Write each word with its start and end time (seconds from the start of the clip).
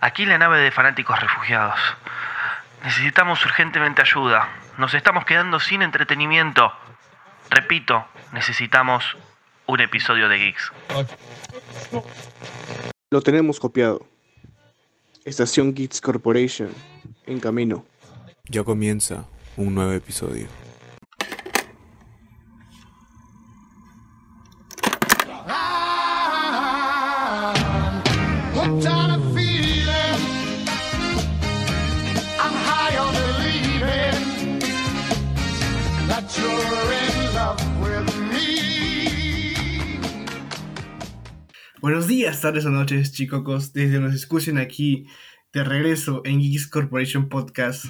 Aquí 0.00 0.24
la 0.24 0.38
nave 0.38 0.60
de 0.60 0.70
fanáticos 0.70 1.20
refugiados. 1.20 1.78
Necesitamos 2.84 3.44
urgentemente 3.44 4.02
ayuda. 4.02 4.48
Nos 4.78 4.94
estamos 4.94 5.24
quedando 5.24 5.58
sin 5.60 5.82
entretenimiento. 5.82 6.72
Repito, 7.50 8.06
necesitamos 8.32 9.16
un 9.66 9.80
episodio 9.80 10.28
de 10.28 10.38
Geeks. 10.38 10.72
Lo 13.10 13.20
tenemos 13.22 13.58
copiado. 13.60 14.06
Estación 15.24 15.74
Geeks 15.74 16.00
Corporation, 16.00 16.72
en 17.26 17.40
camino. 17.40 17.84
Ya 18.44 18.62
comienza 18.62 19.24
un 19.56 19.74
nuevo 19.74 19.92
episodio. 19.92 20.46
Buenos 41.86 42.08
días, 42.08 42.40
tardes 42.40 42.66
o 42.66 42.70
noches, 42.70 43.12
chicocos. 43.12 43.72
Desde 43.72 44.00
nos 44.00 44.12
escuchen 44.12 44.58
aquí 44.58 45.06
de 45.52 45.62
regreso 45.62 46.20
en 46.24 46.40
Geeks 46.40 46.66
Corporation 46.66 47.28
Podcast. 47.28 47.84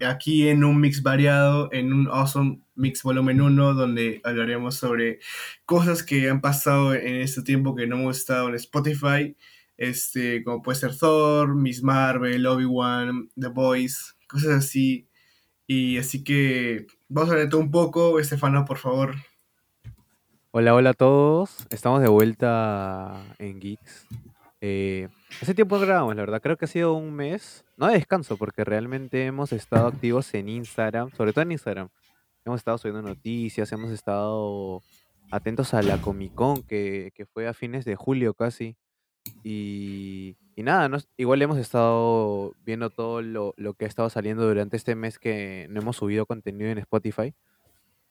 Aquí 0.00 0.46
en 0.46 0.62
un 0.62 0.78
mix 0.78 1.02
variado, 1.02 1.68
en 1.72 1.92
un 1.92 2.06
awesome 2.06 2.60
mix 2.76 3.02
volumen 3.02 3.40
1, 3.40 3.74
donde 3.74 4.20
hablaremos 4.22 4.76
sobre 4.76 5.18
cosas 5.64 6.04
que 6.04 6.30
han 6.30 6.40
pasado 6.40 6.94
en 6.94 7.16
este 7.16 7.42
tiempo 7.42 7.74
que 7.74 7.88
no 7.88 7.96
hemos 7.96 8.18
estado 8.18 8.48
en 8.48 8.54
Spotify. 8.54 9.36
Este, 9.76 10.44
como 10.44 10.62
puede 10.62 10.78
ser 10.78 10.96
Thor, 10.96 11.56
Miss 11.56 11.82
Marvel, 11.82 12.46
Obi-Wan, 12.46 13.28
The 13.36 13.48
Boys, 13.48 14.16
cosas 14.28 14.50
así. 14.50 15.08
Y 15.66 15.98
así 15.98 16.22
que 16.22 16.86
vamos 17.08 17.32
a 17.32 17.34
de 17.34 17.48
todo 17.48 17.60
un 17.60 17.72
poco. 17.72 18.20
Estefano, 18.20 18.64
por 18.64 18.78
favor. 18.78 19.16
Hola, 20.54 20.74
hola 20.74 20.90
a 20.90 20.92
todos. 20.92 21.66
Estamos 21.70 22.02
de 22.02 22.08
vuelta 22.08 23.24
en 23.38 23.58
Geeks. 23.58 24.06
Eh, 24.60 25.08
hace 25.40 25.54
tiempo 25.54 25.78
no 25.78 25.86
grabamos, 25.86 26.14
la 26.14 26.20
verdad. 26.20 26.42
Creo 26.42 26.58
que 26.58 26.66
ha 26.66 26.68
sido 26.68 26.92
un 26.92 27.14
mes. 27.14 27.64
No 27.78 27.86
de 27.86 27.94
descanso, 27.94 28.36
porque 28.36 28.62
realmente 28.62 29.24
hemos 29.24 29.54
estado 29.54 29.86
activos 29.86 30.34
en 30.34 30.50
Instagram, 30.50 31.10
sobre 31.12 31.32
todo 31.32 31.40
en 31.40 31.52
Instagram. 31.52 31.88
Hemos 32.44 32.60
estado 32.60 32.76
subiendo 32.76 33.00
noticias, 33.00 33.72
hemos 33.72 33.90
estado 33.92 34.82
atentos 35.30 35.72
a 35.72 35.80
la 35.80 35.96
Comic 36.02 36.34
Con, 36.34 36.62
que, 36.64 37.26
fue 37.32 37.48
a 37.48 37.54
fines 37.54 37.86
de 37.86 37.96
julio 37.96 38.34
casi. 38.34 38.76
Y, 39.42 40.36
y 40.54 40.62
nada, 40.62 40.98
igual 41.16 41.40
hemos 41.40 41.56
estado 41.56 42.52
viendo 42.62 42.90
todo 42.90 43.22
lo, 43.22 43.54
lo 43.56 43.72
que 43.72 43.86
ha 43.86 43.88
estado 43.88 44.10
saliendo 44.10 44.46
durante 44.46 44.76
este 44.76 44.96
mes 44.96 45.18
que 45.18 45.66
no 45.70 45.80
hemos 45.80 45.96
subido 45.96 46.26
contenido 46.26 46.70
en 46.70 46.76
Spotify. 46.76 47.32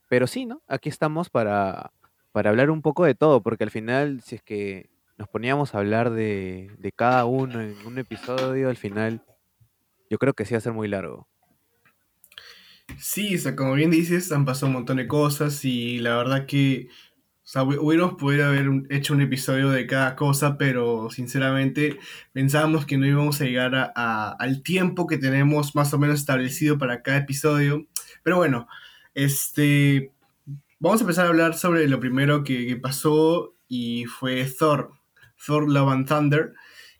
Pero 0.10 0.26
sí, 0.26 0.48
¿no? 0.48 0.64
Aquí 0.68 0.90
estamos 0.90 1.30
para, 1.30 1.92
para 2.32 2.50
hablar 2.50 2.70
un 2.70 2.82
poco 2.82 3.06
de 3.06 3.16
todo, 3.16 3.42
porque 3.44 3.64
al 3.64 3.72
final, 3.72 4.22
si 4.22 4.36
es 4.36 4.44
que 4.44 4.90
nos 5.18 5.28
poníamos 5.30 5.76
a 5.76 5.80
hablar 5.80 6.12
de, 6.12 6.72
cada 6.96 7.26
uno 7.26 7.62
en 7.62 7.76
un 7.86 7.98
episodio, 7.98 8.70
al 8.70 8.78
final 8.78 9.24
yo 10.10 10.18
creo 10.20 10.34
que 10.34 10.46
sí 10.46 10.54
va 10.54 10.60
a 10.60 10.62
ser 10.62 10.74
muy 10.74 10.88
largo. 10.88 11.28
Sí, 13.00 13.36
o 13.36 13.40
sea, 13.40 13.56
como 13.56 13.74
bien 13.74 13.92
dices, 13.92 14.32
han 14.32 14.46
pasado 14.46 14.68
un 14.68 14.74
montón 14.74 14.98
de 14.98 15.08
cosas 15.08 15.64
y 15.66 16.00
la 16.00 16.18
verdad 16.18 16.46
que, 16.46 16.88
o 17.44 17.48
sea, 17.48 17.64
hu- 17.64 17.78
hubiéramos 17.82 18.16
podido 18.16 18.46
haber 18.48 18.68
hecho 18.90 19.14
un 19.14 19.22
episodio 19.22 19.70
de 19.70 19.88
cada 19.88 20.16
cosa, 20.16 20.58
pero 20.58 21.10
sinceramente 21.10 21.98
pensábamos 22.34 22.86
que 22.86 22.98
no 22.98 23.06
íbamos 23.08 23.40
a 23.42 23.46
llegar 23.46 23.76
a- 23.76 24.32
al 24.40 24.62
tiempo 24.64 25.08
que 25.08 25.18
tenemos 25.18 25.76
más 25.76 25.94
o 25.94 26.00
menos 26.00 26.20
establecido 26.20 26.78
para 26.78 27.02
cada 27.02 27.20
episodio. 27.20 27.88
Pero 28.24 28.38
bueno, 28.38 28.68
este, 29.14 30.12
vamos 30.82 31.00
a 31.00 31.04
empezar 31.04 31.28
a 31.28 31.30
hablar 31.30 31.54
sobre 31.54 31.88
lo 31.88 32.00
primero 32.00 32.44
que, 32.44 32.76
pasó 32.76 33.56
y 33.68 34.06
fue 34.06 34.44
Thor, 34.46 34.92
Thor 35.46 35.70
Love 35.72 35.92
and 35.94 36.08
Thunder 36.08 36.54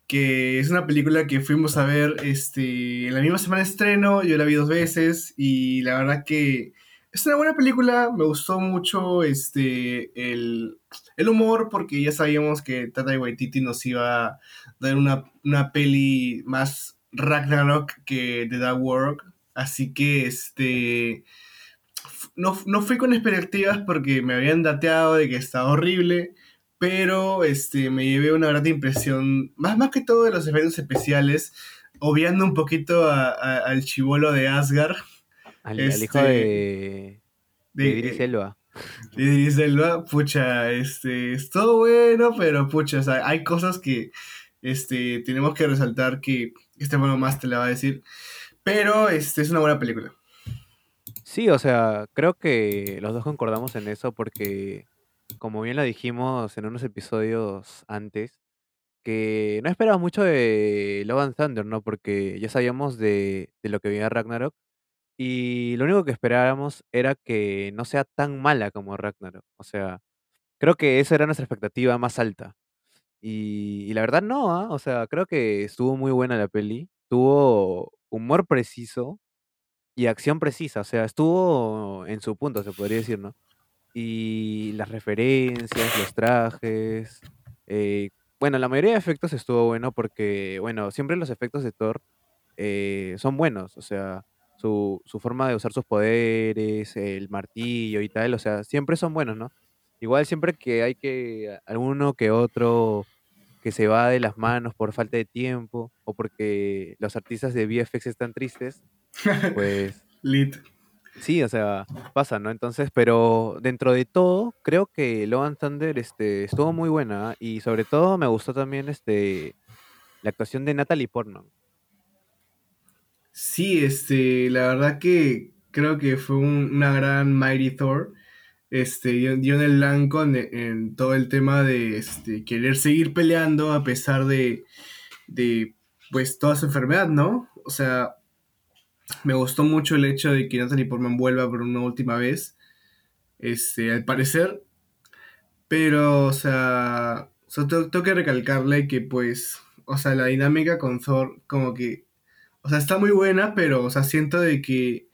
que 0.06 0.58
es 0.60 0.70
una 0.70 0.86
película 0.86 1.26
que 1.26 1.40
fuimos 1.40 1.76
a 1.76 1.84
ver 1.84 2.16
este, 2.22 3.06
en 3.06 3.14
la 3.14 3.22
misma 3.22 3.38
semana 3.38 3.62
de 3.62 3.68
estreno, 3.68 4.22
yo 4.22 4.36
la 4.36 4.44
vi 4.44 4.54
dos 4.54 4.68
veces 4.68 5.34
y 5.36 5.82
la 5.82 5.98
verdad 5.98 6.24
que 6.24 6.74
es 7.10 7.26
una 7.26 7.36
buena 7.36 7.54
película, 7.54 8.10
me 8.16 8.24
gustó 8.24 8.60
mucho 8.60 9.22
este, 9.22 10.12
el, 10.14 10.78
el 11.16 11.28
humor 11.28 11.68
porque 11.70 12.02
ya 12.02 12.12
sabíamos 12.12 12.62
que 12.62 12.88
Tata 12.88 13.18
Waititi 13.18 13.62
nos 13.62 13.84
iba 13.86 14.26
a 14.26 14.40
dar 14.78 14.96
una, 14.96 15.24
una 15.44 15.72
peli 15.72 16.42
más 16.44 16.98
Ragnarok 17.12 17.92
que 18.04 18.46
The 18.48 18.58
Dark 18.58 18.82
World, 18.82 19.18
así 19.54 19.92
que 19.94 20.26
este, 20.26 21.24
no, 22.34 22.58
no 22.66 22.82
fui 22.82 22.96
con 22.98 23.12
expectativas 23.12 23.78
porque 23.86 24.22
me 24.22 24.34
habían 24.34 24.62
dateado 24.62 25.14
de 25.16 25.28
que 25.28 25.36
estaba 25.36 25.70
horrible, 25.70 26.34
pero 26.78 27.44
este, 27.44 27.90
me 27.90 28.04
llevé 28.06 28.32
una 28.32 28.48
gran 28.48 28.66
impresión, 28.66 29.52
más, 29.56 29.76
más 29.78 29.90
que 29.90 30.00
todo 30.00 30.24
de 30.24 30.30
los 30.32 30.46
efectos 30.48 30.78
especiales, 30.78 31.52
obviando 32.00 32.44
un 32.44 32.54
poquito 32.54 33.10
a- 33.10 33.30
a- 33.30 33.58
al 33.58 33.84
chivolo 33.84 34.32
de 34.32 34.48
Asgard, 34.48 34.96
Al, 35.62 35.78
al 35.78 36.02
hijo 36.02 36.18
Este, 36.18 36.20
de, 36.20 37.20
de 37.74 37.84
de, 37.84 37.88
Idris 37.98 38.20
Elba. 38.20 38.58
de 39.16 39.22
Idris 39.22 39.58
Elba, 39.58 40.04
pucha, 40.04 40.72
este, 40.72 41.32
es 41.34 41.50
todo 41.50 41.76
bueno, 41.78 42.30
pero 42.36 42.66
pucha, 42.68 42.98
o 42.98 43.02
sea, 43.04 43.26
hay 43.28 43.44
cosas 43.44 43.78
que 43.78 44.10
este, 44.60 45.20
tenemos 45.20 45.54
que 45.54 45.66
resaltar 45.68 46.20
que 46.20 46.52
este 46.78 46.96
bueno 46.96 47.16
más 47.16 47.38
te 47.38 47.46
la 47.46 47.58
va 47.58 47.66
a 47.66 47.68
decir, 47.68 48.02
pero 48.64 49.08
este, 49.08 49.42
es 49.42 49.50
una 49.50 49.60
buena 49.60 49.78
película. 49.78 50.12
Sí, 51.32 51.48
o 51.48 51.58
sea, 51.58 52.04
creo 52.12 52.34
que 52.34 52.98
los 53.00 53.14
dos 53.14 53.24
concordamos 53.24 53.74
en 53.74 53.88
eso 53.88 54.12
porque, 54.12 54.84
como 55.38 55.62
bien 55.62 55.76
lo 55.76 55.82
dijimos 55.82 56.58
en 56.58 56.66
unos 56.66 56.82
episodios 56.82 57.84
antes, 57.88 58.38
que 59.04 59.60
no 59.64 59.70
esperaba 59.70 59.98
mucho 59.98 60.22
de 60.24 61.04
Love 61.06 61.20
and 61.22 61.36
Thunder, 61.36 61.66
¿no? 61.66 61.82
Porque 61.82 62.40
ya 62.40 62.48
sabíamos 62.50 62.98
de, 62.98 63.52
de 63.62 63.70
lo 63.70 63.80
que 63.80 63.88
venía 63.90 64.08
Ragnarok 64.10 64.54
y 65.18 65.76
lo 65.78 65.84
único 65.86 66.04
que 66.04 66.12
esperábamos 66.12 66.84
era 66.92 67.14
que 67.16 67.72
no 67.74 67.84
sea 67.86 68.04
tan 68.04 68.40
mala 68.42 68.70
como 68.72 68.96
Ragnarok. 68.96 69.44
O 69.58 69.64
sea, 69.64 70.00
creo 70.58 70.76
que 70.76 71.00
esa 71.00 71.14
era 71.16 71.26
nuestra 71.26 71.44
expectativa 71.44 71.98
más 71.98 72.18
alta. 72.18 72.56
Y, 73.20 73.86
y 73.90 73.94
la 73.94 74.00
verdad 74.02 74.22
no, 74.22 74.52
¿ah? 74.52 74.68
O 74.70 74.78
sea, 74.78 75.06
creo 75.06 75.26
que 75.26 75.64
estuvo 75.64 75.96
muy 75.96 76.12
buena 76.12 76.36
la 76.38 76.48
peli. 76.48 76.90
Tuvo 77.08 77.92
humor 78.10 78.46
preciso 78.46 79.18
y 79.94 80.06
acción 80.06 80.40
precisa. 80.40 80.80
O 80.80 80.84
sea, 80.84 81.04
estuvo 81.04 82.06
en 82.06 82.20
su 82.20 82.36
punto, 82.36 82.62
se 82.62 82.72
podría 82.72 82.98
decir, 82.98 83.18
¿no? 83.18 83.34
Y 83.94 84.72
las 84.76 84.88
referencias, 84.90 85.98
los 85.98 86.14
trajes. 86.14 87.20
eh, 87.66 88.10
bueno, 88.40 88.58
la 88.58 88.68
mayoría 88.68 88.92
de 88.92 88.98
efectos 88.98 89.32
estuvo 89.32 89.66
bueno 89.66 89.92
porque, 89.92 90.58
bueno, 90.60 90.90
siempre 90.90 91.16
los 91.16 91.30
efectos 91.30 91.62
de 91.64 91.72
Thor 91.72 92.02
eh, 92.56 93.14
son 93.18 93.36
buenos. 93.36 93.76
O 93.76 93.82
sea, 93.82 94.24
su, 94.56 95.00
su 95.04 95.20
forma 95.20 95.48
de 95.48 95.54
usar 95.56 95.72
sus 95.72 95.84
poderes, 95.84 96.96
el 96.96 97.28
martillo 97.28 98.00
y 98.00 98.08
tal, 98.08 98.34
o 98.34 98.38
sea, 98.38 98.64
siempre 98.64 98.96
son 98.96 99.14
buenos, 99.14 99.36
¿no? 99.36 99.50
Igual 100.00 100.26
siempre 100.26 100.54
que 100.54 100.82
hay 100.82 100.94
que 100.96 101.58
alguno 101.66 102.14
que 102.14 102.30
otro 102.32 103.06
que 103.62 103.72
se 103.72 103.86
va 103.88 104.08
de 104.08 104.20
las 104.20 104.36
manos 104.38 104.74
por 104.74 104.92
falta 104.92 105.16
de 105.16 105.24
tiempo 105.24 105.92
o 106.04 106.14
porque 106.14 106.96
los 106.98 107.14
artistas 107.16 107.54
de 107.54 107.66
VFX 107.66 108.08
están 108.08 108.32
tristes, 108.32 108.82
pues 109.54 110.02
Lit. 110.22 110.56
sí, 111.20 111.42
o 111.42 111.48
sea, 111.48 111.86
pasa, 112.14 112.38
¿no? 112.38 112.50
Entonces, 112.50 112.90
pero 112.92 113.58
dentro 113.60 113.92
de 113.92 114.04
todo, 114.04 114.54
creo 114.62 114.86
que 114.86 115.26
Love 115.26 115.44
and 115.46 115.58
Thunder 115.58 115.98
este, 115.98 116.44
estuvo 116.44 116.72
muy 116.72 116.88
buena 116.88 117.34
y 117.38 117.60
sobre 117.60 117.84
todo 117.84 118.18
me 118.18 118.26
gustó 118.26 118.54
también 118.54 118.88
este, 118.88 119.54
la 120.22 120.30
actuación 120.30 120.64
de 120.64 120.74
Natalie 120.74 121.08
Portman. 121.08 121.44
Sí, 123.32 123.84
este, 123.84 124.50
la 124.50 124.68
verdad 124.68 124.98
que 124.98 125.52
creo 125.70 125.98
que 125.98 126.16
fue 126.16 126.36
un- 126.36 126.74
una 126.76 126.92
gran 126.92 127.32
Mighty 127.38 127.70
Thor. 127.72 128.12
Este, 128.70 129.10
dio, 129.12 129.36
dio 129.36 129.54
en 129.56 129.60
el 129.62 129.76
blanco 129.76 130.22
en, 130.22 130.34
en 130.36 130.96
todo 130.96 131.14
el 131.14 131.28
tema 131.28 131.62
de 131.62 131.98
este, 131.98 132.44
querer 132.44 132.76
seguir 132.76 133.12
peleando 133.12 133.72
a 133.72 133.84
pesar 133.84 134.24
de, 134.24 134.64
de 135.26 135.74
pues 136.10 136.38
toda 136.38 136.56
su 136.56 136.66
enfermedad, 136.66 137.08
¿no? 137.08 137.48
O 137.64 137.70
sea, 137.70 138.16
me 139.24 139.34
gustó 139.34 139.64
mucho 139.64 139.96
el 139.96 140.04
hecho 140.04 140.32
de 140.32 140.48
que 140.48 140.58
Natalie 140.58 140.86
Portman 140.86 141.16
vuelva 141.16 141.48
por 141.48 141.62
una 141.62 141.80
última 141.80 142.16
vez, 142.16 142.56
este, 143.38 143.92
al 143.92 144.04
parecer, 144.04 144.62
pero, 145.68 146.26
o 146.26 146.32
sea, 146.32 147.30
o 147.46 147.50
sea, 147.50 147.66
tengo, 147.66 148.02
que 148.02 148.14
recalcarle 148.14 148.88
que 148.88 149.00
pues, 149.00 149.60
o 149.84 149.96
sea, 149.96 150.14
la 150.14 150.26
dinámica 150.26 150.78
con 150.78 151.00
Thor 151.00 151.42
como 151.46 151.74
que 151.74 152.06
o 152.62 152.68
sea, 152.68 152.78
está 152.78 152.98
muy 152.98 153.10
buena, 153.10 153.54
pero, 153.54 153.84
o 153.84 153.90
sea, 153.90 154.04
siento 154.04 154.40
de 154.40 154.62
que 154.62 155.08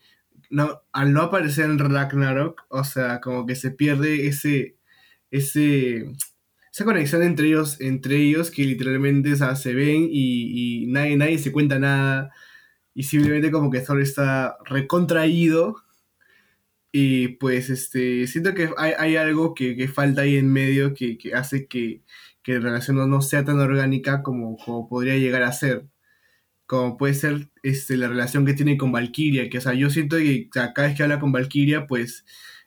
no, 0.50 0.82
al 0.92 1.12
no 1.12 1.22
aparecer 1.22 1.66
en 1.66 1.78
Ragnarok, 1.78 2.66
o 2.68 2.84
sea, 2.84 3.20
como 3.20 3.46
que 3.46 3.56
se 3.56 3.70
pierde 3.70 4.26
ese, 4.26 4.76
ese, 5.30 6.12
esa 6.72 6.84
conexión 6.84 7.22
entre 7.22 7.48
ellos, 7.48 7.80
entre 7.80 8.16
ellos 8.16 8.50
que 8.50 8.64
literalmente 8.64 9.32
o 9.32 9.36
sea, 9.36 9.56
se 9.56 9.74
ven 9.74 10.08
y, 10.10 10.82
y 10.84 10.86
nadie, 10.88 11.16
nadie 11.16 11.38
se 11.38 11.52
cuenta 11.52 11.78
nada. 11.78 12.30
Y 12.98 13.04
simplemente 13.04 13.52
como 13.52 13.70
que 13.70 13.78
Thor 13.78 14.00
está 14.00 14.58
recontraído. 14.64 15.76
Y 16.90 17.28
pues 17.28 17.70
este 17.70 18.26
siento 18.26 18.54
que 18.54 18.70
hay, 18.76 18.92
hay 18.98 19.14
algo 19.14 19.54
que, 19.54 19.76
que 19.76 19.86
falta 19.86 20.22
ahí 20.22 20.34
en 20.36 20.52
medio 20.52 20.94
que, 20.94 21.16
que 21.16 21.32
hace 21.32 21.68
que, 21.68 22.02
que 22.42 22.54
la 22.54 22.58
relación 22.58 22.96
no, 22.96 23.06
no 23.06 23.22
sea 23.22 23.44
tan 23.44 23.60
orgánica 23.60 24.24
como, 24.24 24.56
como 24.56 24.88
podría 24.88 25.16
llegar 25.16 25.44
a 25.44 25.52
ser. 25.52 25.86
Como 26.66 26.96
puede 26.96 27.14
ser 27.14 27.50
este, 27.62 27.96
la 27.96 28.08
relación 28.08 28.44
que 28.44 28.54
tiene 28.54 28.76
con 28.76 28.90
Valkyria, 28.90 29.48
que 29.48 29.58
o 29.58 29.60
sea, 29.60 29.74
yo 29.74 29.90
siento 29.90 30.16
que 30.16 30.48
o 30.50 30.52
sea, 30.52 30.72
cada 30.74 30.88
vez 30.88 30.96
que 30.96 31.04
habla 31.04 31.20
con 31.20 31.30
Valkyria, 31.30 31.86
pues 31.86 32.24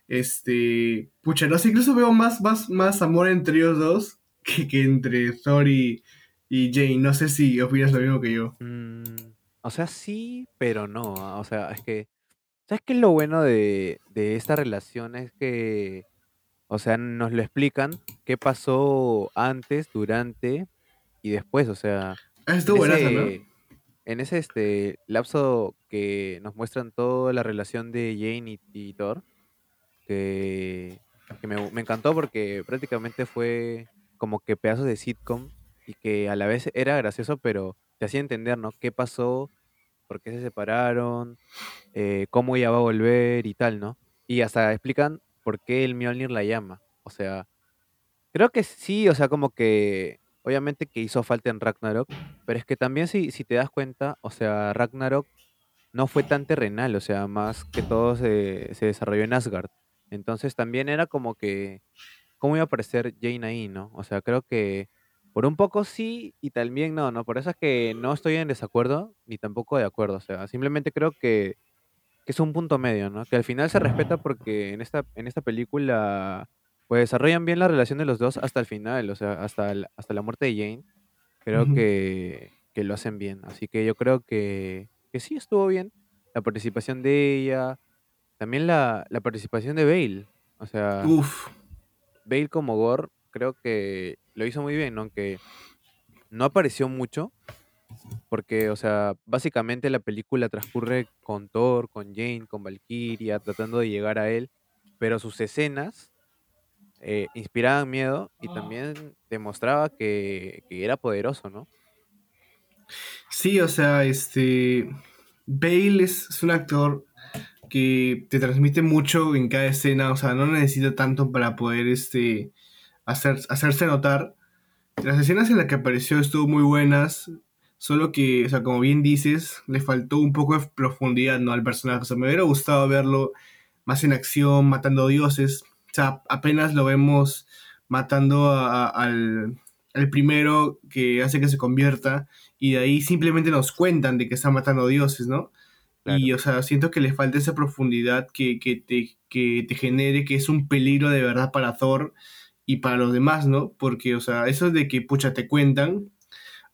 este, 0.07 1.11
pucha, 1.21 1.47
no 1.47 1.57
sé, 1.57 1.69
incluso 1.69 1.93
veo 1.93 2.13
más, 2.13 2.39
más, 2.41 2.69
más 2.69 3.01
amor 3.01 3.27
entre 3.27 3.57
ellos 3.57 3.79
dos 3.79 4.19
que, 4.43 4.67
que 4.69 4.83
entre 4.83 5.33
Thor 5.33 5.67
y, 5.67 6.03
y 6.49 6.71
Jane. 6.73 6.99
No 6.99 7.13
sé 7.13 7.27
si 7.27 7.59
opinas 7.59 7.91
lo 7.91 7.99
mismo 7.99 8.21
que 8.21 8.31
yo. 8.33 8.55
Mm, 8.61 9.03
o 9.61 9.69
sea, 9.69 9.87
sí, 9.87 10.47
pero 10.57 10.87
no. 10.87 11.39
O 11.39 11.43
sea, 11.43 11.71
es 11.71 11.81
que, 11.81 12.07
¿sabes 12.67 12.81
qué 12.85 12.93
es 12.93 12.99
lo 12.99 13.11
bueno 13.11 13.41
de, 13.41 13.99
de 14.09 14.35
esta 14.35 14.55
relación? 14.55 15.15
Es 15.15 15.31
que, 15.33 16.05
o 16.67 16.79
sea, 16.79 16.97
nos 16.97 17.31
lo 17.31 17.41
explican 17.41 17.91
qué 18.25 18.37
pasó 18.37 19.31
antes, 19.35 19.89
durante 19.93 20.67
y 21.21 21.31
después. 21.31 21.67
O 21.69 21.75
sea, 21.75 22.15
Ah, 22.45 22.53
en 22.53 22.57
estuvo 22.57 22.77
buenazo, 22.77 23.11
¿no? 23.11 23.21
ese, 23.27 23.45
en 24.05 24.19
ese 24.19 24.37
este, 24.37 24.99
lapso 25.07 25.75
que 25.89 26.39
nos 26.41 26.55
muestran 26.55 26.91
toda 26.91 27.33
la 27.33 27.43
relación 27.43 27.91
de 27.91 28.15
Jane 28.19 28.51
y, 28.51 28.59
y 28.73 28.93
Thor, 28.93 29.23
que, 30.07 30.99
que 31.39 31.47
me, 31.47 31.69
me 31.71 31.81
encantó 31.81 32.13
porque 32.13 32.63
prácticamente 32.65 33.25
fue 33.25 33.87
como 34.17 34.39
que 34.39 34.57
pedazos 34.57 34.85
de 34.85 34.95
sitcom 34.95 35.49
y 35.85 35.93
que 35.93 36.29
a 36.29 36.35
la 36.35 36.47
vez 36.47 36.69
era 36.73 36.97
gracioso, 36.97 37.37
pero 37.37 37.77
te 38.01 38.05
hacía 38.05 38.19
entender, 38.19 38.57
¿no? 38.57 38.71
¿Qué 38.79 38.91
pasó? 38.91 39.51
¿Por 40.07 40.21
qué 40.21 40.31
se 40.31 40.41
separaron? 40.41 41.37
eh, 41.93 42.25
¿Cómo 42.31 42.55
ella 42.55 42.71
va 42.71 42.77
a 42.77 42.79
volver 42.79 43.45
y 43.45 43.53
tal, 43.53 43.79
¿no? 43.79 43.95
Y 44.25 44.41
hasta 44.41 44.71
explican 44.73 45.21
por 45.43 45.59
qué 45.59 45.85
el 45.85 45.93
Mjolnir 45.93 46.31
la 46.31 46.43
llama. 46.43 46.81
O 47.03 47.11
sea, 47.11 47.47
creo 48.33 48.49
que 48.49 48.63
sí, 48.63 49.07
o 49.07 49.13
sea, 49.13 49.29
como 49.29 49.51
que 49.51 50.19
obviamente 50.41 50.87
que 50.87 50.99
hizo 51.01 51.21
falta 51.21 51.51
en 51.51 51.59
Ragnarok, 51.59 52.09
pero 52.47 52.57
es 52.57 52.65
que 52.65 52.75
también 52.75 53.07
si, 53.07 53.29
si 53.29 53.43
te 53.43 53.53
das 53.53 53.69
cuenta, 53.69 54.17
o 54.21 54.31
sea, 54.31 54.73
Ragnarok 54.73 55.27
no 55.93 56.07
fue 56.07 56.23
tan 56.23 56.47
terrenal, 56.47 56.95
o 56.95 57.01
sea, 57.01 57.27
más 57.27 57.65
que 57.65 57.83
todo 57.83 58.15
se, 58.15 58.73
se 58.73 58.87
desarrolló 58.87 59.25
en 59.25 59.33
Asgard. 59.33 59.69
Entonces 60.09 60.55
también 60.55 60.89
era 60.89 61.05
como 61.05 61.35
que, 61.35 61.83
¿cómo 62.39 62.55
iba 62.55 62.63
a 62.63 62.65
aparecer 62.65 63.13
Jane 63.21 63.45
ahí, 63.45 63.67
no? 63.67 63.91
O 63.93 64.03
sea, 64.03 64.23
creo 64.23 64.41
que 64.41 64.89
por 65.33 65.45
un 65.45 65.55
poco 65.55 65.83
sí 65.83 66.33
y 66.41 66.51
también 66.51 66.93
no, 66.95 67.11
¿no? 67.11 67.23
Por 67.23 67.37
eso 67.37 67.49
es 67.51 67.55
que 67.55 67.93
no 67.95 68.13
estoy 68.13 68.35
en 68.35 68.47
desacuerdo 68.47 69.13
ni 69.25 69.37
tampoco 69.37 69.77
de 69.77 69.85
acuerdo, 69.85 70.17
o 70.17 70.21
sea, 70.21 70.47
simplemente 70.47 70.91
creo 70.91 71.11
que, 71.11 71.57
que 72.25 72.31
es 72.31 72.39
un 72.39 72.53
punto 72.53 72.77
medio, 72.77 73.09
¿no? 73.09 73.25
Que 73.25 73.35
al 73.37 73.43
final 73.43 73.69
se 73.69 73.79
respeta 73.79 74.17
porque 74.17 74.73
en 74.73 74.81
esta, 74.81 75.05
en 75.15 75.27
esta 75.27 75.41
película 75.41 76.49
pues 76.87 77.01
desarrollan 77.03 77.45
bien 77.45 77.59
la 77.59 77.69
relación 77.69 77.99
de 77.99 78.05
los 78.05 78.19
dos 78.19 78.35
hasta 78.37 78.59
el 78.59 78.65
final, 78.65 79.09
o 79.09 79.15
sea, 79.15 79.33
hasta, 79.43 79.71
el- 79.71 79.87
hasta 79.95 80.13
la 80.13 80.21
muerte 80.21 80.45
de 80.47 80.55
Jane. 80.55 80.83
Creo 81.39 81.65
que, 81.73 82.51
que 82.73 82.83
lo 82.83 82.93
hacen 82.93 83.17
bien. 83.17 83.39
Así 83.45 83.67
que 83.67 83.85
yo 83.85 83.95
creo 83.95 84.19
que, 84.19 84.89
que 85.11 85.19
sí 85.21 85.35
estuvo 85.37 85.65
bien. 85.67 85.91
La 86.35 86.41
participación 86.41 87.01
de 87.01 87.37
ella, 87.37 87.79
también 88.37 88.67
la, 88.67 89.05
la 89.09 89.21
participación 89.21 89.75
de 89.77 89.85
Bale. 89.85 90.27
O 90.59 90.65
sea, 90.65 91.03
Uf, 91.07 91.47
Bale 92.25 92.47
como 92.49 92.75
Gore 92.75 93.07
creo 93.31 93.53
que 93.53 94.17
lo 94.33 94.45
hizo 94.45 94.61
muy 94.61 94.75
bien, 94.75 94.95
¿no? 94.95 95.01
aunque 95.01 95.39
no 96.29 96.45
apareció 96.45 96.87
mucho, 96.87 97.31
porque, 98.29 98.69
o 98.69 98.75
sea, 98.75 99.15
básicamente 99.25 99.89
la 99.89 99.99
película 99.99 100.49
transcurre 100.49 101.07
con 101.21 101.49
Thor, 101.49 101.89
con 101.89 102.15
Jane, 102.15 102.45
con 102.47 102.63
Valkyria, 102.63 103.39
tratando 103.39 103.79
de 103.79 103.89
llegar 103.89 104.17
a 104.17 104.29
él, 104.29 104.49
pero 104.97 105.19
sus 105.19 105.39
escenas 105.41 106.11
eh, 107.01 107.27
inspiraban 107.33 107.89
miedo 107.89 108.31
y 108.41 108.47
también 108.53 109.15
demostraba 109.29 109.89
que, 109.89 110.63
que 110.69 110.85
era 110.85 110.97
poderoso, 110.97 111.49
¿no? 111.49 111.67
sí, 113.29 113.59
o 113.59 113.67
sea, 113.67 114.03
este. 114.03 114.89
Bale 115.45 116.03
es, 116.03 116.29
es 116.29 116.43
un 116.43 116.51
actor 116.51 117.05
que 117.69 118.27
te 118.29 118.39
transmite 118.39 118.81
mucho 118.81 119.35
en 119.35 119.49
cada 119.49 119.65
escena, 119.65 120.11
o 120.11 120.17
sea, 120.17 120.33
no 120.33 120.45
necesita 120.45 120.93
tanto 120.93 121.31
para 121.31 121.55
poder 121.55 121.87
este, 121.87 122.51
hacer, 123.05 123.39
hacerse 123.49 123.85
notar. 123.85 124.35
Las 125.03 125.19
escenas 125.19 125.49
en 125.49 125.57
las 125.57 125.67
que 125.67 125.75
apareció 125.75 126.19
estuvo 126.19 126.47
muy 126.47 126.63
buenas, 126.63 127.31
solo 127.77 128.11
que, 128.11 128.45
o 128.45 128.49
sea, 128.49 128.63
como 128.63 128.79
bien 128.79 129.03
dices, 129.03 129.63
le 129.67 129.79
faltó 129.81 130.19
un 130.19 130.33
poco 130.33 130.57
de 130.57 130.67
profundidad, 130.75 131.39
¿no? 131.39 131.51
al 131.53 131.63
personaje. 131.63 132.01
O 132.01 132.05
sea, 132.05 132.17
me 132.17 132.27
hubiera 132.27 132.43
gustado 132.43 132.87
verlo 132.87 133.31
más 133.85 134.03
en 134.03 134.13
acción, 134.13 134.67
matando 134.69 135.07
dioses. 135.07 135.63
O 135.63 135.93
sea, 135.93 136.21
apenas 136.29 136.73
lo 136.75 136.85
vemos 136.85 137.47
matando 137.87 138.51
a- 138.51 138.85
a- 138.85 138.89
al, 138.89 139.57
al 139.93 140.09
primero 140.09 140.79
que 140.89 141.23
hace 141.23 141.39
que 141.41 141.49
se 141.49 141.57
convierta, 141.57 142.27
y 142.59 142.73
de 142.73 142.79
ahí 142.79 143.01
simplemente 143.01 143.51
nos 143.51 143.71
cuentan 143.71 144.17
de 144.17 144.29
que 144.29 144.35
está 144.35 144.51
matando 144.51 144.87
dioses, 144.87 145.27
¿no? 145.27 145.51
Y, 146.05 146.33
o 146.33 146.39
sea, 146.39 146.63
siento 146.63 146.89
que 146.91 146.99
le 147.01 147.13
falta 147.13 147.37
esa 147.37 147.53
profundidad 147.55 148.27
que, 148.33 148.59
que 148.59 148.75
te, 148.77 149.17
que 149.29 149.65
te 149.67 149.75
genere 149.75 150.25
que 150.25 150.35
es 150.35 150.49
un 150.49 150.67
peligro 150.67 151.09
de 151.09 151.21
verdad 151.21 151.51
para 151.51 151.77
Thor 151.77 152.13
y 152.65 152.77
para 152.77 152.97
los 152.97 153.13
demás, 153.13 153.47
¿no? 153.47 153.73
Porque, 153.77 154.15
o 154.15 154.21
sea, 154.21 154.47
eso 154.47 154.71
de 154.71 154.87
que, 154.87 155.01
pucha, 155.01 155.33
te 155.33 155.47
cuentan, 155.47 156.11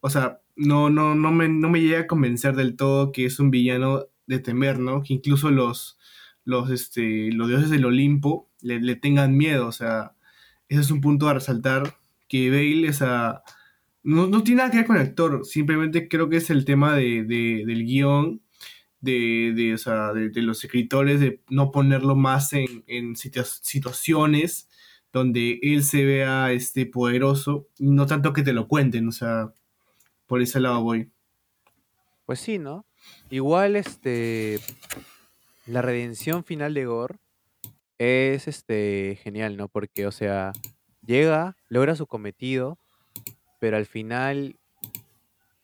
o 0.01 0.09
sea, 0.09 0.39
no, 0.55 0.89
no, 0.89 1.15
no, 1.15 1.31
me, 1.31 1.49
no 1.49 1.69
me 1.69 1.81
llega 1.81 2.01
a 2.01 2.07
convencer 2.07 2.55
del 2.55 2.75
todo 2.75 3.11
que 3.11 3.25
es 3.25 3.39
un 3.39 3.51
villano 3.51 4.05
de 4.27 4.39
temer, 4.39 4.79
¿no? 4.79 5.03
Que 5.03 5.13
incluso 5.15 5.49
los, 5.51 5.97
los, 6.45 6.69
este, 6.71 7.31
los 7.31 7.47
dioses 7.49 7.69
del 7.69 7.85
Olimpo 7.85 8.49
le, 8.61 8.79
le 8.81 8.95
tengan 8.95 9.37
miedo, 9.37 9.67
o 9.67 9.71
sea, 9.71 10.13
ese 10.69 10.81
es 10.81 10.91
un 10.91 11.01
punto 11.01 11.29
a 11.29 11.33
resaltar, 11.35 11.97
que 12.27 12.49
Bale, 12.49 12.89
o 12.89 12.93
sea, 12.93 13.41
no, 14.03 14.27
no 14.27 14.43
tiene 14.43 14.59
nada 14.59 14.71
que 14.71 14.77
ver 14.77 14.85
con 14.87 14.97
el 14.97 15.03
actor, 15.03 15.45
simplemente 15.45 16.07
creo 16.07 16.29
que 16.29 16.37
es 16.37 16.49
el 16.49 16.65
tema 16.65 16.95
de, 16.95 17.23
de- 17.23 17.63
del 17.65 17.85
guion 17.85 18.41
de, 19.01 19.53
de, 19.55 19.73
o 19.75 19.77
sea, 19.77 20.13
de, 20.13 20.29
de 20.29 20.41
los 20.41 20.63
escritores 20.63 21.19
de 21.19 21.41
no 21.49 21.71
ponerlo 21.71 22.15
más 22.15 22.53
en, 22.53 22.83
en 22.87 23.15
situa- 23.15 23.45
situaciones 23.61 24.66
donde 25.17 25.59
él 25.61 25.83
se 25.83 26.05
vea 26.05 26.51
este, 26.51 26.85
poderoso 26.85 27.67
no 27.79 28.05
tanto 28.05 28.33
que 28.33 28.43
te 28.43 28.53
lo 28.53 28.67
cuenten, 28.67 29.07
o 29.07 29.11
sea, 29.11 29.53
por 30.25 30.41
ese 30.41 30.59
lado 30.59 30.81
voy. 30.81 31.11
Pues 32.25 32.39
sí, 32.39 32.59
¿no? 32.59 32.85
Igual, 33.29 33.75
este, 33.75 34.59
la 35.65 35.81
redención 35.81 36.43
final 36.43 36.73
de 36.73 36.85
Gore 36.85 37.15
es, 37.97 38.47
este, 38.47 39.17
genial, 39.23 39.57
¿no? 39.57 39.67
Porque, 39.69 40.07
o 40.07 40.11
sea, 40.11 40.51
llega, 41.01 41.55
logra 41.69 41.95
su 41.95 42.05
cometido, 42.05 42.77
pero 43.59 43.77
al 43.77 43.85
final 43.85 44.59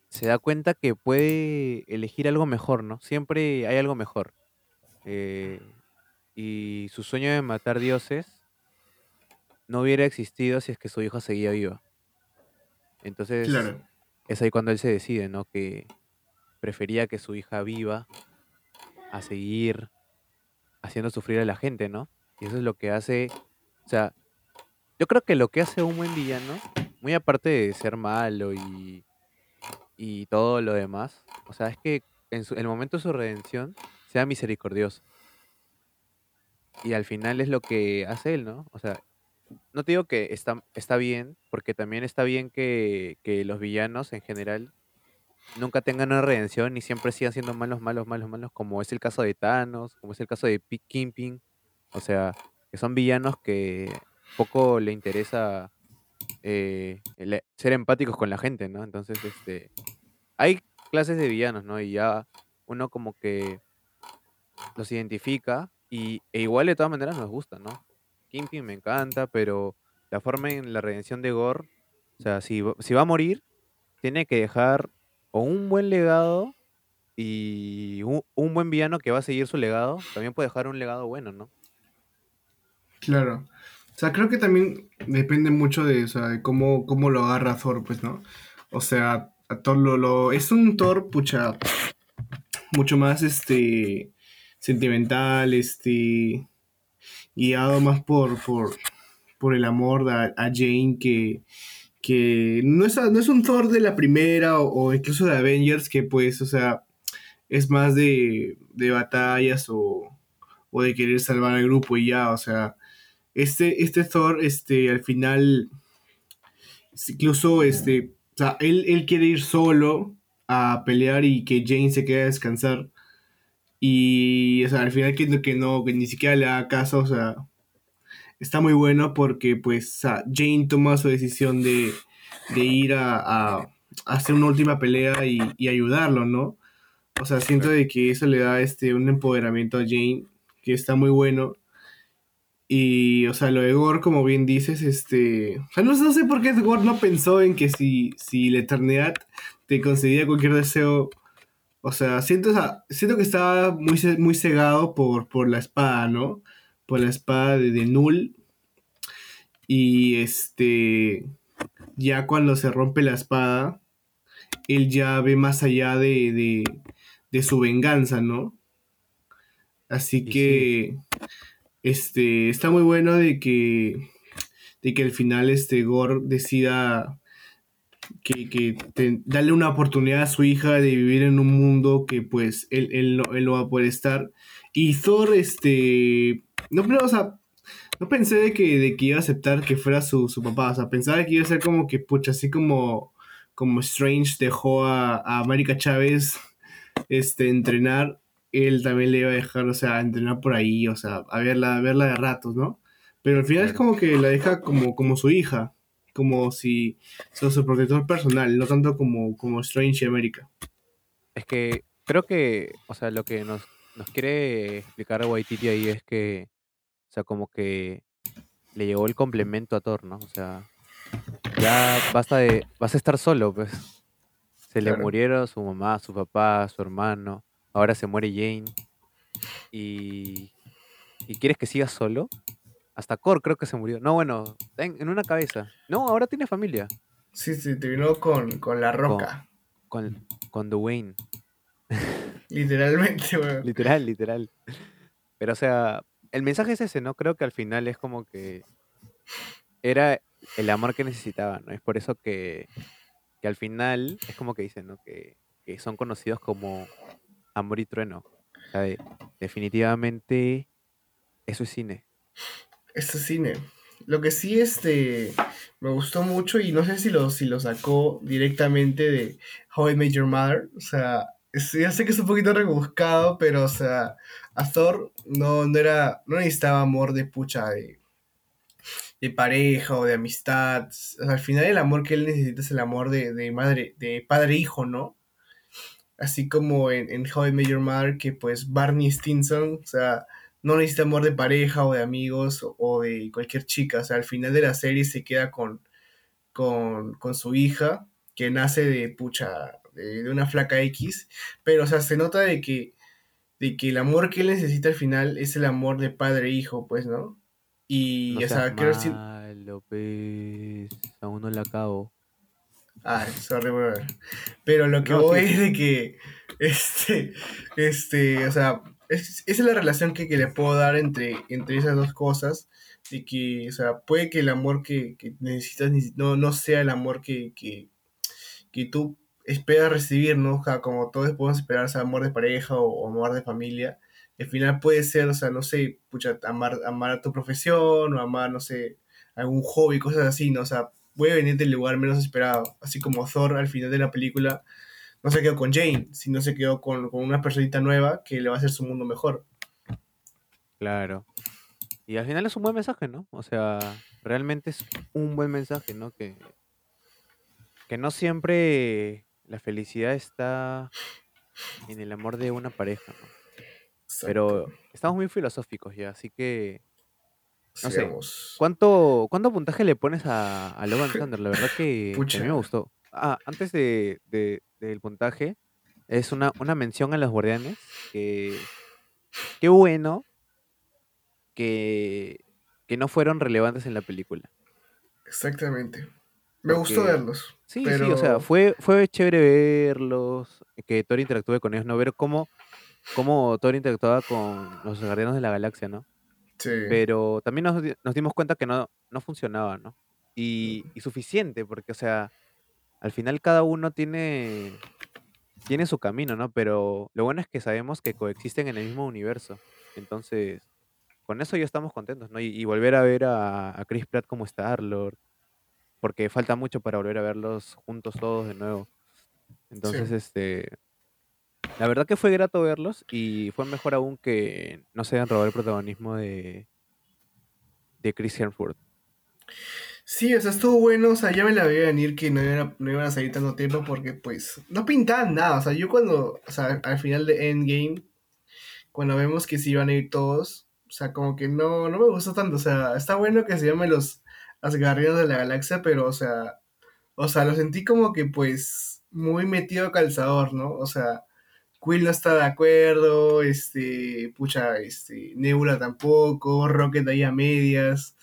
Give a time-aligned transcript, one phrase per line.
[0.10, 3.00] se da cuenta que puede elegir algo mejor, ¿no?
[3.02, 4.34] Siempre hay algo mejor.
[5.06, 5.60] Eh,
[6.36, 8.33] y su sueño de matar dioses
[9.68, 11.82] no hubiera existido si es que su hija seguía viva.
[13.04, 13.82] Entonces, Claro.
[14.28, 15.46] es ahí cuando él se decide, ¿no?
[15.46, 15.88] Que
[16.60, 18.08] prefería que su hija viva
[19.12, 19.90] a seguir
[20.82, 22.10] haciendo sufrir a la gente, ¿no?
[22.40, 23.28] Y eso es lo que hace,
[23.86, 24.14] o sea,
[25.00, 26.60] yo creo que lo que hace un buen villano,
[27.02, 29.06] muy aparte de ser malo y,
[29.98, 33.76] y todo lo demás, o sea, es que en su- el momento de su redención
[34.12, 35.04] sea misericordioso.
[36.84, 38.66] Y al final es lo que hace él, ¿no?
[38.72, 39.00] O sea,
[39.74, 44.14] no te digo que está, está bien, porque también está bien que, que los villanos
[44.14, 44.74] en general
[45.60, 49.00] nunca tengan una redención y siempre sigan siendo malos, malos, malos, malos, como es el
[49.00, 51.42] caso de Thanos, como es el caso de Pi- Kingpin.
[51.94, 52.32] O sea,
[52.72, 53.88] que son villanos que
[54.36, 55.72] poco le interesa
[56.44, 57.02] eh,
[57.58, 58.84] ser empáticos con la gente, ¿no?
[58.84, 59.72] Entonces, este,
[60.38, 60.60] hay
[60.92, 61.80] clases de villanos, ¿no?
[61.80, 62.28] Y ya
[62.66, 63.62] uno como que
[64.76, 67.70] los identifica y e igual de todas maneras nos gusta, ¿no?
[68.34, 69.76] Kingpin me encanta, pero
[70.10, 71.70] la forma en la redención de Gore
[72.20, 73.44] sea, si, va- a morir,
[74.02, 74.90] tiene que dejar
[75.30, 76.56] o un buen legado
[77.16, 80.00] y un, un buen villano que va a seguir su legado.
[80.16, 81.52] También puede dejar un legado bueno, ¿no?
[83.02, 83.46] Claro.
[83.96, 87.58] O sea, creo que también depende mucho de, o sea, de cómo, cómo lo agarra
[87.58, 88.24] Thor, pues, ¿no?
[88.72, 91.56] O sea, a Thor lo, lo- es un Thor, pucha,
[92.72, 94.12] mucho más, este,
[94.58, 96.48] sentimental, este,
[97.36, 98.76] guiado más por, por,
[99.38, 101.42] por el amor a, a Jane que,
[102.02, 105.90] que no es, no es un Thor de la primera o, o incluso de Avengers
[105.90, 106.84] que, pues, o sea,
[107.50, 110.10] es más de, de batallas o,
[110.72, 112.76] o de querer salvar al grupo y ya, o sea,
[113.34, 115.70] este, este Thor, este, al final,
[117.08, 120.16] incluso, este, o sea, él, él quiere ir solo
[120.48, 122.90] a pelear y que Jane se quede a descansar.
[123.86, 127.06] Y, o sea, al final que, que no, que ni siquiera le haga caso, o
[127.06, 127.36] sea,
[128.40, 131.92] está muy bueno porque, pues, Jane toma su decisión de,
[132.56, 133.70] de ir a, a-
[134.06, 136.58] hacer una última pelea y, ayudarlo, ¿no?
[137.22, 140.26] O sea, siento de que eso le da, este, un empoderamiento a Jane
[140.62, 141.54] que está muy bueno.
[142.68, 145.60] Y, o sea, lo de Gore, como bien dices, este...
[145.60, 148.60] O sea, no, no sé por qué Gore no pensó en que si, si la
[148.60, 149.16] eternidad
[149.68, 151.10] te concedía cualquier deseo...
[151.86, 156.08] O sea, siento, o sea, siento que estaba muy, muy cegado por, por la espada,
[156.08, 156.42] ¿no?
[156.86, 158.38] Por la espada de, de Null.
[159.68, 161.26] Y, este...
[161.98, 163.82] Ya cuando se rompe la espada,
[164.70, 166.64] él ya ve más allá de, de,
[167.32, 168.58] de su venganza, ¿no?
[169.90, 170.98] Así que
[171.84, 174.10] este está muy bueno de que
[174.82, 177.20] de que al final este Gore decida
[178.24, 182.22] que, que te- darle una oportunidad a su hija de vivir en un mundo que
[182.22, 184.32] pues él, él, no, él no va a poder estar.
[184.74, 187.36] Y Thor este no pero, o sea,
[188.00, 190.72] no pensé de que, de que iba a aceptar que fuera su, su papá.
[190.72, 193.14] O sea pensaba que iba a ser como que pucha así como
[193.56, 196.38] como Strange dejó a, a América Chávez
[197.10, 198.20] este, entrenar,
[198.52, 201.78] él también le iba a dejar, o sea, entrenar por ahí, o sea, a verla,
[201.78, 202.80] a verla de ratos, ¿no?
[203.22, 205.74] Pero al final es como que la deja como, como su hija,
[206.14, 206.98] como si
[207.32, 210.50] sea su protector personal, no tanto como, como Strange y América.
[211.36, 213.62] Es que creo que, o sea, lo que nos,
[213.96, 216.48] nos quiere explicar Waititi ahí es que,
[217.10, 218.04] o sea, como que
[218.76, 220.18] le llegó el complemento a Thor, ¿no?
[220.18, 220.64] O sea,
[221.60, 223.72] ya basta de, vas a estar solo, pues.
[224.72, 227.44] Se le murieron su mamá, su papá, su hermano,
[227.74, 228.66] ahora se muere Jane.
[229.72, 230.52] Y,
[231.28, 232.28] ¿y quieres que sigas solo?
[232.96, 234.00] Hasta Kor creo que se murió.
[234.00, 235.70] No, bueno, en, en una cabeza.
[235.90, 236.88] No, ahora tiene familia.
[237.32, 239.48] Sí, sí, terminó con, con la roca,
[239.88, 241.16] Con, con Dwayne.
[242.50, 243.66] literalmente, weón.
[243.66, 244.52] Literal, literal.
[245.38, 247.16] Pero o sea, el mensaje es ese, ¿no?
[247.16, 248.64] Creo que al final es como que
[249.82, 250.20] era
[250.58, 251.72] el amor que necesitaba, ¿no?
[251.74, 252.68] Es por eso que,
[253.42, 254.98] que al final es como que dicen, ¿no?
[255.04, 256.88] Que, que son conocidos como
[257.56, 258.24] amor y trueno.
[258.68, 259.00] O sea, de-
[259.40, 260.70] definitivamente
[261.46, 262.06] eso es cine.
[262.94, 263.54] Este cine.
[264.06, 265.34] Lo que sí este,
[265.80, 269.38] me gustó mucho y no sé si lo, si lo sacó directamente de
[269.76, 270.70] How I Met Your Mother.
[270.76, 274.16] O sea, ya sé que es un poquito rebuscado, pero o sea,
[274.56, 278.00] a Thor no, no era, no necesitaba amor de pucha, de,
[279.22, 280.88] de pareja o de amistad.
[280.88, 283.96] O sea, al final el amor que él necesita es el amor de, de madre,
[283.98, 285.18] de padre-hijo, ¿no?
[286.18, 290.26] Así como en, en How I Met Your Mother, que pues Barney Stinson, o sea,
[290.64, 294.00] no necesita amor de pareja o de amigos o, o de cualquier chica.
[294.02, 295.82] O sea, al final de la serie se queda con,
[296.54, 301.30] con, con su hija, que nace de pucha, de, de una flaca X.
[301.64, 302.96] Pero, o sea, se nota de que,
[303.60, 306.52] de que el amor que él necesita al final es el amor de padre e
[306.52, 307.40] hijo, pues, ¿no?
[307.88, 309.14] Y, No o sea, quiero decir.
[309.14, 310.90] malo, pues.
[311.22, 312.14] Aún no la acabo.
[313.04, 314.06] Ah, sorry, brother.
[314.64, 315.54] Pero lo que No, voy sí.
[315.54, 316.18] es de que,
[316.60, 317.34] este,
[317.76, 318.82] este, o sea,
[319.16, 322.70] es- esa es la relación que, que le puedo dar entre, entre esas dos cosas.
[323.12, 326.90] De que, o sea, puede que el amor que, que necesitas no, no sea el
[326.90, 327.90] amor que, que,
[328.72, 330.58] que tú esperas recibir, ¿no?
[330.62, 333.42] O sea, como todos podemos esperar, o sea, amor de pareja o, o amor de
[333.42, 334.00] familia.
[334.40, 338.20] Al final puede ser, o sea, no sé, pucha, amar, amar a tu profesión o
[338.22, 338.98] amar, no sé,
[339.36, 340.62] algún hobby, cosas así, ¿no?
[340.62, 342.78] O sea, puede venir del lugar menos esperado.
[342.82, 344.64] Así como Thor al final de la película
[345.24, 348.50] no se quedó con Jane, sino se quedó con, con una personita nueva que le
[348.50, 349.46] va a hacer su mundo mejor.
[350.80, 351.26] Claro.
[352.06, 353.26] Y al final es un buen mensaje, ¿no?
[353.32, 353.80] O sea,
[354.24, 356.12] realmente es un buen mensaje, ¿no?
[356.12, 356.36] Que,
[357.88, 360.92] que no siempre la felicidad está
[361.88, 363.28] en el amor de una pareja, ¿no?
[364.22, 366.82] Pero estamos muy filosóficos ya, así que
[367.82, 368.08] No sé.
[368.58, 371.40] ¿Cuánto, ¿Cuánto puntaje le pones a, a Love and Thunder?
[371.40, 372.92] La verdad que, que a mí me gustó.
[373.12, 375.56] Ah, antes de, de- del puntaje,
[376.08, 377.78] es una, una mención a los guardianes.
[378.12, 378.58] Que
[379.60, 380.26] qué bueno
[381.54, 382.44] que,
[382.88, 384.50] que no fueron relevantes en la película.
[385.26, 386.08] Exactamente.
[386.62, 387.58] Me gustó verlos.
[387.66, 388.06] Sí, pero...
[388.06, 389.40] sí, o sea, fue, fue chévere
[389.88, 392.48] verlos, que Thor interactúe con ellos, no ver cómo,
[393.16, 396.06] cómo Thor interactuaba con los guardianes de la galaxia, ¿no?
[396.60, 396.70] Sí.
[396.88, 399.98] pero también nos, di- nos dimos cuenta que no, no funcionaba, ¿no?
[400.36, 402.32] Y, y suficiente, porque, o sea,
[403.04, 404.72] al final cada uno tiene,
[405.68, 406.50] tiene su camino, ¿no?
[406.52, 409.60] Pero lo bueno es que sabemos que coexisten en el mismo universo.
[409.98, 410.62] Entonces,
[411.24, 412.40] con eso ya estamos contentos, ¿no?
[412.40, 415.18] Y, y volver a ver a, a Chris Pratt como Star-Lord,
[416.00, 418.88] porque falta mucho para volver a verlos juntos todos de nuevo.
[419.70, 420.70] Entonces, este...
[421.80, 425.48] La verdad que fue grato verlos y fue mejor aún que no se hayan robado
[425.48, 426.68] el protagonismo de,
[428.00, 428.78] de Chris Hemsworth.
[430.06, 432.60] Sí, o sea, estuvo bueno, o sea, ya me la veía venir que no iban,
[432.60, 435.88] a, no iban a salir tanto tiempo porque, pues, no pintaban nada, o sea, yo
[435.88, 438.04] cuando, o sea, al final de Endgame,
[438.92, 442.06] cuando vemos que se iban a ir todos, o sea, como que no, no me
[442.10, 444.24] gustó tanto, o sea, está bueno que se llamen los
[444.62, 446.60] Asgardianos de la Galaxia, pero, o sea,
[447.16, 450.74] o sea, lo sentí como que, pues, muy metido calzador, ¿no?
[450.74, 451.24] O sea,
[451.84, 458.16] Quill no está de acuerdo, este, pucha, este, Nebula tampoco, Rocket ahí a medias,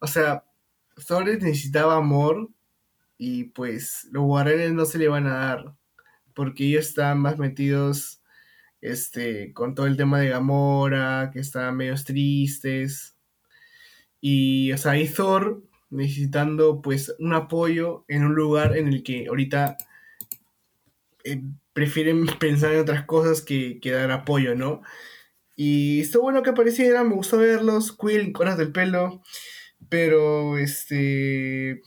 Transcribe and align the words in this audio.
o 0.00 0.06
sea, 0.06 0.44
Thor 1.06 1.24
necesitaba 1.26 1.96
amor 1.96 2.50
y 3.16 3.44
pues 3.44 4.08
los 4.12 4.24
guardianes 4.24 4.72
no 4.72 4.84
se 4.84 4.98
le 4.98 5.08
van 5.08 5.26
a 5.26 5.34
dar 5.34 5.74
porque 6.34 6.66
ellos 6.66 6.88
están 6.88 7.20
más 7.20 7.38
metidos 7.38 8.22
este 8.80 9.52
con 9.52 9.74
todo 9.74 9.86
el 9.86 9.96
tema 9.96 10.20
de 10.20 10.28
Gamora, 10.28 11.30
que 11.32 11.40
están 11.40 11.76
medios 11.76 12.04
tristes 12.04 13.16
y 14.20 14.72
o 14.72 14.78
sea, 14.78 14.98
y 14.98 15.08
Thor 15.08 15.62
necesitando 15.90 16.82
pues 16.82 17.14
un 17.18 17.34
apoyo 17.34 18.04
en 18.08 18.24
un 18.24 18.34
lugar 18.34 18.76
en 18.76 18.88
el 18.88 19.02
que 19.02 19.26
ahorita 19.28 19.76
eh, 21.24 21.42
prefieren 21.72 22.26
pensar 22.38 22.72
en 22.72 22.80
otras 22.80 23.04
cosas 23.04 23.42
que, 23.42 23.80
que 23.80 23.92
dar 23.92 24.10
apoyo, 24.10 24.54
¿no? 24.54 24.82
Y 25.56 26.02
estuvo 26.02 26.24
bueno 26.24 26.42
que 26.42 26.50
aparecieran, 26.50 27.08
me 27.08 27.16
gustó 27.16 27.38
verlos, 27.38 27.96
Quill, 27.96 28.32
coras 28.32 28.58
del 28.58 28.70
pelo, 28.70 29.22
pero 29.88 30.58
este. 30.58 31.82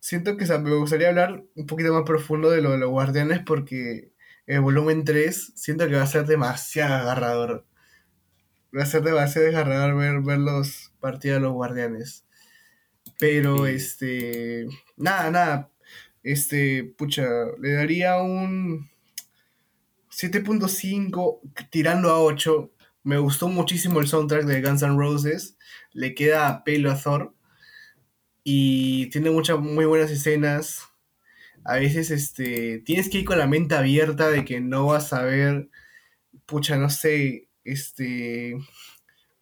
Siento 0.00 0.36
que 0.36 0.44
o 0.44 0.46
sea, 0.46 0.58
me 0.58 0.74
gustaría 0.76 1.08
hablar 1.08 1.44
un 1.54 1.66
poquito 1.66 1.92
más 1.92 2.02
profundo 2.04 2.50
de 2.50 2.62
lo 2.62 2.72
de 2.72 2.78
los 2.78 2.90
guardianes 2.90 3.40
porque 3.44 4.12
el 4.46 4.60
volumen 4.60 5.04
3 5.04 5.52
siento 5.54 5.86
que 5.88 5.96
va 5.96 6.02
a 6.02 6.06
ser 6.06 6.26
demasiado 6.26 6.94
agarrador. 6.94 7.66
Va 8.76 8.82
a 8.82 8.86
ser 8.86 9.02
demasiado 9.02 9.46
desgarrador 9.46 9.96
ver, 9.96 10.20
verlos 10.22 10.92
partir 11.00 11.34
a 11.34 11.40
los 11.40 11.52
guardianes. 11.52 12.24
Pero 13.18 13.66
Sí. 13.66 13.72
este. 13.74 14.66
Nada, 14.96 15.30
nada. 15.30 15.72
Este, 16.22 16.84
pucha, 16.96 17.24
le 17.60 17.72
daría 17.72 18.18
un 18.20 18.90
7.5 20.10 21.40
tirando 21.70 22.10
a 22.10 22.20
8. 22.20 22.72
Me 23.08 23.16
gustó 23.16 23.48
muchísimo 23.48 24.00
el 24.00 24.06
soundtrack 24.06 24.44
de 24.44 24.60
Guns 24.60 24.82
N' 24.82 24.98
Roses. 24.98 25.56
Le 25.94 26.14
queda 26.14 26.46
a 26.46 26.62
pelo 26.62 26.90
a 26.90 27.02
Thor. 27.02 27.34
Y 28.44 29.06
tiene 29.06 29.30
muchas 29.30 29.58
muy 29.58 29.86
buenas 29.86 30.10
escenas. 30.10 30.82
A 31.64 31.76
veces 31.76 32.10
este, 32.10 32.80
tienes 32.80 33.08
que 33.08 33.20
ir 33.20 33.24
con 33.24 33.38
la 33.38 33.46
mente 33.46 33.74
abierta 33.74 34.28
de 34.28 34.44
que 34.44 34.60
no 34.60 34.84
vas 34.86 35.14
a 35.14 35.22
ver, 35.22 35.70
pucha, 36.46 36.76
no 36.76 36.90
sé, 36.90 37.48
este, 37.64 38.56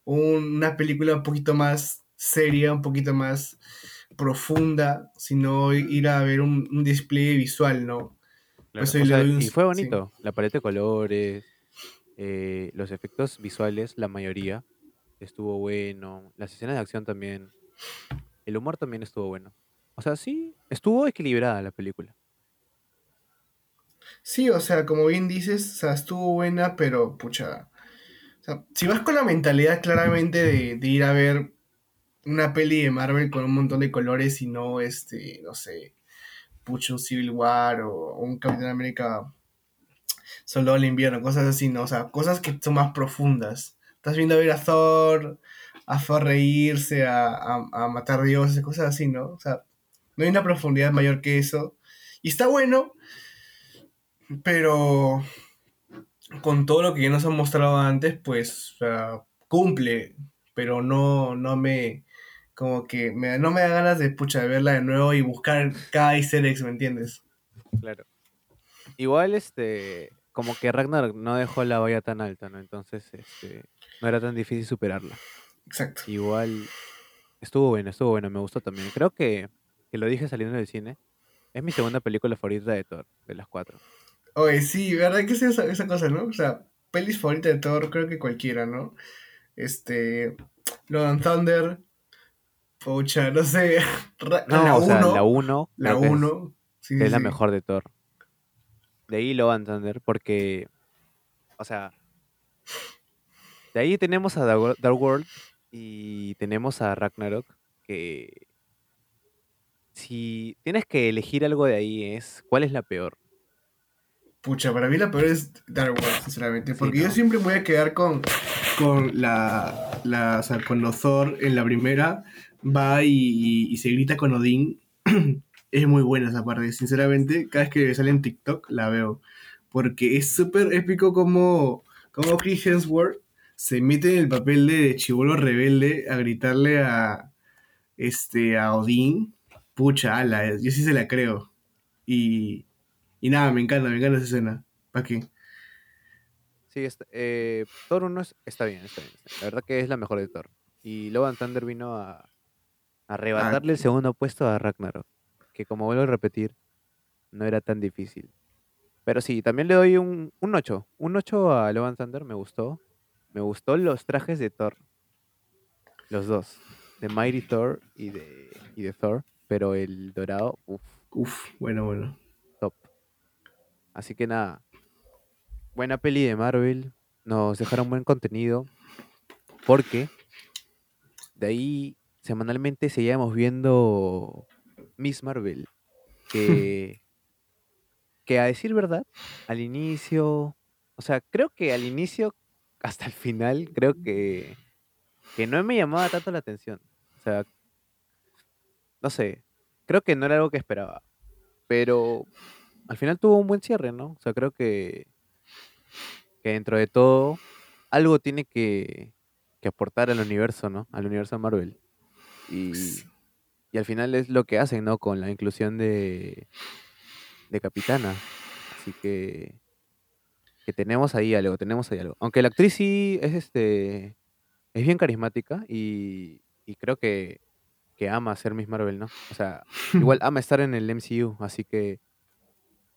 un- 0.05 0.57
una 0.57 0.77
película 0.77 1.17
un 1.17 1.25
poquito 1.25 1.53
más 1.53 2.05
seria, 2.15 2.73
un 2.73 2.83
poquito 2.83 3.15
más 3.15 3.59
profunda, 4.17 5.11
sino 5.17 5.75
ir 5.75 6.07
a 6.09 6.23
ver 6.23 6.41
un, 6.41 6.69
un 6.71 6.85
display 6.85 7.37
visual, 7.37 7.85
¿no? 7.85 8.17
Claro, 8.73 8.85
o 8.85 8.87
sea, 8.87 9.03
un 9.23 9.43
y 9.43 9.49
fue 9.49 9.65
sí. 9.65 9.67
bonito. 9.67 10.13
La 10.23 10.31
paleta 10.33 10.59
de 10.59 10.63
colores, 10.63 11.45
eh, 12.17 12.71
los 12.75 12.91
efectos 12.91 13.39
visuales, 13.39 13.99
la 13.99 14.09
mayoría, 14.09 14.65
estuvo 15.21 15.59
bueno. 15.59 16.33
Las 16.37 16.53
escenas 16.53 16.77
de 16.77 16.81
acción 16.81 17.05
también. 17.05 17.53
El 18.45 18.57
humor 18.57 18.77
también 18.77 19.03
estuvo 19.03 19.29
bueno. 19.29 19.53
O 19.95 20.03
sea, 20.03 20.17
sí, 20.17 20.55
estuvo 20.71 21.07
equilibrada 21.07 21.63
la 21.63 21.71
película. 21.71 22.15
Sí, 24.23 24.51
o 24.51 24.61
sea, 24.61 24.87
como 24.87 25.07
bien 25.07 25.29
dices, 25.29 25.71
o 25.73 25.75
sea, 25.75 25.93
estuvo 25.95 26.35
buena, 26.35 26.77
pero 26.77 27.17
pucha. 27.19 27.69
O 28.41 28.45
sea, 28.45 28.65
si 28.75 28.87
vas 28.87 29.01
con 29.01 29.15
la 29.15 29.25
mentalidad 29.25 29.83
claramente 29.83 30.43
de, 30.43 30.87
ir 30.87 31.05
a 31.05 31.13
ver 31.13 31.53
una 32.25 32.53
peli 32.53 32.83
de 32.83 32.91
Marvel 32.91 33.31
con 33.31 33.45
un 33.45 33.55
montón 33.55 33.81
de 33.81 33.91
colores 33.91 34.43
y 34.43 34.47
no, 34.47 34.81
este, 34.81 35.41
no 35.45 35.55
sé, 35.55 35.95
pucha, 36.65 36.93
un 36.93 36.99
Civil 36.99 37.31
War 37.31 37.83
o 37.83 38.17
un 38.17 38.39
Capitán 38.39 38.69
América 38.69 39.33
Soldado 40.45 40.75
del 40.75 40.85
Invierno, 40.87 41.23
cosas 41.23 41.45
así, 41.47 41.69
¿no? 41.69 41.83
O 41.83 41.87
sea, 41.87 42.05
cosas 42.11 42.41
que 42.41 42.59
son 42.63 42.75
más 42.75 42.93
profundas. 42.93 43.79
Estás 43.97 44.17
viendo 44.17 44.35
a 44.35 44.39
ver 44.39 44.51
a 44.53 44.63
Thor, 44.63 45.39
a 45.87 45.99
Thor 45.99 46.25
reírse, 46.25 47.07
a, 47.07 47.29
a, 47.29 47.69
a 47.73 47.89
matar 47.89 48.23
dioses, 48.23 48.63
cosas 48.63 48.87
así, 48.87 49.09
¿no? 49.09 49.31
O 49.31 49.41
sea, 49.41 49.65
no 50.17 50.25
hay 50.25 50.31
una 50.31 50.43
profundidad 50.43 50.93
mayor 50.93 51.21
que 51.21 51.39
eso. 51.39 51.77
Y 52.23 52.29
está 52.29 52.47
bueno, 52.47 52.93
pero 54.43 55.23
con 56.43 56.67
todo 56.67 56.83
lo 56.83 56.95
que 56.95 57.03
ya 57.03 57.11
nos 57.11 57.25
han 57.25 57.37
mostrado 57.37 57.77
antes, 57.77 58.19
pues 58.23 58.77
cumple, 59.49 60.17
pero 60.55 60.83
no, 60.83 61.37
no 61.37 61.57
me, 61.57 62.05
como 62.55 62.87
que 62.87 63.13
me, 63.13 63.39
no 63.39 63.51
me 63.51 63.61
da 63.61 63.69
ganas 63.69 63.99
de, 63.99 64.11
pucha, 64.11 64.43
de 64.43 64.49
verla 64.49 64.73
de 64.73 64.83
nuevo 64.83 65.13
y 65.15 65.21
buscar 65.21 65.73
cada 65.93 66.17
easter 66.17 66.43
¿me 66.43 66.71
entiendes? 66.71 67.23
Claro. 67.81 68.07
Igual, 68.97 69.35
este, 69.35 70.11
como 70.37 70.55
que 70.55 70.71
Ragnar 70.71 71.15
no 71.15 71.35
dejó 71.35 71.65
la 71.65 71.79
valla 71.79 72.03
tan 72.03 72.21
alta, 72.21 72.51
¿no? 72.51 72.59
Entonces, 72.61 73.09
este, 73.15 73.65
no 74.03 74.09
era 74.09 74.21
tan 74.21 74.35
difícil 74.35 74.67
superarla. 74.67 75.17
Exacto. 75.67 76.03
Igual, 76.07 76.67
estuvo 77.41 77.71
bueno, 77.71 77.89
estuvo 77.89 78.11
bueno, 78.11 78.29
me 78.29 78.39
gustó 78.39 78.61
también. 78.61 78.91
Creo 78.93 79.11
que, 79.11 79.49
que 79.91 79.97
lo 79.97 80.05
dije 80.07 80.29
saliendo 80.29 80.55
del 80.59 80.67
cine. 80.67 80.99
Es 81.55 81.63
mi 81.63 81.73
segunda 81.73 82.01
película 82.01 82.37
favorita 82.37 82.73
de 82.73 82.85
Thor, 82.85 83.07
de 83.27 83.35
las 83.35 83.49
cuatro. 83.49 83.79
Oye, 84.35 84.61
sí, 84.61 84.95
¿verdad 84.95 85.21
que 85.25 85.33
es 85.33 85.41
esa, 85.41 85.65
esa 85.65 85.87
cosa, 85.87 86.11
no? 86.11 86.25
O 86.25 86.33
sea, 86.35 86.67
pelis 86.91 87.19
favorita 87.19 87.49
de 87.49 87.57
Thor, 87.57 87.89
creo 87.89 88.07
que 88.07 88.19
cualquiera, 88.19 88.67
¿no? 88.67 88.95
Este, 89.57 90.37
and 90.91 91.23
Thunder, 91.23 91.79
pucha, 92.79 93.31
no 93.31 93.43
sé, 93.43 93.79
ra- 94.19 94.45
No, 94.49 94.65
la 94.65 94.77
o 94.77 94.83
sea, 94.83 94.99
1, 94.99 95.15
la 95.15 95.23
1 95.23 95.71
la 95.79 95.97
1, 95.97 96.55
sí, 96.81 96.95
es, 96.97 97.01
sí, 97.05 97.09
la 97.09 97.21
mejor 97.21 97.51
de 97.53 97.63
Thor. 97.63 97.85
De 99.09 99.17
ahí 99.19 99.35
Love 99.35 99.53
and 99.53 99.67
Thunder, 99.67 100.01
porque, 100.01 100.67
o 101.59 101.65
sea, 101.65 101.93
de 103.75 103.81
ahí 103.81 103.99
tenemos 103.99 104.37
a 104.37 104.45
Dark 104.45 105.01
World 105.01 105.27
y 105.71 106.35
tenemos 106.37 106.83
a 106.83 106.95
Ragnarok, 106.95 107.47
que 107.83 108.47
si 109.93 110.57
tienes 110.63 110.85
que 110.87 111.09
elegir 111.09 111.45
algo 111.45 111.67
de 111.67 111.75
ahí 111.77 112.05
es, 112.05 112.45
¿cuál 112.49 112.65
es 112.65 112.73
la 112.73 112.83
peor? 112.83 113.17
Pucha, 114.41 114.73
para 114.73 114.89
mí 114.89 114.97
la 114.97 115.11
peor 115.11 115.25
es 115.25 115.53
Dark 115.67 115.93
World, 115.95 116.23
sinceramente. 116.25 116.73
Sí, 116.73 116.79
Porque 116.79 116.99
¿no? 116.99 117.05
yo 117.05 117.11
siempre 117.11 117.39
voy 117.39 117.55
a 117.55 117.65
quedar 117.65 117.95
con, 117.95 118.23
con 118.79 119.21
la, 119.21 120.01
la. 120.05 120.39
O 120.39 120.43
sea, 120.43 120.61
cuando 120.67 120.93
Thor 120.93 121.37
en 121.41 121.57
la 121.57 121.65
primera 121.65 122.23
va 122.65 123.03
y, 123.03 123.09
y- 123.11 123.73
y 123.73 123.77
se 123.79 123.91
grita 123.91 124.17
con 124.17 124.33
Odín. 124.35 124.81
es 125.81 125.87
muy 125.87 126.03
buena 126.03 126.29
esa 126.31 126.45
parte. 126.45 126.73
Sinceramente, 126.73 127.49
cada 127.49 127.65
vez 127.65 127.73
que 127.73 127.95
sale 127.95 128.11
en 128.11 128.23
TikTok 128.23 128.71
la 128.71 128.89
veo. 128.89 129.21
Porque 129.71 130.17
es 130.17 130.31
súper 130.31 130.73
épico 130.73 131.13
como, 131.13 131.85
como 132.13 132.37
Chris 132.37 132.67
Hemsworth 132.67 133.21
se 133.57 133.81
mete 133.81 134.13
en 134.15 134.19
el 134.21 134.29
papel 134.29 134.67
de 134.67 134.97
chivolo 134.97 135.37
rebelde 135.37 136.07
a 136.11 136.17
gritarle 136.17 136.81
a, 136.83 137.33
este, 137.97 138.59
a 138.59 138.75
Odín, 138.75 139.35
pucha, 139.75 140.19
ala, 140.19 140.51
yo 140.61 140.71
sí 140.71 140.83
se 140.85 140.93
la 140.93 141.09
creo. 141.09 141.53
Y, 142.07 142.67
y 143.21 143.31
nada, 143.31 143.53
me 143.53 143.61
encanta, 143.61 143.89
me 143.89 143.97
encanta 143.97 144.19
esa 144.19 144.27
escena. 144.27 144.65
¿Para 144.93 145.05
qué? 145.05 145.29
Sí, 146.69 146.85
está- 146.85 147.07
eh, 147.11 147.65
Thor 147.89 148.05
1 148.05 148.21
es- 148.21 148.37
está 148.45 148.65
bien, 148.67 148.85
está 148.85 149.01
bien. 149.01 149.13
La 149.41 149.47
verdad 149.47 149.63
que 149.67 149.81
es 149.81 149.89
la 149.89 149.97
mejor 149.97 150.19
de 150.21 150.29
Thor. 150.29 150.51
Y 150.83 151.11
Love 151.11 151.27
and 151.29 151.39
Thunder 151.39 151.65
vino 151.65 151.97
a, 151.97 152.13
a 152.13 152.29
arrebatarle 153.09 153.73
el 153.73 153.79
segundo 153.79 154.15
puesto 154.15 154.47
a 154.47 154.59
Ragnarok. 154.59 155.07
Que 155.57 155.65
como 155.65 155.87
vuelvo 155.87 156.03
a 156.03 156.07
repetir, 156.07 156.55
no 157.31 157.47
era 157.47 157.63
tan 157.63 157.81
difícil. 157.81 158.31
Pero 159.05 159.23
sí, 159.23 159.41
también 159.41 159.69
le 159.69 159.73
doy 159.75 159.97
un, 159.97 160.35
un 160.39 160.55
8. 160.55 160.87
Un 160.99 161.17
8 161.17 161.51
a 161.51 161.73
Love 161.73 161.87
and 161.87 161.97
Thunder, 161.97 162.25
me 162.27 162.35
gustó. 162.35 162.79
Me 163.33 163.41
gustó 163.41 163.79
los 163.79 164.05
trajes 164.05 164.39
de 164.39 164.51
Thor. 164.51 164.77
Los 166.11 166.27
dos. 166.27 166.61
De 167.01 167.09
Mighty 167.09 167.41
Thor 167.41 167.81
y 167.95 168.11
de, 168.11 168.51
y 168.77 168.83
de 168.83 168.93
Thor. 168.93 169.25
Pero 169.47 169.75
el 169.75 170.13
dorado, 170.13 170.59
uff, 170.67 170.83
Uf, 171.11 171.47
bueno, 171.59 171.87
bueno. 171.87 172.19
top. 172.61 172.75
Así 173.95 174.15
que 174.15 174.27
nada. 174.27 174.61
Buena 175.75 175.97
peli 175.97 176.23
de 176.25 176.37
Marvel. 176.37 176.93
Nos 177.25 177.57
dejaron 177.57 177.89
buen 177.89 178.05
contenido. 178.05 178.67
Porque 179.67 180.11
de 181.35 181.47
ahí 181.47 181.97
semanalmente 182.21 182.91
seguíamos 182.91 183.33
viendo 183.35 184.47
Miss 184.97 185.23
Marvel. 185.23 185.67
Que, 186.29 187.03
que 188.25 188.41
a 188.41 188.47
decir 188.47 188.75
verdad, 188.75 189.07
al 189.47 189.61
inicio. 189.61 190.57
O 190.97 191.03
sea, 191.03 191.21
creo 191.21 191.51
que 191.51 191.73
al 191.73 191.85
inicio 191.85 192.35
hasta 192.83 193.07
el 193.07 193.13
final, 193.13 193.71
creo 193.73 193.95
que, 193.95 194.57
que 195.37 195.47
no 195.47 195.63
me 195.63 195.77
llamaba 195.77 196.09
tanto 196.09 196.33
la 196.33 196.39
atención. 196.39 196.81
O 197.17 197.21
sea, 197.21 197.45
no 199.01 199.09
sé. 199.09 199.45
Creo 199.87 200.03
que 200.03 200.17
no 200.17 200.27
era 200.27 200.35
algo 200.35 200.51
que 200.51 200.57
esperaba. 200.57 201.01
Pero 201.69 202.27
al 202.89 202.97
final 202.97 203.19
tuvo 203.19 203.37
un 203.37 203.47
buen 203.47 203.63
cierre, 203.63 203.93
¿no? 203.93 204.13
O 204.13 204.19
sea, 204.21 204.33
creo 204.35 204.51
que, 204.51 205.07
que 206.43 206.51
dentro 206.51 206.77
de 206.77 206.89
todo, 206.89 207.39
algo 207.91 208.19
tiene 208.19 208.45
que, 208.45 209.13
que 209.61 209.69
aportar 209.69 210.11
al 210.11 210.21
universo, 210.21 210.71
¿no? 210.71 210.89
Al 210.93 211.07
universo 211.07 211.39
Marvel. 211.39 211.79
Y, 212.49 212.73
y 213.77 213.79
al 213.79 213.85
final 213.85 214.15
es 214.15 214.31
lo 214.31 214.45
que 214.45 214.59
hacen, 214.59 214.85
¿no? 214.85 214.97
Con 214.97 215.21
la 215.21 215.31
inclusión 215.31 215.77
de, 215.77 216.49
de 217.51 217.61
Capitana. 217.61 218.15
Así 218.81 218.95
que, 219.03 219.55
que 220.65 220.73
tenemos 220.73 221.15
ahí 221.15 221.35
algo, 221.35 221.59
tenemos 221.59 221.93
ahí 221.93 221.99
algo. 221.99 222.17
Aunque 222.19 222.41
la 222.41 222.49
actriz 222.49 222.73
sí 222.73 223.19
es 223.21 223.35
este 223.35 224.17
es 224.73 224.83
bien 224.83 224.97
carismática 224.97 225.63
y, 225.69 226.41
y 226.65 226.77
creo 226.77 226.97
que, 226.97 227.43
que 227.97 228.09
ama 228.09 228.35
ser 228.37 228.55
Miss 228.55 228.67
Marvel, 228.67 228.99
¿no? 228.99 229.09
O 229.31 229.35
sea, 229.35 229.65
igual 229.93 230.21
ama 230.23 230.41
estar 230.41 230.63
en 230.63 230.75
el 230.75 230.89
MCU, 230.89 231.37
así 231.41 231.63
que 231.63 232.01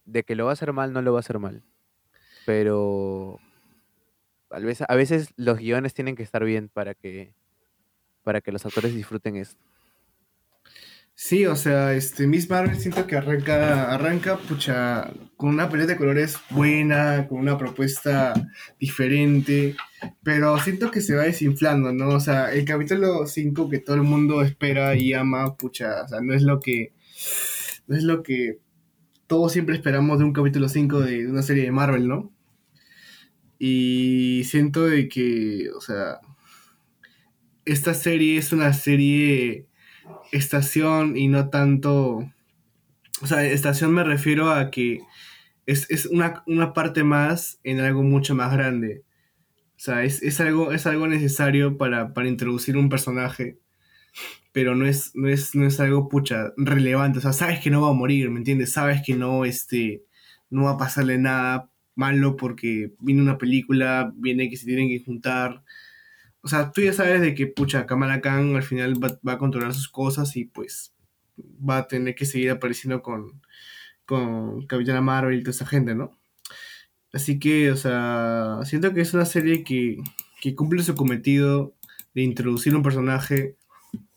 de 0.06 0.24
que 0.24 0.36
lo 0.36 0.46
va 0.46 0.52
a 0.52 0.54
hacer 0.54 0.72
mal, 0.72 0.94
no 0.94 1.02
lo 1.02 1.12
va 1.12 1.20
a 1.20 1.28
hacer 1.28 1.39
mal. 1.39 1.62
Pero 2.46 3.38
a 4.50 4.60
veces, 4.60 4.88
a 4.89 4.96
veces 4.96 5.34
los 5.36 5.58
guiones 5.58 5.94
tienen 5.94 6.15
que 6.15 6.24
estar 6.24 6.46
bien 6.46 6.70
para 6.70 6.94
que, 6.94 7.34
para 8.24 8.39
que 8.39 8.54
los 8.54 8.65
actores 8.65 8.96
disfruten 8.96 9.36
esto. 9.36 9.62
Sí, 11.21 11.45
o 11.45 11.55
sea, 11.58 11.93
este 11.93 12.27
Miss 12.27 12.49
Marvel 12.49 12.79
siento 12.79 13.05
que 13.05 13.17
arranca, 13.17 13.93
arranca, 13.93 14.38
pucha, 14.38 15.12
con 15.36 15.49
una 15.49 15.69
paleta 15.69 15.91
de 15.91 15.97
colores 15.97 16.38
buena, 16.49 17.27
con 17.27 17.39
una 17.39 17.58
propuesta 17.58 18.34
diferente, 18.79 19.75
pero 20.23 20.58
siento 20.60 20.89
que 20.91 21.01
se 21.01 21.15
va 21.15 21.23
desinflando, 21.23 21.91
¿no? 21.91 22.08
O 22.15 22.21
sea, 22.21 22.53
el 22.53 22.63
capítulo 22.63 23.27
5 23.27 23.69
que 23.69 23.79
todo 23.79 23.97
el 23.97 24.03
mundo 24.03 24.41
espera 24.43 24.95
y 24.95 25.12
ama, 25.13 25.58
pucha, 25.58 26.03
o 26.05 26.08
sea, 26.08 26.21
no 26.21 26.34
es 26.34 26.41
lo 26.43 26.62
que, 26.62 26.93
no 27.88 27.97
es 27.97 28.03
lo 28.03 28.23
que 28.23 28.60
todos 29.27 29.51
siempre 29.51 29.75
esperamos 29.75 30.19
de 30.19 30.25
un 30.25 30.34
capítulo 30.34 30.69
5 30.69 31.01
de, 31.01 31.27
una 31.27 31.41
serie 31.43 31.63
de 31.65 31.71
Marvel, 31.71 32.08
¿no? 32.08 32.32
Y 33.60 34.43
siento 34.45 34.86
que, 35.12 35.69
o 35.75 35.82
sea, 35.82 36.21
esta 37.65 37.93
serie 37.93 38.38
es 38.38 38.53
una 38.53 38.71
serie 38.71 39.68
estación 40.32 41.17
y 41.17 41.28
no 41.28 41.50
tanto. 41.50 42.30
O 43.22 43.28
sea, 43.28 43.43
estación 43.43 43.93
me 43.93 44.04
refiero 44.04 44.52
a 44.52 44.72
que 44.72 45.02
es, 45.65 45.89
es 45.89 46.06
una, 46.06 46.43
una 46.48 46.74
parte 46.74 47.04
más 47.04 47.60
en 47.63 47.80
algo 47.80 48.04
mucho 48.04 48.36
más 48.36 48.52
grande. 48.54 49.04
O 49.80 49.82
sea, 49.82 50.04
es, 50.04 50.22
es 50.24 50.39
algo, 50.41 50.72
es 50.72 50.86
algo 50.88 51.08
necesario 51.08 51.78
para, 51.78 52.13
para 52.13 52.28
introducir 52.28 52.76
un 52.76 52.89
personaje, 52.89 53.60
pero 54.52 54.76
no 54.76 54.86
es, 54.86 55.12
no, 55.15 55.30
es, 55.30 55.56
no 55.56 55.65
es 55.65 55.80
algo 55.80 56.10
pucha 56.10 56.54
relevante. 56.58 57.19
O 57.19 57.22
sea, 57.22 57.34
sabes 57.34 57.60
que 57.60 57.69
no 57.69 57.82
va 57.82 57.89
a 57.89 57.93
morir, 57.93 58.30
¿me 58.30 58.39
entiendes? 58.39 58.74
Sabes 58.74 59.02
que 59.06 59.15
no, 59.15 59.45
este, 59.45 60.04
no 60.50 60.63
va 60.63 60.72
a 60.72 60.78
pasarle 60.78 61.17
nada 61.17 61.72
malo 61.95 62.36
porque 62.36 62.93
viene 63.00 63.22
una 63.22 63.38
película, 63.38 64.12
viene 64.15 64.50
que 64.50 64.58
se 64.58 64.65
tienen 64.65 64.89
que 64.89 65.04
juntar. 65.04 65.63
O 66.41 66.47
sea, 66.47 66.71
tú 66.71 66.82
ya 66.82 66.93
sabes 66.93 67.21
de 67.21 67.36
que, 67.36 67.47
pucha, 67.47 67.86
Kamala 67.86 68.21
Khan 68.21 68.56
al 68.56 68.63
final 68.63 68.95
va, 69.04 69.34
a 69.34 69.38
controlar 69.38 69.73
sus 69.73 69.89
cosas 69.89 70.36
y 70.38 70.45
pues 70.45 70.93
va 71.38 71.78
a 71.80 71.88
tener 71.88 72.15
que 72.15 72.25
seguir 72.25 72.52
apareciendo 72.52 73.02
con, 73.02 73.41
con 74.06 74.65
Capitana 74.67 75.02
Marvel 75.02 75.39
y 75.39 75.43
toda 75.43 75.52
esa 75.52 75.65
gente, 75.65 75.95
¿no? 75.95 76.17
Así 77.12 77.39
que, 77.39 77.71
o 77.71 77.75
sea, 77.75 78.60
siento 78.63 78.93
que 78.93 79.02
es 79.02 79.13
una 79.13 79.25
serie 79.25 79.63
que, 79.63 79.97
que 80.41 80.56
cumple 80.56 80.84
su 80.84 80.95
cometido 80.95 81.73
de 82.13 82.21
introducir 82.21 82.75
un 82.75 82.84
personaje. 82.84 83.56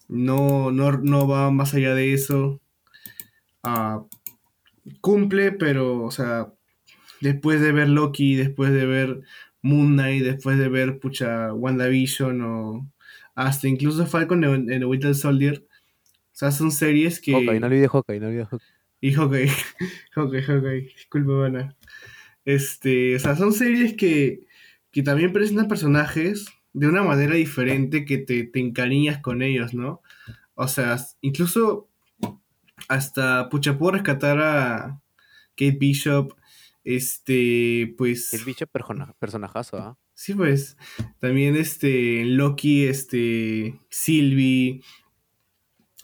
No, 0.08 0.70
no, 0.70 0.92
no 0.92 1.26
va 1.26 1.50
más 1.50 1.74
allá 1.74 1.94
de 1.94 2.12
eso. 2.14 2.60
Ah, 3.62 4.04
cumple, 5.00 5.52
pero, 5.52 6.02
o 6.04 6.10
sea, 6.10 6.52
después 7.20 7.60
de 7.60 7.72
ver 7.72 7.88
Loki, 7.88 8.34
después 8.34 8.72
de 8.72 8.86
ver 8.86 9.22
Moon 9.62 9.92
Knight, 9.94 10.24
después 10.24 10.58
de 10.58 10.68
ver, 10.68 10.98
pucha, 10.98 11.54
WandaVision 11.54 12.42
o 12.42 12.92
hasta 13.34 13.68
incluso 13.68 14.06
Falcon 14.06 14.44
en 14.44 14.70
en 14.70 14.80
The 14.80 14.84
Winter 14.84 15.14
Soldier. 15.14 15.64
O 16.32 16.34
sea, 16.34 16.50
son 16.50 16.72
series 16.72 17.20
que... 17.20 17.32
Hawkeye, 17.32 17.60
no 17.60 17.66
olvides 17.66 17.90
Hawkeye, 17.90 18.20
no 18.20 18.26
olvides 18.28 18.48
Hawkeye. 18.48 18.68
Y 19.00 19.12
Hawkeye, 19.12 19.50
Hawkeye, 20.14 20.42
Hawkeye, 20.42 20.80
disculpe, 20.94 21.32
Mana. 21.32 21.76
Este, 22.44 23.16
o 23.16 23.18
sea, 23.18 23.36
son 23.36 23.52
series 23.52 23.94
que, 23.94 24.46
que 24.90 25.02
también 25.02 25.32
presentan 25.32 25.68
personajes 25.68 26.46
de 26.72 26.88
una 26.88 27.02
manera 27.02 27.34
diferente 27.34 28.04
que 28.04 28.18
te, 28.18 28.44
te 28.44 28.60
encariñas 28.60 29.18
con 29.18 29.42
ellos, 29.42 29.74
¿no? 29.74 30.00
O 30.54 30.68
sea, 30.68 30.96
incluso 31.20 31.88
hasta, 32.88 33.48
pucha, 33.48 33.78
puedo 33.78 33.92
rescatar 33.92 34.38
a 34.40 35.00
Kate 35.56 35.76
Bishop, 35.78 36.34
este, 36.84 37.94
pues... 37.96 38.32
El 38.34 38.44
bicho 38.44 38.66
persona- 38.66 39.14
personajazo, 39.18 39.76
¿ah? 39.78 39.98
Sí, 40.14 40.34
pues. 40.34 40.76
También 41.20 41.56
este 41.56 42.24
Loki, 42.24 42.84
este 42.84 43.78
Sylvie. 43.90 44.82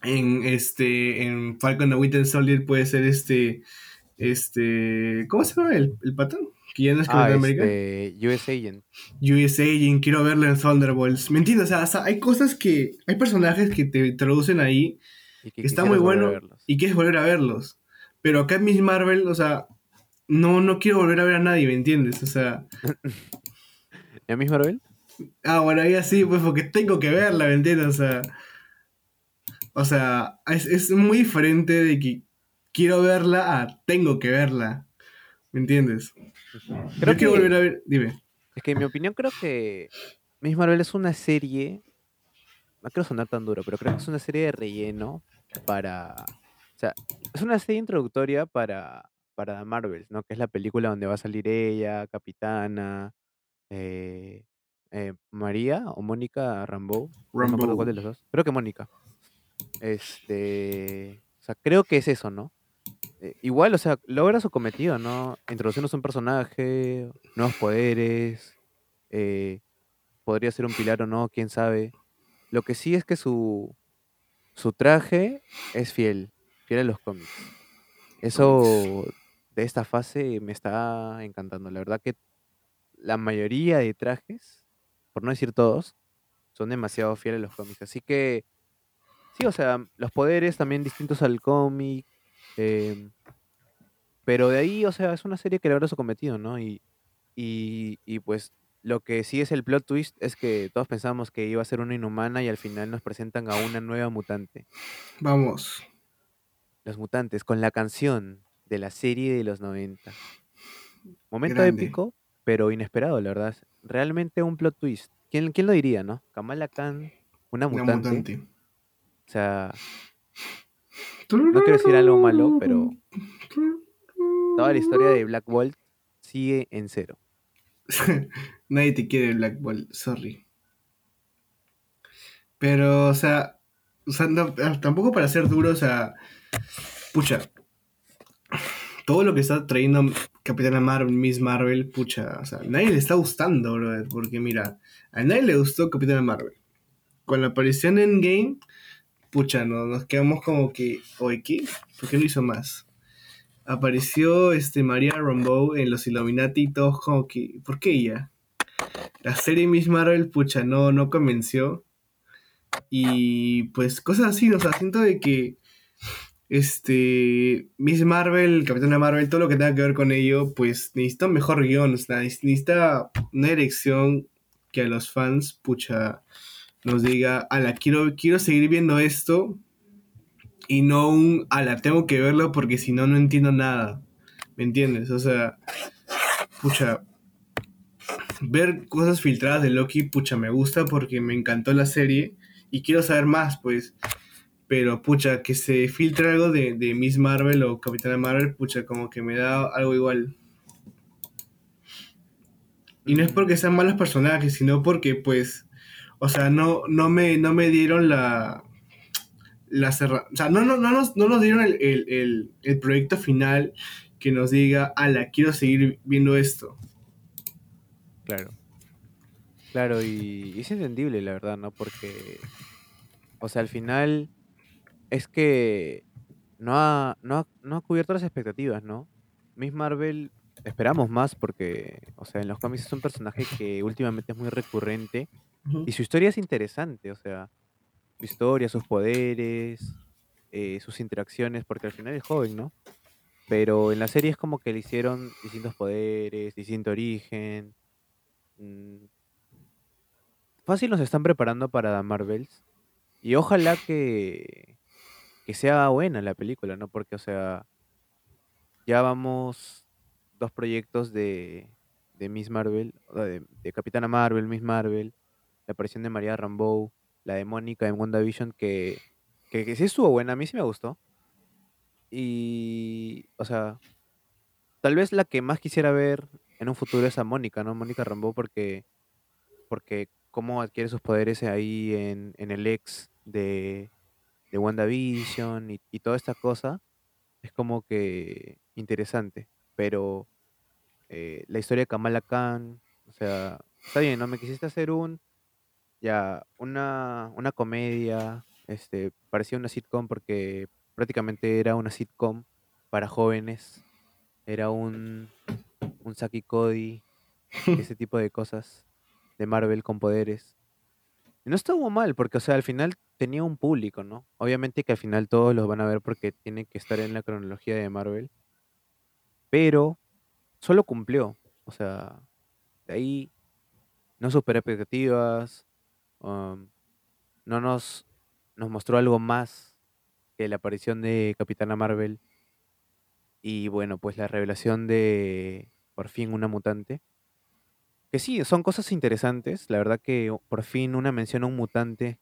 En 0.02 0.44
este. 0.44 1.22
En 1.24 1.58
Falcon 1.60 1.92
and 1.92 2.00
Winter 2.00 2.24
Soldier 2.26 2.64
puede 2.64 2.86
ser 2.86 3.04
este. 3.04 3.62
Este. 4.16 5.26
¿Cómo 5.28 5.44
se 5.44 5.54
llama 5.54 5.76
el, 5.76 5.96
el 6.02 6.14
patón? 6.14 6.40
Que 6.74 6.84
ya 6.84 6.94
no 6.94 7.02
es 7.02 7.08
Ah, 7.10 7.28
este, 7.30 8.16
US 8.26 8.48
Agent. 8.48 8.84
US 9.20 9.58
Agent, 9.60 10.02
quiero 10.02 10.22
verlo 10.24 10.48
en 10.48 10.58
Thunderbolts. 10.58 11.30
¿Me 11.30 11.38
entiendes? 11.38 11.66
O 11.66 11.68
sea, 11.68 11.82
o 11.82 11.86
sea, 11.86 12.04
hay 12.04 12.18
cosas 12.20 12.54
que. 12.54 12.92
Hay 13.06 13.16
personajes 13.16 13.70
que 13.70 13.84
te 13.84 14.06
introducen 14.06 14.60
ahí 14.60 14.98
Y 15.42 15.50
que 15.50 15.62
que 15.62 15.66
está 15.66 15.84
muy 15.84 15.98
bueno 15.98 16.32
y 16.66 16.76
quieres 16.76 16.96
volver 16.96 17.16
a 17.16 17.22
verlos. 17.22 17.78
Pero 18.22 18.40
acá 18.40 18.56
en 18.56 18.64
Miss 18.64 18.80
Marvel, 18.80 19.26
o 19.28 19.34
sea. 19.34 19.66
No, 20.28 20.60
no 20.60 20.78
quiero 20.78 20.98
volver 20.98 21.20
a 21.20 21.24
ver 21.24 21.34
a 21.36 21.38
nadie, 21.40 21.66
¿me 21.66 21.74
entiendes? 21.74 22.22
O 22.22 22.26
sea. 22.26 22.66
¿Y 24.28 24.32
a 24.32 24.36
Miss 24.36 24.50
Marvel? 24.50 24.80
Ah, 25.42 25.60
bueno, 25.60 25.82
ahí 25.82 25.94
así, 25.94 26.24
pues 26.24 26.42
porque 26.42 26.62
tengo 26.62 26.98
que 27.00 27.10
verla, 27.10 27.46
¿me 27.46 27.54
entiendes? 27.54 27.86
O 27.88 27.92
sea, 27.92 28.22
o 29.72 29.84
sea 29.84 30.38
es, 30.46 30.66
es 30.66 30.90
muy 30.90 31.18
diferente 31.18 31.72
de 31.84 31.98
que 31.98 32.22
quiero 32.72 33.02
verla 33.02 33.60
a 33.60 33.82
tengo 33.84 34.18
que 34.18 34.30
verla, 34.30 34.86
¿me 35.50 35.60
entiendes? 35.60 36.12
Creo 37.00 37.14
Yo 37.14 37.16
quiero 37.16 37.32
que- 37.32 37.38
volver 37.40 37.54
a 37.54 37.58
ver, 37.58 37.82
dime. 37.86 38.20
Es 38.54 38.62
que 38.62 38.72
en 38.72 38.78
mi 38.78 38.84
opinión 38.84 39.14
creo 39.14 39.30
que 39.40 39.88
Miss 40.40 40.56
Marvel 40.56 40.80
es 40.80 40.94
una 40.94 41.12
serie, 41.12 41.82
no 42.82 42.90
quiero 42.90 43.08
sonar 43.08 43.28
tan 43.28 43.44
duro, 43.44 43.62
pero 43.64 43.78
creo 43.78 43.92
que 43.96 44.02
es 44.02 44.08
una 44.08 44.18
serie 44.18 44.46
de 44.46 44.52
relleno 44.52 45.22
para, 45.64 46.14
o 46.14 46.78
sea, 46.78 46.92
es 47.34 47.42
una 47.42 47.58
serie 47.58 47.78
introductoria 47.80 48.46
para, 48.46 49.08
para 49.38 49.64
Marvel, 49.64 50.04
¿no? 50.10 50.24
Que 50.24 50.32
es 50.32 50.38
la 50.40 50.48
película 50.48 50.88
donde 50.88 51.06
va 51.06 51.14
a 51.14 51.16
salir 51.16 51.46
ella, 51.46 52.08
Capitana, 52.08 53.14
eh, 53.70 54.42
eh, 54.90 55.12
María 55.30 55.84
o 55.94 56.02
Mónica 56.02 56.66
Rambeau, 56.66 57.08
no 57.32 57.46
me 57.46 57.54
acuerdo 57.54 57.76
cuál 57.76 57.86
de 57.86 57.94
los 57.94 58.02
dos, 58.02 58.24
creo 58.32 58.42
que 58.42 58.50
Mónica. 58.50 58.88
Este, 59.80 61.22
o 61.40 61.44
sea, 61.44 61.54
creo 61.54 61.84
que 61.84 61.98
es 61.98 62.08
eso, 62.08 62.32
¿no? 62.32 62.50
Eh, 63.20 63.36
igual, 63.42 63.72
o 63.74 63.78
sea, 63.78 64.00
logra 64.06 64.40
su 64.40 64.50
cometido, 64.50 64.98
¿no? 64.98 65.38
Introducirnos 65.48 65.94
un 65.94 66.02
personaje, 66.02 67.08
nuevos 67.36 67.54
poderes, 67.54 68.56
podría 70.24 70.50
ser 70.50 70.66
un 70.66 70.72
pilar 70.72 71.00
o 71.00 71.06
no, 71.06 71.28
quién 71.28 71.48
sabe. 71.48 71.92
Lo 72.50 72.62
que 72.62 72.74
sí 72.74 72.96
es 72.96 73.04
que 73.04 73.14
su, 73.14 73.72
su 74.56 74.72
traje 74.72 75.44
es 75.74 75.92
fiel, 75.92 76.32
fiel 76.66 76.80
a 76.80 76.84
los 76.84 76.98
cómics. 76.98 77.30
Eso 78.20 79.04
de 79.58 79.64
esta 79.64 79.84
fase 79.84 80.38
me 80.40 80.52
está 80.52 81.18
encantando. 81.24 81.68
La 81.72 81.80
verdad 81.80 82.00
que 82.00 82.14
la 82.94 83.16
mayoría 83.16 83.78
de 83.78 83.92
trajes, 83.92 84.64
por 85.12 85.24
no 85.24 85.30
decir 85.30 85.52
todos, 85.52 85.96
son 86.52 86.70
demasiado 86.70 87.16
fieles 87.16 87.40
a 87.40 87.42
los 87.42 87.56
cómics. 87.56 87.82
Así 87.82 88.00
que, 88.00 88.44
sí, 89.36 89.46
o 89.46 89.50
sea, 89.52 89.84
los 89.96 90.12
poderes 90.12 90.56
también 90.56 90.84
distintos 90.84 91.22
al 91.22 91.40
cómic. 91.40 92.06
em, 92.56 93.10
pero 94.24 94.48
de 94.48 94.58
ahí, 94.58 94.84
o 94.84 94.92
sea, 94.92 95.12
es 95.12 95.24
una 95.24 95.36
serie 95.36 95.58
que 95.58 95.68
logra 95.68 95.88
su 95.88 95.96
cometido, 95.96 96.38
¿no? 96.38 96.60
Y, 96.60 96.80
y, 97.34 97.98
y 98.04 98.20
pues 98.20 98.52
lo 98.82 99.00
que 99.00 99.24
sí 99.24 99.40
es 99.40 99.50
el 99.50 99.64
plot 99.64 99.84
twist 99.84 100.16
es 100.20 100.36
que 100.36 100.70
todos 100.72 100.86
pensábamos 100.86 101.32
que 101.32 101.46
iba 101.46 101.62
a 101.62 101.64
ser 101.64 101.80
una 101.80 101.96
inhumana 101.96 102.44
y 102.44 102.48
al 102.48 102.58
final 102.58 102.92
nos 102.92 103.02
presentan 103.02 103.50
a 103.50 103.56
una 103.56 103.80
nueva 103.80 104.08
mutante. 104.08 104.68
Vamos. 105.18 105.82
Los 106.84 106.96
mutantes, 106.96 107.42
con 107.42 107.60
la 107.60 107.72
canción 107.72 108.47
de 108.68 108.78
la 108.78 108.90
serie 108.90 109.32
de 109.34 109.44
los 109.44 109.60
90. 109.60 110.12
Momento 111.30 111.62
Grande. 111.62 111.82
épico, 111.84 112.14
pero 112.44 112.70
inesperado, 112.70 113.20
la 113.20 113.30
verdad. 113.30 113.56
Realmente 113.82 114.42
un 114.42 114.56
plot 114.56 114.76
twist. 114.78 115.12
¿Quién, 115.30 115.52
quién 115.52 115.66
lo 115.66 115.72
diría, 115.72 116.02
no? 116.02 116.22
Kamala 116.32 116.68
Khan, 116.68 117.12
una 117.50 117.66
Una 117.66 117.82
mutante. 117.84 118.08
mutante. 118.08 118.34
O 119.26 119.30
sea, 119.30 119.74
no 121.30 121.62
quiero 121.62 121.78
decir 121.78 121.94
algo 121.94 122.18
malo, 122.18 122.56
pero 122.58 122.90
toda 124.56 124.72
la 124.72 124.78
historia 124.78 125.08
de 125.08 125.24
Black 125.24 125.44
Bolt 125.46 125.76
sigue 126.22 126.66
en 126.70 126.88
cero. 126.88 127.18
Nadie 128.68 128.92
te 128.92 129.06
quiere 129.08 129.34
Black 129.34 129.60
Ball, 129.60 129.86
sorry. 129.90 130.46
Pero, 132.58 133.08
o 133.08 133.14
sea, 133.14 133.58
o 134.06 134.12
sea, 134.12 134.26
no- 134.26 134.54
ah, 134.62 134.80
tampoco 134.80 135.12
para 135.12 135.28
ser 135.28 135.48
duro, 135.48 135.70
o 135.70 135.76
sea, 135.76 136.14
pucha, 137.12 137.40
todo 139.08 139.24
lo 139.24 139.32
que 139.32 139.40
está 139.40 139.66
trayendo 139.66 140.04
Capitana 140.42 140.80
Marvel, 140.80 141.14
Miss 141.14 141.40
Marvel, 141.40 141.88
pucha, 141.88 142.40
o 142.42 142.44
sea, 142.44 142.60
nadie 142.68 142.90
le 142.90 142.98
está 142.98 143.14
gustando, 143.14 143.72
brother, 143.72 144.06
porque 144.06 144.38
mira, 144.38 144.80
a 145.12 145.24
nadie 145.24 145.40
le 145.44 145.56
gustó 145.56 145.88
Capitana 145.88 146.20
Marvel. 146.20 146.52
Con 147.24 147.40
la 147.40 147.46
aparición 147.46 147.98
en 147.98 148.20
Game, 148.20 148.58
pucha, 149.30 149.64
no, 149.64 149.86
nos 149.86 150.04
quedamos 150.04 150.42
como 150.44 150.74
que, 150.74 151.00
oye, 151.20 151.42
¿qué? 151.42 151.64
¿Por 151.98 152.10
qué 152.10 152.18
no 152.18 152.24
hizo 152.26 152.42
más? 152.42 152.86
Apareció 153.64 154.52
este 154.52 154.82
María 154.82 155.12
Rambeau 155.12 155.74
en 155.74 155.88
los 155.88 156.06
Illuminati 156.06 156.64
y 156.64 156.72
todos 156.74 157.00
como 157.00 157.26
que, 157.26 157.62
¿por 157.64 157.80
qué 157.80 157.92
ella? 157.92 158.30
La 159.22 159.34
serie 159.36 159.66
Miss 159.66 159.88
Marvel, 159.88 160.28
pucha, 160.28 160.64
no, 160.64 160.92
no 160.92 161.08
convenció. 161.08 161.82
Y 162.90 163.68
pues 163.68 164.02
cosas 164.02 164.26
así, 164.26 164.52
o 164.52 164.60
sea, 164.60 164.74
siento 164.74 165.00
de 165.00 165.18
que 165.18 165.56
este 166.48 167.68
Miss 167.76 168.04
Marvel, 168.04 168.64
Capitana 168.64 168.98
Marvel, 168.98 169.28
todo 169.28 169.40
lo 169.40 169.48
que 169.48 169.56
tenga 169.56 169.74
que 169.74 169.82
ver 169.82 169.94
con 169.94 170.12
ello, 170.12 170.54
pues 170.54 170.92
necesita 170.94 171.26
un 171.26 171.32
mejor 171.32 171.62
guion, 171.62 171.94
o 171.94 171.96
sea, 171.96 172.20
necesita 172.20 173.10
una 173.32 173.48
dirección 173.48 174.26
que 174.72 174.82
a 174.82 174.88
los 174.88 175.10
fans, 175.10 175.52
pucha, 175.52 176.22
nos 176.84 177.02
diga, 177.02 177.46
ala, 177.50 177.74
quiero, 177.74 178.14
quiero 178.16 178.38
seguir 178.38 178.68
viendo 178.68 178.98
esto 178.98 179.58
y 180.68 180.82
no 180.82 181.08
un, 181.08 181.46
ala, 181.50 181.76
tengo 181.76 182.06
que 182.06 182.20
verlo 182.20 182.52
porque 182.52 182.78
si 182.78 182.92
no, 182.92 183.06
no 183.06 183.16
entiendo 183.16 183.52
nada. 183.52 184.02
¿Me 184.56 184.64
entiendes? 184.64 185.10
O 185.10 185.18
sea, 185.18 185.56
pucha, 186.60 187.02
ver 188.40 188.86
cosas 188.88 189.20
filtradas 189.20 189.62
de 189.62 189.70
Loki, 189.70 190.04
pucha, 190.04 190.36
me 190.36 190.50
gusta 190.50 190.84
porque 190.84 191.20
me 191.20 191.34
encantó 191.34 191.72
la 191.72 191.86
serie 191.86 192.34
y 192.70 192.82
quiero 192.82 193.02
saber 193.02 193.26
más, 193.26 193.60
pues. 193.62 193.94
Pero, 194.68 195.02
pucha, 195.02 195.42
que 195.42 195.54
se 195.54 195.88
filtre 195.88 196.30
algo 196.30 196.52
de, 196.52 196.74
de 196.74 196.94
Miss 196.94 197.18
Marvel 197.18 197.62
o 197.62 197.80
Capitana 197.80 198.18
Marvel, 198.18 198.54
pucha, 198.54 198.84
como 198.84 199.08
que 199.08 199.22
me 199.22 199.34
da 199.34 199.64
algo 199.64 199.94
igual. 199.94 200.36
Y 203.06 203.14
no 203.14 203.24
es 203.24 203.32
porque 203.32 203.56
sean 203.56 203.74
malos 203.74 203.94
personajes, 203.94 204.52
sino 204.54 204.82
porque, 204.82 205.14
pues, 205.14 205.66
o 206.18 206.28
sea, 206.28 206.50
no, 206.50 206.82
no, 206.86 207.08
me, 207.08 207.38
no 207.38 207.54
me 207.54 207.70
dieron 207.70 208.10
la... 208.10 208.62
la 209.70 209.92
cerra- 209.92 210.26
o 210.30 210.36
sea, 210.36 210.50
no, 210.50 210.62
no, 210.66 210.76
no, 210.76 210.90
nos, 210.90 211.16
no 211.16 211.28
nos 211.28 211.40
dieron 211.40 211.62
el, 211.62 211.78
el, 211.80 212.04
el, 212.08 212.50
el 212.62 212.78
proyecto 212.78 213.16
final 213.16 213.72
que 214.18 214.32
nos 214.32 214.50
diga, 214.50 214.92
ala, 214.96 215.30
quiero 215.30 215.54
seguir 215.54 215.98
viendo 216.04 216.36
esto. 216.36 216.76
Claro. 218.24 218.50
Claro, 219.72 220.02
y, 220.02 220.52
y 220.54 220.60
es 220.60 220.70
entendible, 220.70 221.22
la 221.22 221.32
verdad, 221.32 221.56
¿no? 221.56 221.70
Porque, 221.70 222.38
o 223.38 223.48
sea, 223.48 223.62
al 223.62 223.68
final 223.68 224.28
es 225.10 225.28
que 225.28 226.04
no 226.58 226.72
ha, 226.74 227.16
no 227.22 227.38
ha, 227.38 227.46
no 227.62 227.76
ha 227.76 227.80
cubierto 227.80 228.12
las 228.12 228.22
expectativas, 228.22 228.82
¿no? 228.82 229.08
Miss 229.54 229.72
Marvel 229.72 230.30
esperamos 230.64 231.08
más 231.08 231.34
porque, 231.34 232.12
o 232.16 232.24
sea, 232.24 232.40
en 232.40 232.48
los 232.48 232.58
cómics 232.58 232.86
es 232.86 232.92
un 232.92 233.00
personaje 233.00 233.44
que 233.56 233.82
últimamente 233.82 234.32
es 234.32 234.38
muy 234.38 234.48
recurrente 234.48 235.28
y 235.86 235.92
su 235.92 236.02
historia 236.02 236.30
es 236.30 236.38
interesante, 236.38 237.10
o 237.10 237.16
sea, 237.16 237.50
su 238.18 238.24
historia, 238.24 238.68
sus 238.68 238.84
poderes, 238.84 239.94
eh, 240.50 240.78
sus 240.80 240.98
interacciones, 241.00 241.64
porque 241.64 241.86
al 241.88 241.92
final 241.92 242.14
es 242.14 242.22
joven, 242.22 242.56
¿no? 242.56 242.72
Pero 243.48 243.92
en 243.92 243.98
la 243.98 244.08
serie 244.08 244.30
es 244.30 244.36
como 244.36 244.58
que 244.58 244.72
le 244.72 244.78
hicieron 244.78 245.30
distintos 245.42 245.74
poderes, 245.74 246.54
distinto 246.54 246.90
origen. 246.90 247.74
mm, 248.58 249.04
Fácil 250.64 250.90
nos 250.90 251.00
están 251.00 251.22
preparando 251.22 251.68
para 251.68 252.02
Marvels. 252.02 252.62
Y 253.22 253.34
ojalá 253.34 253.76
que, 253.76 254.77
que 255.48 255.54
sea 255.54 255.88
buena 255.88 256.20
la 256.20 256.34
película, 256.34 256.76
¿no? 256.76 256.88
Porque, 256.88 257.14
o 257.14 257.18
sea, 257.18 257.64
ya 258.86 259.00
vamos 259.00 259.86
dos 260.38 260.50
proyectos 260.50 261.10
de, 261.14 261.70
de 262.12 262.28
Miss 262.28 262.50
Marvel, 262.50 262.92
de, 263.14 263.42
de 263.62 263.72
Capitana 263.72 264.08
Marvel, 264.08 264.46
Miss 264.46 264.60
Marvel, 264.60 265.14
la 265.66 265.72
aparición 265.72 266.02
de 266.02 266.10
María 266.10 266.36
Rambeau, 266.36 266.92
la 267.24 267.36
de 267.36 267.46
Mónica 267.46 267.88
en 267.88 267.98
WandaVision, 267.98 268.52
que, 268.58 268.98
que, 269.48 269.64
que 269.64 269.74
sí 269.74 269.84
estuvo 269.84 270.10
buena, 270.10 270.34
a 270.34 270.36
mí 270.36 270.46
sí 270.46 270.54
me 270.54 270.62
gustó. 270.62 270.98
Y, 272.10 273.30
o 273.36 273.46
sea, 273.46 273.80
tal 274.82 274.96
vez 274.96 275.12
la 275.12 275.24
que 275.24 275.40
más 275.40 275.60
quisiera 275.60 275.92
ver 275.92 276.28
en 276.58 276.68
un 276.68 276.74
futuro 276.74 277.06
es 277.06 277.16
a 277.16 277.24
Mónica, 277.24 277.64
¿no? 277.64 277.74
Mónica 277.74 278.04
Rambeau, 278.04 278.34
porque, 278.34 278.84
porque 279.70 280.10
cómo 280.30 280.60
adquiere 280.60 280.90
sus 280.90 281.00
poderes 281.00 281.42
ahí 281.42 281.94
en, 281.94 282.34
en 282.36 282.50
el 282.50 282.66
ex 282.66 283.10
de, 283.24 283.90
de 284.50 284.58
WandaVision 284.58 285.70
y, 285.70 285.80
y 285.90 286.00
toda 286.00 286.16
esta 286.16 286.34
cosa, 286.34 286.80
es 287.42 287.52
como 287.52 287.82
que 287.82 288.58
interesante. 288.74 289.48
Pero 289.74 290.26
eh, 291.08 291.44
la 291.48 291.58
historia 291.58 291.82
de 291.82 291.86
Kamala 291.86 292.20
Khan, 292.20 292.80
o 293.06 293.12
sea, 293.12 293.60
está 293.84 294.00
bien, 294.00 294.18
¿no? 294.18 294.26
Me 294.26 294.38
quisiste 294.38 294.66
hacer 294.66 294.90
un, 294.90 295.20
ya, 296.00 296.46
una, 296.56 297.32
una 297.34 297.52
comedia, 297.52 298.44
este, 298.66 299.12
parecía 299.30 299.58
una 299.58 299.68
sitcom 299.68 300.08
porque 300.08 300.68
prácticamente 300.94 301.60
era 301.60 301.76
una 301.76 301.90
sitcom 301.90 302.44
para 302.90 303.08
jóvenes, 303.08 303.82
era 304.46 304.70
un, 304.70 305.30
un 306.04 306.14
Saki 306.14 306.42
Cody, 306.42 307.02
ese 307.66 307.96
tipo 307.96 308.18
de 308.18 308.30
cosas 308.30 308.84
de 309.38 309.46
Marvel 309.46 309.82
con 309.82 309.98
poderes. 309.98 310.57
No 311.48 311.56
estuvo 311.56 311.88
mal, 311.90 312.14
porque, 312.14 312.38
o 312.38 312.40
sea, 312.40 312.54
al 312.54 312.62
final 312.62 312.94
tenía 313.16 313.42
un 313.42 313.56
público, 313.56 314.04
¿no? 314.04 314.26
Obviamente 314.36 314.84
que 314.84 314.92
al 314.92 314.98
final 314.98 315.28
todos 315.28 315.54
los 315.54 315.66
van 315.66 315.80
a 315.80 315.86
ver 315.86 316.02
porque 316.02 316.30
tienen 316.32 316.66
que 316.66 316.78
estar 316.78 317.00
en 317.00 317.14
la 317.14 317.22
cronología 317.22 317.74
de 317.74 317.88
Marvel. 317.88 318.30
Pero 319.50 319.98
solo 320.60 320.84
cumplió. 320.84 321.36
O 321.64 321.70
sea, 321.70 322.20
de 322.86 322.94
ahí 322.94 323.32
no 324.18 324.30
superó 324.30 324.58
expectativas. 324.58 325.66
um, 326.20 326.68
no 327.46 327.60
nos, 327.62 328.06
nos 328.56 328.70
mostró 328.70 328.98
algo 328.98 329.18
más 329.18 329.74
que 330.36 330.48
la 330.48 330.56
aparición 330.56 331.00
de 331.00 331.34
Capitana 331.38 331.76
Marvel. 331.76 332.20
Y 333.42 333.68
bueno, 333.68 333.98
pues 333.98 334.18
la 334.18 334.28
revelación 334.28 334.86
de 334.86 335.70
por 335.94 336.08
fin 336.08 336.32
una 336.32 336.48
mutante. 336.48 337.00
Que 338.10 338.18
sí, 338.18 338.42
son 338.44 338.62
cosas 338.62 338.90
interesantes. 338.92 339.66
La 339.68 339.78
verdad 339.78 340.00
que 340.00 340.34
por 340.48 340.62
fin 340.62 340.94
una 340.94 341.12
mención 341.12 341.42
a 341.44 341.46
un 341.46 341.56
mutante 341.56 342.18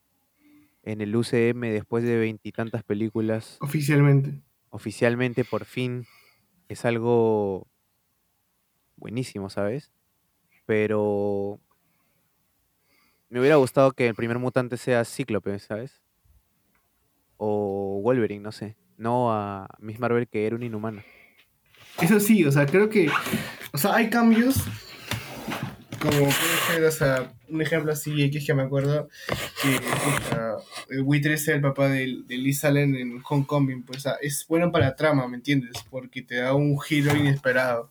en 0.83 1.01
el 1.01 1.15
UCM 1.15 1.61
después 1.73 2.05
de 2.05 2.17
veintitantas 2.19 2.83
películas, 2.85 3.57
Oficialmente. 3.61 4.41
oficialmente 4.71 5.45
por 5.45 5.65
fin, 5.65 6.07
es 6.69 6.85
algo 6.85 7.67
buenísimo, 8.97 9.51
¿sabes? 9.51 9.91
Pero 10.65 11.61
me 13.29 13.41
hubiera 13.41 13.57
gustado 13.57 13.93
que 13.93 14.09
el 14.09 14.15
primer 14.15 14.39
mutante 14.39 14.77
sea 14.77 15.05
Cíclope, 15.05 15.59
¿sabes? 15.59 16.03
O 17.37 18.01
Wolverine, 18.03 18.43
no 18.43 18.53
sé. 18.53 18.77
No 18.97 19.33
a 19.33 19.69
Miss 19.79 19.99
Marvel 19.99 20.27
que 20.29 20.47
era 20.47 20.57
una 20.57 20.65
inhumana. 20.67 21.05
Eso 22.01 22.19
sí, 22.21 22.45
o 22.45 22.53
sea, 22.53 22.67
creo 22.67 22.89
que. 22.89 23.09
O 23.73 23.79
sea, 23.79 23.95
hay 23.95 24.09
cambios. 24.09 24.57
Como 26.11 26.31
puede 26.31 26.57
ser, 26.69 26.85
o 26.85 26.91
sea, 26.91 27.33
un 27.49 27.63
ejemplo 27.63 27.93
así 27.93 28.23
X 28.25 28.47
que 28.47 28.55
me 28.55 28.63
acuerdo, 28.63 29.09
que 29.63 29.81
el 30.95 31.03
buitre 31.03 31.37
sea 31.39 31.55
el 31.55 31.61
papá 31.61 31.89
de, 31.89 32.23
de 32.27 32.37
Liz 32.37 32.65
Allen 32.65 32.95
en 32.97 33.23
Homecoming, 33.29 33.83
pues 33.85 33.99
o 33.99 34.01
sea, 34.03 34.13
es 34.21 34.47
bueno 34.49 34.71
para 34.73 34.87
la 34.87 34.97
trama, 34.97 35.29
¿me 35.29 35.37
entiendes? 35.37 35.73
Porque 35.91 36.23
te 36.23 36.37
da 36.37 36.55
un 36.55 36.79
giro 36.81 37.15
inesperado. 37.17 37.91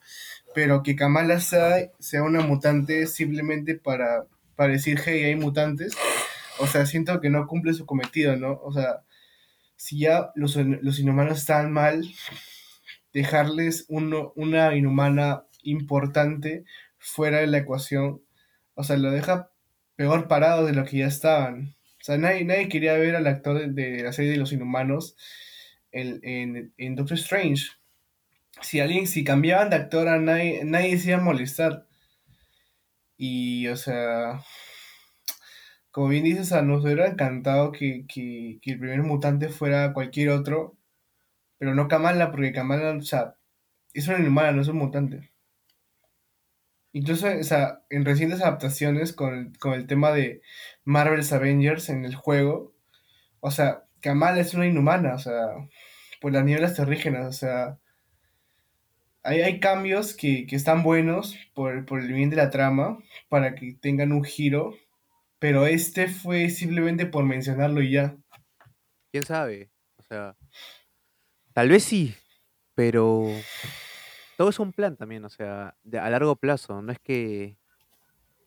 Pero 0.53 0.83
que 0.83 0.95
Kamala 0.95 1.39
sea, 1.39 1.91
sea 1.99 2.23
una 2.23 2.41
mutante 2.41 3.07
simplemente 3.07 3.75
para, 3.75 4.25
para 4.55 4.73
decir, 4.73 4.99
hey, 5.03 5.23
hay 5.23 5.35
mutantes, 5.35 5.95
o 6.59 6.67
sea, 6.67 6.85
siento 6.85 7.19
que 7.19 7.29
no 7.29 7.45
cumple 7.47 7.73
su 7.73 7.85
cometido, 7.85 8.37
¿no? 8.37 8.59
O 8.63 8.71
sea, 8.71 9.01
si 9.75 9.99
ya 9.99 10.31
los, 10.35 10.55
los 10.55 10.99
inhumanos 10.99 11.39
están 11.39 11.71
mal, 11.71 12.09
dejarles 13.13 13.85
uno, 13.89 14.31
una 14.35 14.75
inhumana 14.75 15.43
importante 15.63 16.63
fuera 17.05 17.39
de 17.39 17.47
la 17.47 17.59
ecuación, 17.59 18.21
o 18.73 18.83
sea, 18.83 18.97
lo 18.97 19.11
deja 19.11 19.51
peor 19.95 20.27
parado 20.27 20.65
de 20.65 20.73
lo 20.73 20.85
que 20.85 20.97
ya 20.97 21.07
estaban. 21.07 21.75
O 22.01 22.03
sea, 22.03 22.17
nadie, 22.17 22.45
nadie 22.45 22.69
quería 22.69 22.93
ver 22.93 23.15
al 23.15 23.27
actor 23.27 23.73
de, 23.73 24.03
la 24.03 24.13
serie 24.13 24.31
de 24.31 24.37
los 24.37 24.51
inhumanos 24.53 25.15
en, 25.91 26.19
en, 26.23 26.73
en 26.77 26.95
Doctor 26.95 27.17
Strange. 27.17 27.71
Si 28.61 28.79
alguien, 28.79 29.07
si 29.07 29.23
cambiaban 29.23 29.69
de 29.69 29.77
actor 29.77 30.07
a 30.07 30.19
nadie, 30.19 30.63
nadie 30.65 30.97
se 30.97 31.09
iba 31.09 31.19
a 31.19 31.21
molestar. 31.21 31.87
Y, 33.17 33.67
o 33.67 33.75
sea, 33.77 34.41
como 35.91 36.09
bien 36.09 36.23
dices, 36.25 36.51
a 36.51 36.61
nos 36.61 36.83
hubiera 36.83 37.07
encantado 37.07 37.71
que, 37.71 38.05
que, 38.07 38.59
que 38.61 38.71
el 38.71 38.79
primer 38.79 39.03
mutante 39.03 39.49
fuera 39.49 39.93
cualquier 39.93 40.29
otro, 40.29 40.77
pero 41.57 41.75
no 41.75 41.87
Kamala, 41.87 42.31
porque 42.31 42.51
Kamala, 42.53 42.91
o 42.97 43.01
sea, 43.01 43.35
es 43.93 44.07
una 44.07 44.19
inhumana, 44.19 44.51
no 44.51 44.61
es 44.61 44.67
un 44.67 44.77
mutante. 44.77 45.34
Incluso, 46.95 47.27
o 47.27 47.43
sea, 47.43 47.81
en 47.89 48.05
recientes 48.05 48.41
adaptaciones 48.41 49.11
con, 49.11 49.53
con 49.59 49.73
el 49.73 49.85
tema 49.85 50.13
de 50.13 50.41
Marvel's 50.85 51.33
Avengers 51.33 51.89
en 51.89 52.05
el 52.05 52.15
juego, 52.15 52.73
o 53.41 53.51
sea, 53.51 53.83
Kamala 53.99 54.39
es 54.39 54.53
una 54.53 54.65
inhumana, 54.65 55.15
o 55.15 55.19
sea, 55.19 55.49
por 56.21 56.31
las 56.31 56.45
nieblas 56.45 56.73
terrígenas, 56.73 57.27
o 57.27 57.33
sea, 57.33 57.79
hay, 59.23 59.41
hay 59.41 59.59
cambios 59.59 60.15
que, 60.15 60.47
que 60.47 60.55
están 60.55 60.83
buenos 60.83 61.35
por, 61.53 61.85
por 61.85 61.99
el 61.99 62.13
bien 62.13 62.29
de 62.29 62.37
la 62.37 62.49
trama, 62.49 62.97
para 63.27 63.55
que 63.55 63.73
tengan 63.73 64.13
un 64.13 64.23
giro, 64.23 64.73
pero 65.37 65.67
este 65.67 66.07
fue 66.07 66.49
simplemente 66.49 67.05
por 67.05 67.25
mencionarlo 67.25 67.81
y 67.81 67.91
ya. 67.91 68.15
¿Quién 69.11 69.25
sabe? 69.25 69.69
O 69.97 70.03
sea, 70.03 70.37
tal 71.51 71.67
vez 71.67 71.83
sí, 71.83 72.15
pero 72.73 73.27
todo 74.37 74.49
es 74.49 74.59
un 74.59 74.71
plan 74.73 74.95
también, 74.97 75.23
o 75.25 75.29
sea, 75.29 75.75
de- 75.83 75.99
a 75.99 76.09
largo 76.09 76.35
plazo. 76.35 76.81
No 76.81 76.91
es 76.91 76.99
que 76.99 77.57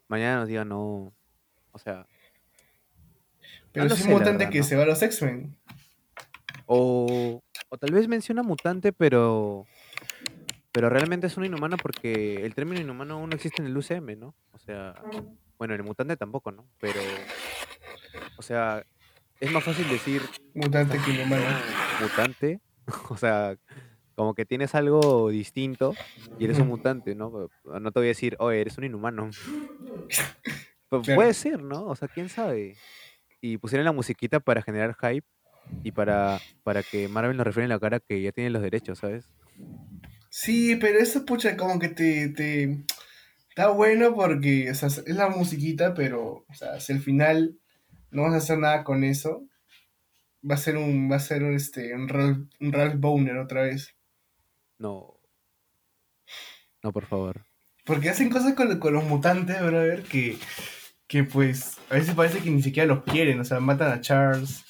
mañana 0.09 0.41
nos 0.41 0.49
digan 0.49 0.69
no. 0.69 1.13
O 1.73 1.79
sea, 1.79 2.07
Pero 3.73 3.87
lo 3.87 3.95
es 3.95 4.01
un 4.03 4.11
mutante 4.11 4.39
verdad, 4.39 4.51
que 4.53 4.59
¿no? 4.59 4.65
se 4.65 4.77
va 4.77 4.83
a 4.83 4.87
los 4.87 5.03
X-Men. 5.03 5.57
o, 6.67 7.41
o 7.69 7.79
tal 7.79 7.93
vez 7.93 8.09
menciona 8.09 8.43
mutante, 8.43 8.93
pero 8.93 9.67
pero 10.73 10.89
realmente 10.91 11.27
es 11.27 11.37
una 11.37 11.47
inhumana 11.47 11.77
porque 11.77 12.45
el 12.45 12.55
término 12.55 12.81
inhumano 12.81 13.15
aún 13.15 13.31
no 13.31 13.35
existe 13.37 13.63
en 13.63 13.69
el 13.69 13.77
UCM, 13.77 14.17
¿no? 14.17 14.35
O 14.53 14.59
sea, 14.59 14.95
bueno, 15.59 15.75
el 15.75 15.83
mutante 15.83 16.17
tampoco, 16.17 16.53
¿no? 16.53 16.69
Pero, 16.79 17.01
o 18.37 18.43
sea, 18.43 18.85
es 19.41 19.51
más 19.51 19.65
fácil 19.65 19.89
decir 19.89 20.23
Mutante 20.55 20.99
que 21.05 21.11
inhumano. 21.13 21.43
no, 21.45 22.07
mutante, 22.07 22.61
o 23.11 23.17
sea, 23.17 23.57
como 24.19 24.35
que 24.35 24.45
tienes 24.45 24.75
algo 24.75 25.31
distinto 25.31 25.95
y 26.41 26.45
eres 26.47 26.59
un 26.59 26.67
mutante, 26.67 27.15
¿no? 27.15 27.49
No 27.65 27.93
te 27.93 28.01
voy 28.01 28.09
a 28.09 28.09
decir, 28.09 28.35
oye, 28.41 28.61
eres 28.61 28.77
un 28.77 28.83
inhumano. 28.83 29.31
Claro. 30.91 31.15
Puede 31.15 31.35
ser, 31.35 31.63
¿no? 31.63 31.85
O 31.85 31.95
sea, 31.95 32.09
quién 32.09 32.29
sabe. 32.29 32.75
Y 33.41 33.59
pusieron 33.59 33.85
la 33.85 33.93
musiquita 33.93 34.41
para 34.41 34.61
generar 34.61 34.97
hype 35.01 35.25
y 35.85 35.93
para, 35.93 36.41
para 36.65 36.83
que 36.83 37.07
Marvel 37.07 37.37
nos 37.37 37.47
refiere 37.47 37.67
en 37.67 37.69
la 37.69 37.79
cara 37.79 38.01
que 38.01 38.21
ya 38.21 38.33
tiene 38.33 38.51
los 38.51 38.61
derechos, 38.61 38.99
¿sabes? 38.99 39.29
Sí, 40.31 40.75
pero 40.75 40.99
eso, 40.99 41.25
pucha, 41.25 41.57
como 41.57 41.79
que 41.79 41.91
te, 41.91 42.31
te... 42.31 42.85
Está 43.51 43.69
bueno 43.69 44.17
porque, 44.17 44.69
o 44.69 44.75
sea, 44.75 44.89
es 44.89 45.15
la 45.15 45.29
musiquita, 45.29 45.95
pero, 45.95 46.45
o 46.49 46.55
sea, 46.55 46.81
si 46.81 46.93
al 46.93 47.01
final 47.01 47.57
no 48.11 48.23
vas 48.23 48.35
a 48.35 48.39
hacer 48.39 48.59
nada 48.59 48.83
con 48.83 49.05
eso, 49.05 49.45
va 50.43 50.57
a 50.57 50.59
ser 50.59 50.77
un, 50.77 51.09
va 51.09 51.17
a 51.17 51.21
ser 51.21 51.45
un, 51.45 51.55
este, 51.55 51.95
un 51.95 52.09
Ralph, 52.09 52.49
un 52.59 52.73
Ralph 52.73 52.97
Boner 52.99 53.37
otra 53.37 53.63
vez. 53.63 53.95
No. 54.79 55.15
No, 56.83 56.93
por 56.93 57.07
favor. 57.07 57.45
Porque 57.85 58.11
hacen 58.11 58.31
cosas 58.31 58.55
con, 58.55 58.79
con 58.79 58.93
los 58.93 59.05
mutantes, 59.05 59.61
brother, 59.61 60.03
que, 60.05 60.39
que 61.07 61.25
pues, 61.25 61.79
a 61.91 61.95
veces 61.95 62.15
parece 62.15 62.41
que 62.41 62.51
ni 62.51 62.63
siquiera 62.63 62.87
los 62.87 63.03
quieren, 63.05 63.41
o 63.41 63.45
sea, 63.45 63.61
matan 63.61 63.91
a 63.93 64.01
Charles, 64.01 64.65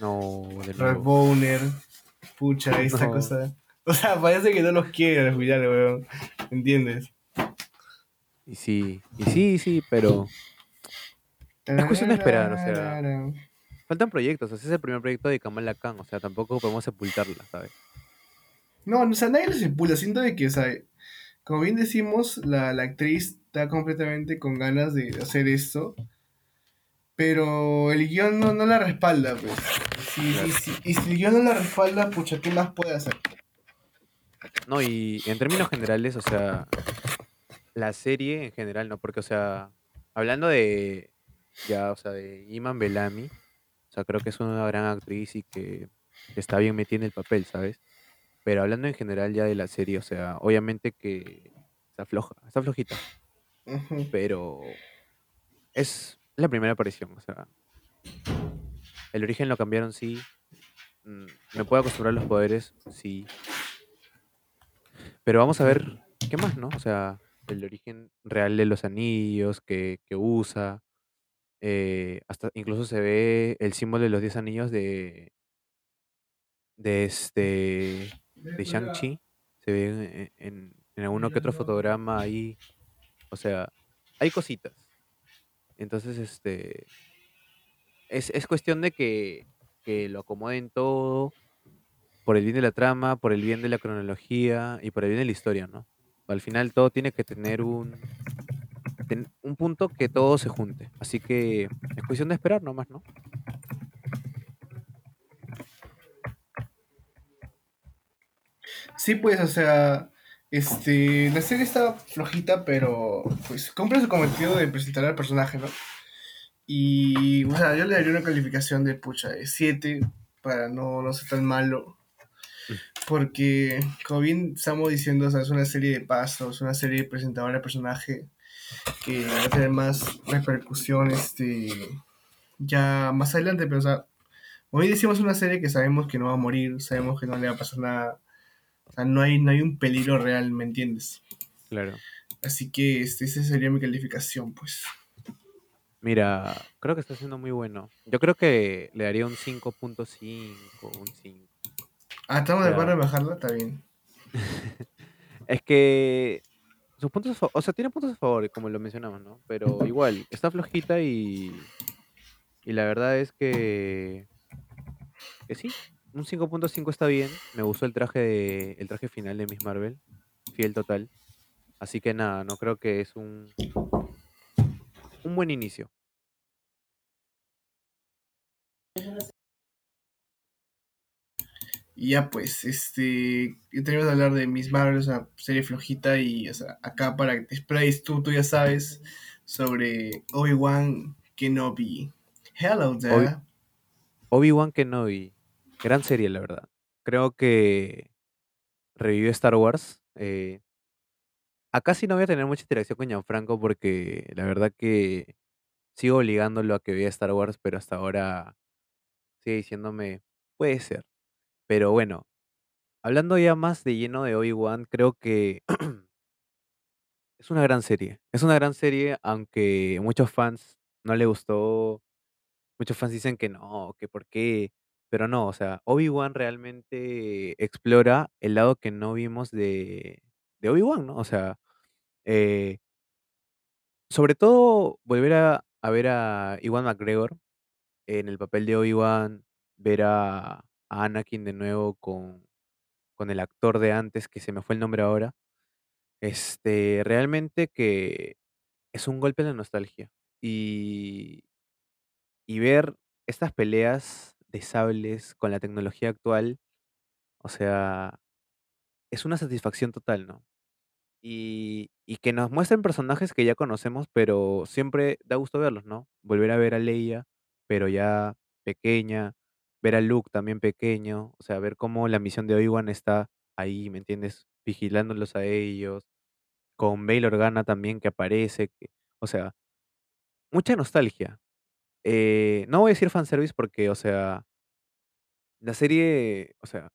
No, 0.00 0.48
de 0.66 0.72
Ralph 0.72 0.78
nuevo. 0.78 1.02
Boner, 1.02 1.60
pucha, 2.38 2.80
esta 2.82 3.06
No. 3.06 3.12
cosa. 3.12 3.54
O 3.84 3.92
sea, 3.94 4.20
parece 4.20 4.52
que 4.52 4.62
no 4.62 4.70
los 4.72 4.86
quieren 4.90 5.26
al 5.26 5.36
final, 5.38 5.60
weón. 5.68 6.06
¿Entiendes? 6.50 7.12
Y 8.46 8.54
sí, 8.54 9.02
y 9.18 9.24
sí, 9.24 9.58
sí, 9.58 9.82
pero 9.90 10.26
Es 11.66 11.84
cuestión 11.84 12.08
de 12.10 12.14
esperar, 12.16 12.52
o 12.52 12.56
sea. 12.56 13.00
faltan 13.88 14.08
proyectos. 14.10 14.46
O 14.46 14.48
sea, 14.50 14.56
ese 14.58 14.66
es 14.68 14.72
el 14.72 14.80
primer 14.80 15.00
proyecto 15.00 15.28
de 15.28 15.38
Kamala 15.40 15.74
Khan. 15.74 15.98
O 16.00 16.04
sea, 16.04 16.20
tampoco 16.20 16.58
podemos 16.60 16.84
sepultarla, 16.84 17.44
¿sabes? 17.50 17.70
No, 18.84 19.02
o 19.02 19.14
sea, 19.14 19.28
nadie 19.28 19.46
los 19.46 19.62
impulsa. 19.62 19.96
Siento 19.96 20.20
de 20.20 20.34
que, 20.34 20.46
o 20.46 20.50
sea, 20.50 20.66
como 21.44 21.60
bien 21.60 21.76
decimos, 21.76 22.38
la, 22.44 22.72
la 22.72 22.84
actriz 22.84 23.38
está 23.46 23.68
completamente 23.68 24.38
con 24.38 24.54
ganas 24.54 24.94
de 24.94 25.10
hacer 25.20 25.48
esto. 25.48 25.94
Pero 27.14 27.92
el 27.92 28.08
guion 28.08 28.40
no, 28.40 28.54
no 28.54 28.66
la 28.66 28.78
respalda, 28.78 29.36
pues. 29.36 29.54
Y 30.16 30.92
si 30.94 31.10
el 31.10 31.16
guion 31.16 31.34
no 31.34 31.42
la 31.42 31.58
respalda, 31.58 32.10
pucha, 32.10 32.40
¿qué 32.40 32.50
más 32.50 32.72
puede 32.72 32.94
hacer? 32.94 33.14
No, 34.66 34.80
y 34.82 35.22
en 35.26 35.38
términos 35.38 35.68
generales, 35.68 36.16
o 36.16 36.22
sea, 36.22 36.66
la 37.74 37.92
serie 37.92 38.46
en 38.46 38.52
general, 38.52 38.88
¿no? 38.88 38.98
Porque, 38.98 39.20
o 39.20 39.22
sea, 39.22 39.70
hablando 40.14 40.48
de, 40.48 41.10
ya, 41.68 41.92
o 41.92 41.96
sea, 41.96 42.12
de 42.12 42.46
Iman 42.48 42.78
Bellamy, 42.78 43.24
o 43.24 43.92
sea, 43.92 44.04
creo 44.04 44.20
que 44.20 44.30
es 44.30 44.40
una 44.40 44.66
gran 44.66 44.84
actriz 44.84 45.36
y 45.36 45.42
que 45.42 45.88
está 46.34 46.58
bien 46.58 46.74
metida 46.74 46.96
en 46.96 47.04
el 47.04 47.12
papel, 47.12 47.44
¿sabes? 47.44 47.80
Pero 48.44 48.62
hablando 48.62 48.88
en 48.88 48.94
general 48.94 49.32
ya 49.34 49.44
de 49.44 49.54
la 49.54 49.66
serie, 49.66 49.98
o 49.98 50.02
sea, 50.02 50.36
obviamente 50.40 50.92
que 50.92 51.52
está 51.90 52.06
floja, 52.06 52.34
está 52.46 52.62
flojita, 52.62 52.96
pero 54.10 54.60
es 55.72 56.18
la 56.36 56.48
primera 56.48 56.72
aparición, 56.72 57.16
o 57.16 57.20
sea, 57.20 57.46
el 59.12 59.22
origen 59.22 59.48
lo 59.48 59.56
cambiaron, 59.56 59.92
sí, 59.92 60.18
mm, 61.04 61.26
me 61.54 61.64
puedo 61.64 61.80
acostumbrar 61.80 62.12
a 62.12 62.20
los 62.20 62.24
poderes, 62.24 62.74
sí, 62.90 63.26
pero 65.24 65.38
vamos 65.38 65.60
a 65.60 65.64
ver 65.64 66.00
qué 66.28 66.36
más, 66.36 66.56
¿no? 66.56 66.68
O 66.74 66.80
sea, 66.80 67.20
el 67.46 67.64
origen 67.64 68.10
real 68.24 68.56
de 68.56 68.66
los 68.66 68.84
anillos 68.84 69.60
que, 69.60 70.00
que 70.04 70.16
usa, 70.16 70.82
eh, 71.60 72.22
hasta 72.26 72.50
incluso 72.54 72.84
se 72.84 73.00
ve 73.00 73.56
el 73.60 73.72
símbolo 73.72 74.02
de 74.02 74.10
los 74.10 74.20
10 74.20 74.36
anillos 74.36 74.70
de, 74.72 75.32
de 76.76 77.04
este, 77.04 78.10
de 78.56 78.64
Shang-Chi, 78.64 79.20
se 79.60 79.72
ve 79.72 79.86
en, 79.88 80.32
en, 80.36 80.74
en 80.96 81.04
alguno 81.04 81.30
que 81.30 81.38
otro 81.40 81.52
fotograma 81.52 82.20
ahí, 82.20 82.58
o 83.30 83.36
sea, 83.36 83.72
hay 84.20 84.30
cositas. 84.32 84.74
Entonces, 85.76 86.18
este, 86.18 86.88
es, 88.08 88.30
es 88.30 88.46
cuestión 88.46 88.80
de 88.80 88.92
que, 88.92 89.46
que 89.82 90.08
lo 90.08 90.20
acomoden 90.20 90.70
todo 90.70 91.34
por 92.24 92.36
el 92.36 92.44
bien 92.44 92.56
de 92.56 92.62
la 92.62 92.72
trama, 92.72 93.16
por 93.16 93.32
el 93.32 93.42
bien 93.42 93.62
de 93.62 93.68
la 93.68 93.78
cronología 93.78 94.78
y 94.82 94.90
por 94.92 95.04
el 95.04 95.10
bien 95.10 95.20
de 95.20 95.26
la 95.26 95.32
historia, 95.32 95.66
¿no? 95.66 95.88
Al 96.28 96.40
final 96.40 96.72
todo 96.72 96.90
tiene 96.90 97.12
que 97.12 97.24
tener 97.24 97.62
un, 97.62 98.04
ten- 99.08 99.32
un 99.42 99.56
punto 99.56 99.88
que 99.88 100.08
todo 100.08 100.38
se 100.38 100.48
junte. 100.48 100.90
Así 100.98 101.20
que 101.20 101.64
es 101.64 102.04
cuestión 102.06 102.28
de 102.28 102.34
esperar 102.34 102.62
nomás, 102.62 102.88
¿no? 102.90 103.02
Sí, 109.04 109.16
pues, 109.16 109.40
o 109.40 109.48
sea, 109.48 110.10
este, 110.48 111.28
la 111.30 111.40
serie 111.42 111.64
está 111.64 111.94
flojita, 111.94 112.64
pero 112.64 113.24
pues 113.48 113.72
cumple 113.72 114.00
su 114.00 114.06
cometido 114.06 114.56
de 114.56 114.68
presentar 114.68 115.04
al 115.04 115.16
personaje, 115.16 115.58
¿no? 115.58 115.66
Y, 116.68 117.44
o 117.46 117.56
sea, 117.56 117.74
yo 117.74 117.84
le 117.84 117.96
daría 117.96 118.12
una 118.12 118.22
calificación 118.22 118.84
de 118.84 118.94
pucha, 118.94 119.30
de 119.30 119.48
7 119.48 120.02
para 120.40 120.68
no, 120.68 121.02
no 121.02 121.12
ser 121.12 121.28
tan 121.28 121.44
malo. 121.44 121.98
Porque, 123.08 123.80
como 124.06 124.20
bien 124.20 124.52
estamos 124.56 124.88
diciendo, 124.88 125.26
o 125.26 125.30
sea, 125.32 125.40
es 125.40 125.50
una 125.50 125.64
serie 125.64 125.98
de 125.98 126.06
pasos, 126.06 126.60
una 126.60 126.74
serie 126.74 127.02
presentadora 127.02 127.54
de 127.54 127.60
personaje 127.60 128.28
que 129.04 129.26
va 129.26 129.42
a 129.42 129.50
tener 129.50 129.70
más 129.70 130.20
repercusión 130.28 131.10
este, 131.10 131.70
ya 132.58 133.10
más 133.12 133.34
adelante, 133.34 133.66
pero, 133.66 133.78
o 133.80 133.82
sea, 133.82 134.06
hoy 134.70 134.86
decimos 134.86 135.18
una 135.18 135.34
serie 135.34 135.60
que 135.60 135.70
sabemos 135.70 136.06
que 136.06 136.20
no 136.20 136.26
va 136.26 136.34
a 136.34 136.36
morir, 136.36 136.80
sabemos 136.80 137.20
que 137.20 137.26
no 137.26 137.36
le 137.36 137.48
va 137.48 137.54
a 137.54 137.58
pasar 137.58 137.80
nada. 137.80 138.21
O 138.92 138.94
sea, 138.94 139.04
no 139.06 139.22
hay, 139.22 139.40
no 139.40 139.50
hay 139.50 139.62
un 139.62 139.78
peligro 139.78 140.18
real, 140.18 140.50
¿me 140.50 140.64
entiendes? 140.64 141.22
Claro. 141.70 141.96
Así 142.42 142.70
que 142.70 143.00
este, 143.00 143.24
esa 143.24 143.42
sería 143.42 143.70
mi 143.70 143.80
calificación, 143.80 144.52
pues. 144.52 144.84
Mira, 146.02 146.60
creo 146.78 146.94
que 146.94 147.00
está 147.00 147.14
siendo 147.14 147.38
muy 147.38 147.52
bueno. 147.52 147.88
Yo 148.04 148.18
creo 148.18 148.34
que 148.34 148.90
le 148.92 149.04
daría 149.04 149.24
un 149.24 149.34
5.5, 149.34 150.98
un 150.98 151.06
5. 151.06 151.48
Ah, 152.28 152.40
estamos 152.40 152.64
de 152.64 152.70
acuerdo 152.70 152.92
en 152.92 152.98
bajarla, 152.98 153.34
está 153.34 153.52
bien. 153.52 153.82
es 155.46 155.62
que 155.62 156.42
sus 156.98 157.10
puntos 157.10 157.36
o 157.40 157.62
sea, 157.62 157.72
tiene 157.72 157.90
puntos 157.90 158.12
a 158.12 158.16
favor, 158.16 158.50
como 158.50 158.68
lo 158.68 158.78
mencionamos, 158.78 159.22
¿no? 159.22 159.40
Pero 159.46 159.86
igual, 159.86 160.26
está 160.28 160.50
flojita 160.50 161.00
y, 161.00 161.50
y 162.64 162.72
la 162.72 162.84
verdad 162.84 163.18
es 163.18 163.32
que, 163.32 164.28
que 165.48 165.54
sí, 165.54 165.70
un 166.14 166.24
5.5 166.24 166.90
está 166.90 167.06
bien. 167.06 167.30
Me 167.54 167.62
gustó 167.62 167.86
el 167.86 167.92
traje 167.92 168.18
de, 168.18 168.72
el 168.78 168.88
traje 168.88 169.08
final 169.08 169.36
de 169.38 169.46
Miss 169.46 169.64
Marvel, 169.64 169.98
fiel 170.54 170.74
total. 170.74 171.08
Así 171.78 172.00
que 172.00 172.14
nada, 172.14 172.44
no 172.44 172.56
creo 172.56 172.76
que 172.76 173.00
es 173.00 173.16
un, 173.16 173.48
un 175.24 175.34
buen 175.36 175.50
inicio. 175.50 175.90
Ya 181.94 182.30
pues, 182.30 182.64
este, 182.64 183.58
tenemos 183.70 184.06
que 184.06 184.12
hablar 184.12 184.32
de 184.32 184.46
Miss 184.46 184.72
Marvel, 184.72 184.98
es 185.00 185.08
una 185.08 185.28
serie 185.36 185.62
flojita 185.62 186.18
y, 186.18 186.48
o 186.48 186.54
sea, 186.54 186.78
acá 186.82 187.16
para 187.16 187.34
que 187.38 187.42
te 187.46 187.54
explayes 187.54 188.02
tú, 188.02 188.22
tú 188.22 188.32
ya 188.32 188.42
sabes 188.42 189.02
sobre 189.44 190.24
Obi-Wan 190.32 191.14
Kenobi. 191.36 192.10
Hello 192.54 192.90
Obi- 192.92 193.00
there. 193.00 193.36
Obi-Wan 194.30 194.72
Kenobi, 194.72 195.32
gran 195.82 196.02
serie, 196.04 196.28
la 196.28 196.40
verdad. 196.40 196.68
Creo 197.04 197.32
que 197.32 198.10
revivió 198.96 199.30
Star 199.30 199.56
Wars. 199.56 200.00
eh, 200.16 200.60
acá 201.72 201.94
sí 201.94 202.06
no 202.06 202.14
voy 202.14 202.24
a 202.24 202.26
tener 202.26 202.46
mucha 202.46 202.62
interacción 202.62 202.96
con 202.96 203.08
Gianfranco 203.08 203.58
porque 203.60 204.30
la 204.34 204.44
verdad 204.44 204.72
que 204.76 205.36
sigo 205.96 206.18
obligándolo 206.18 206.74
a 206.74 206.80
que 206.80 206.94
vea 206.94 207.08
Star 207.08 207.32
Wars, 207.32 207.58
pero 207.62 207.78
hasta 207.78 207.96
ahora 207.96 208.56
sigue 209.40 209.58
diciéndome, 209.58 210.22
puede 210.58 210.80
ser. 210.80 211.04
Pero 211.68 211.92
bueno, 211.92 212.26
hablando 213.04 213.38
ya 213.38 213.54
más 213.56 213.84
de 213.84 213.96
lleno 213.96 214.24
de 214.24 214.36
Obi-Wan, 214.36 214.86
creo 214.90 215.14
que 215.14 215.62
es 217.38 217.50
una 217.50 217.62
gran 217.62 217.82
serie. 217.82 218.20
Es 218.32 218.42
una 218.42 218.54
gran 218.54 218.74
serie, 218.74 219.18
aunque 219.22 219.98
muchos 220.02 220.30
fans 220.30 220.78
no 221.04 221.16
le 221.16 221.26
gustó, 221.26 222.02
muchos 222.78 222.96
fans 222.96 223.12
dicen 223.12 223.36
que 223.36 223.48
no, 223.48 223.94
que 223.98 224.08
por 224.08 224.26
qué, 224.26 224.72
pero 225.12 225.28
no, 225.28 225.46
o 225.46 225.52
sea, 225.52 225.82
Obi-Wan 225.84 226.32
realmente 226.34 227.62
explora 227.62 228.30
el 228.40 228.54
lado 228.54 228.76
que 228.76 228.90
no 228.90 229.12
vimos 229.12 229.50
de, 229.50 230.22
de 230.60 230.70
Obi-Wan, 230.70 231.06
¿no? 231.06 231.16
O 231.18 231.24
sea, 231.24 231.58
eh, 232.26 232.78
sobre 234.10 234.34
todo 234.34 234.98
volver 235.04 235.32
a, 235.34 235.64
a 235.82 235.90
ver 235.90 236.08
a 236.08 236.58
Iwan 236.62 236.84
McGregor 236.84 237.36
en 238.08 238.28
el 238.28 238.38
papel 238.38 238.66
de 238.66 238.76
Obi-Wan, 238.76 239.44
ver 239.78 240.02
a, 240.04 240.54
a 240.54 240.64
Anakin 241.04 241.44
de 241.44 241.52
nuevo 241.54 241.94
con, 241.96 242.46
con 243.16 243.30
el 243.30 243.40
actor 243.40 243.78
de 243.80 243.92
antes, 243.92 244.28
que 244.28 244.40
se 244.40 244.52
me 244.52 244.62
fue 244.62 244.74
el 244.76 244.80
nombre 244.80 245.02
ahora, 245.02 245.32
este, 246.22 247.02
realmente 247.04 247.68
que 247.68 248.36
es 248.94 249.08
un 249.08 249.20
golpe 249.20 249.44
de 249.44 249.54
nostalgia. 249.54 250.10
Y, 250.42 251.44
y 252.46 252.58
ver 252.58 252.94
estas 253.26 253.52
peleas 253.52 254.31
de 254.52 254.62
sables 254.62 255.34
con 255.36 255.50
la 255.50 255.60
tecnología 255.60 256.10
actual, 256.10 256.58
o 257.42 257.48
sea, 257.48 258.20
es 259.12 259.24
una 259.24 259.36
satisfacción 259.36 259.92
total, 259.92 260.26
¿no? 260.26 260.44
Y, 261.22 261.90
que 262.22 262.32
nos 262.32 262.50
muestren 262.50 262.82
personajes 262.82 263.32
que 263.34 263.44
ya 263.44 263.54
conocemos, 263.56 264.06
pero 264.12 264.64
siempre 264.66 265.18
da 265.24 265.36
gusto 265.36 265.58
verlos, 265.58 265.84
¿no? 265.86 266.08
Volver 266.22 266.52
a 266.52 266.56
ver 266.56 266.74
a 266.74 266.78
Leia, 266.78 267.24
pero 267.68 267.88
ya 267.88 268.34
pequeña, 268.64 269.34
ver 269.82 269.96
a 269.96 270.00
Luke 270.00 270.30
también 270.32 270.60
pequeño, 270.60 271.34
o 271.38 271.42
sea, 271.42 271.58
ver 271.58 271.76
cómo 271.76 272.08
la 272.08 272.20
misión 272.20 272.46
de 272.46 272.54
Obi-Wan 272.56 272.88
está 272.88 273.28
ahí, 273.56 273.90
¿me 273.90 273.98
entiendes? 273.98 274.46
Vigilándolos 274.66 275.36
a 275.36 275.44
ellos, 275.44 276.04
con 276.76 277.06
Bail 277.06 277.24
Organa 277.26 277.64
también 277.64 278.00
que 278.00 278.08
aparece, 278.08 278.68
que, 278.68 278.88
o 279.20 279.26
sea, 279.26 279.54
mucha 280.52 280.76
nostalgia. 280.76 281.40
Eh, 282.04 282.66
no 282.68 282.80
voy 282.80 282.90
a 282.90 282.94
decir 282.94 283.10
fanservice 283.10 283.54
porque, 283.54 283.90
o 283.90 283.94
sea, 283.94 284.44
la 285.60 285.74
serie, 285.74 286.54
o 286.60 286.66
sea, 286.66 286.90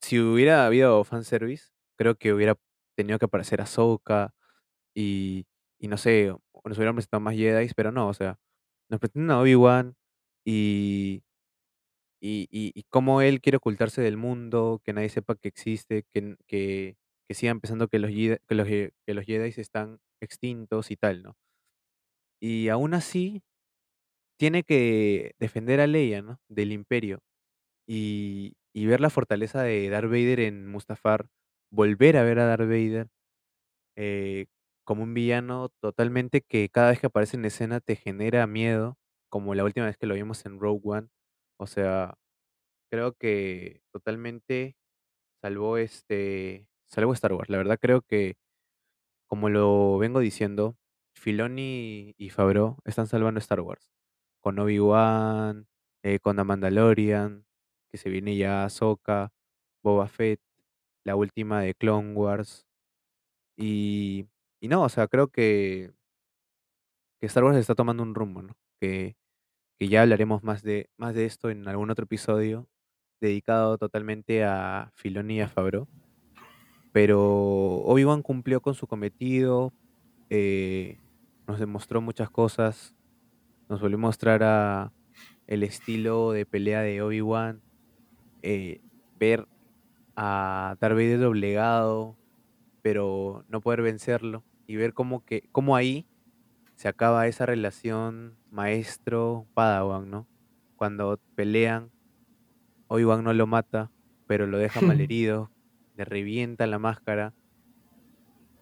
si 0.00 0.18
hubiera 0.20 0.66
habido 0.66 1.04
fanservice, 1.04 1.70
creo 1.96 2.16
que 2.16 2.32
hubiera 2.32 2.56
tenido 2.96 3.18
que 3.18 3.26
aparecer 3.26 3.60
Ahsoka 3.60 4.34
y, 4.94 5.46
no 5.80 5.96
sé, 5.98 6.34
nos 6.64 6.78
hubieran 6.78 6.96
presentado 6.96 7.20
más 7.20 7.36
Jedi, 7.36 7.68
pero 7.76 7.92
no, 7.92 8.08
o 8.08 8.14
sea, 8.14 8.38
nos 8.90 9.00
presentan 9.00 9.30
a 9.32 9.40
Obi-Wan 9.40 9.96
y, 10.46 11.22
y, 12.20 12.48
y, 12.50 12.82
cómo 12.90 13.22
él 13.22 13.40
quiere 13.40 13.58
ocultarse 13.58 14.02
del 14.02 14.16
mundo, 14.16 14.80
que 14.84 14.92
nadie 14.92 15.08
sepa 15.10 15.36
que 15.36 15.48
existe, 15.48 16.04
que, 16.12 16.36
que, 16.46 16.96
que 17.28 17.34
sigan 17.34 17.60
pensando 17.60 17.88
que 17.88 17.98
los, 17.98 18.10
que 18.10 18.54
los, 18.54 18.66
que 18.68 19.14
los 19.14 19.24
Jedi 19.26 19.48
están 19.60 20.00
extintos 20.20 20.90
y 20.90 20.96
tal, 20.96 21.22
¿no? 21.22 21.36
Y 22.40 22.68
aún 22.68 22.92
así, 22.94 23.42
tiene 24.42 24.64
que 24.64 25.36
defender 25.38 25.80
a 25.80 25.86
Leia, 25.86 26.20
¿no? 26.20 26.40
Del 26.48 26.72
Imperio. 26.72 27.20
Y, 27.88 28.54
y 28.74 28.86
ver 28.86 29.00
la 29.00 29.10
fortaleza 29.10 29.62
de 29.62 29.88
Darth 29.90 30.10
Vader 30.10 30.40
en 30.40 30.68
Mustafar, 30.68 31.28
volver 31.72 32.16
a 32.18 32.24
ver 32.24 32.40
a 32.40 32.46
Darth 32.46 32.62
Vader 32.68 33.08
eh, 33.96 34.46
como 34.84 35.02
un 35.04 35.14
villano 35.14 35.70
totalmente 35.80 36.42
que 36.42 36.68
cada 36.70 36.90
vez 36.90 37.00
que 37.00 37.06
aparece 37.08 37.36
en 37.36 37.44
escena 37.44 37.80
te 37.80 37.96
genera 37.96 38.46
miedo, 38.46 38.98
como 39.30 39.54
la 39.54 39.64
última 39.64 39.86
vez 39.86 39.96
que 39.98 40.06
lo 40.06 40.14
vimos 40.14 40.44
en 40.46 40.60
Rogue 40.60 40.80
One. 40.84 41.08
O 41.58 41.66
sea, 41.66 42.14
creo 42.90 43.14
que 43.14 43.82
totalmente 43.92 44.76
salvó 45.42 45.78
este, 45.78 46.68
salvó 46.88 47.12
Star 47.14 47.34
Wars. 47.34 47.50
La 47.50 47.58
verdad 47.58 47.78
creo 47.80 48.02
que, 48.02 48.36
como 49.28 49.48
lo 49.50 49.98
vengo 49.98 50.20
diciendo, 50.20 50.76
Filoni 51.16 52.14
y 52.18 52.30
Favreau 52.30 52.78
están 52.84 53.06
salvando 53.08 53.40
Star 53.40 53.60
Wars. 53.60 53.92
Con 54.42 54.58
Obi-Wan, 54.58 55.68
eh, 56.02 56.18
con 56.20 56.36
The 56.36 56.44
Mandalorian, 56.44 57.46
que 57.90 57.98
se 57.98 58.10
viene 58.10 58.36
ya 58.36 58.64
Ahsoka, 58.64 59.32
Boba 59.82 60.08
Fett, 60.08 60.40
la 61.04 61.16
última 61.16 61.62
de 61.62 61.74
Clone 61.74 62.12
Wars. 62.14 62.66
Y, 63.56 64.26
y 64.60 64.68
no, 64.68 64.82
o 64.84 64.88
sea, 64.90 65.08
creo 65.08 65.28
que, 65.28 65.92
que 67.20 67.26
Star 67.26 67.44
Wars 67.44 67.56
está 67.56 67.74
tomando 67.74 68.02
un 68.02 68.14
rumbo, 68.14 68.42
¿no? 68.42 68.54
Que, 68.80 69.16
que 69.78 69.88
ya 69.88 70.02
hablaremos 70.02 70.42
más 70.42 70.62
de, 70.62 70.90
más 70.98 71.14
de 71.14 71.26
esto 71.26 71.50
en 71.50 71.68
algún 71.68 71.90
otro 71.90 72.04
episodio 72.04 72.68
dedicado 73.20 73.78
totalmente 73.78 74.44
a 74.44 74.90
Filoni 74.94 75.36
y 75.36 75.40
a. 75.40 75.50
Pero 76.92 77.20
Obi-Wan 77.84 78.22
cumplió 78.22 78.60
con 78.60 78.74
su 78.74 78.86
cometido, 78.86 79.72
eh, 80.28 80.98
nos 81.46 81.58
demostró 81.58 82.00
muchas 82.00 82.30
cosas, 82.30 82.94
nos 83.72 83.80
volvió 83.80 83.96
a 83.96 84.00
mostrar 84.00 84.42
a 84.42 84.92
el 85.46 85.62
estilo 85.62 86.32
de 86.32 86.44
pelea 86.44 86.82
de 86.82 87.00
Obi-Wan, 87.00 87.62
eh, 88.42 88.82
ver 89.18 89.48
a 90.14 90.76
Darth 90.78 90.94
Vader 90.94 91.18
doblegado, 91.18 92.18
pero 92.82 93.46
no 93.48 93.62
poder 93.62 93.80
vencerlo, 93.80 94.44
y 94.66 94.76
ver 94.76 94.92
cómo, 94.92 95.24
que, 95.24 95.48
cómo 95.52 95.74
ahí 95.74 96.06
se 96.74 96.88
acaba 96.88 97.26
esa 97.28 97.46
relación 97.46 98.36
maestro-padawan, 98.50 100.10
¿no? 100.10 100.28
Cuando 100.76 101.18
pelean, 101.34 101.90
Obi-Wan 102.88 103.24
no 103.24 103.32
lo 103.32 103.46
mata, 103.46 103.90
pero 104.26 104.46
lo 104.46 104.58
deja 104.58 104.80
malherido, 104.82 105.50
le 105.96 106.04
revienta 106.04 106.66
la 106.66 106.78
máscara. 106.78 107.32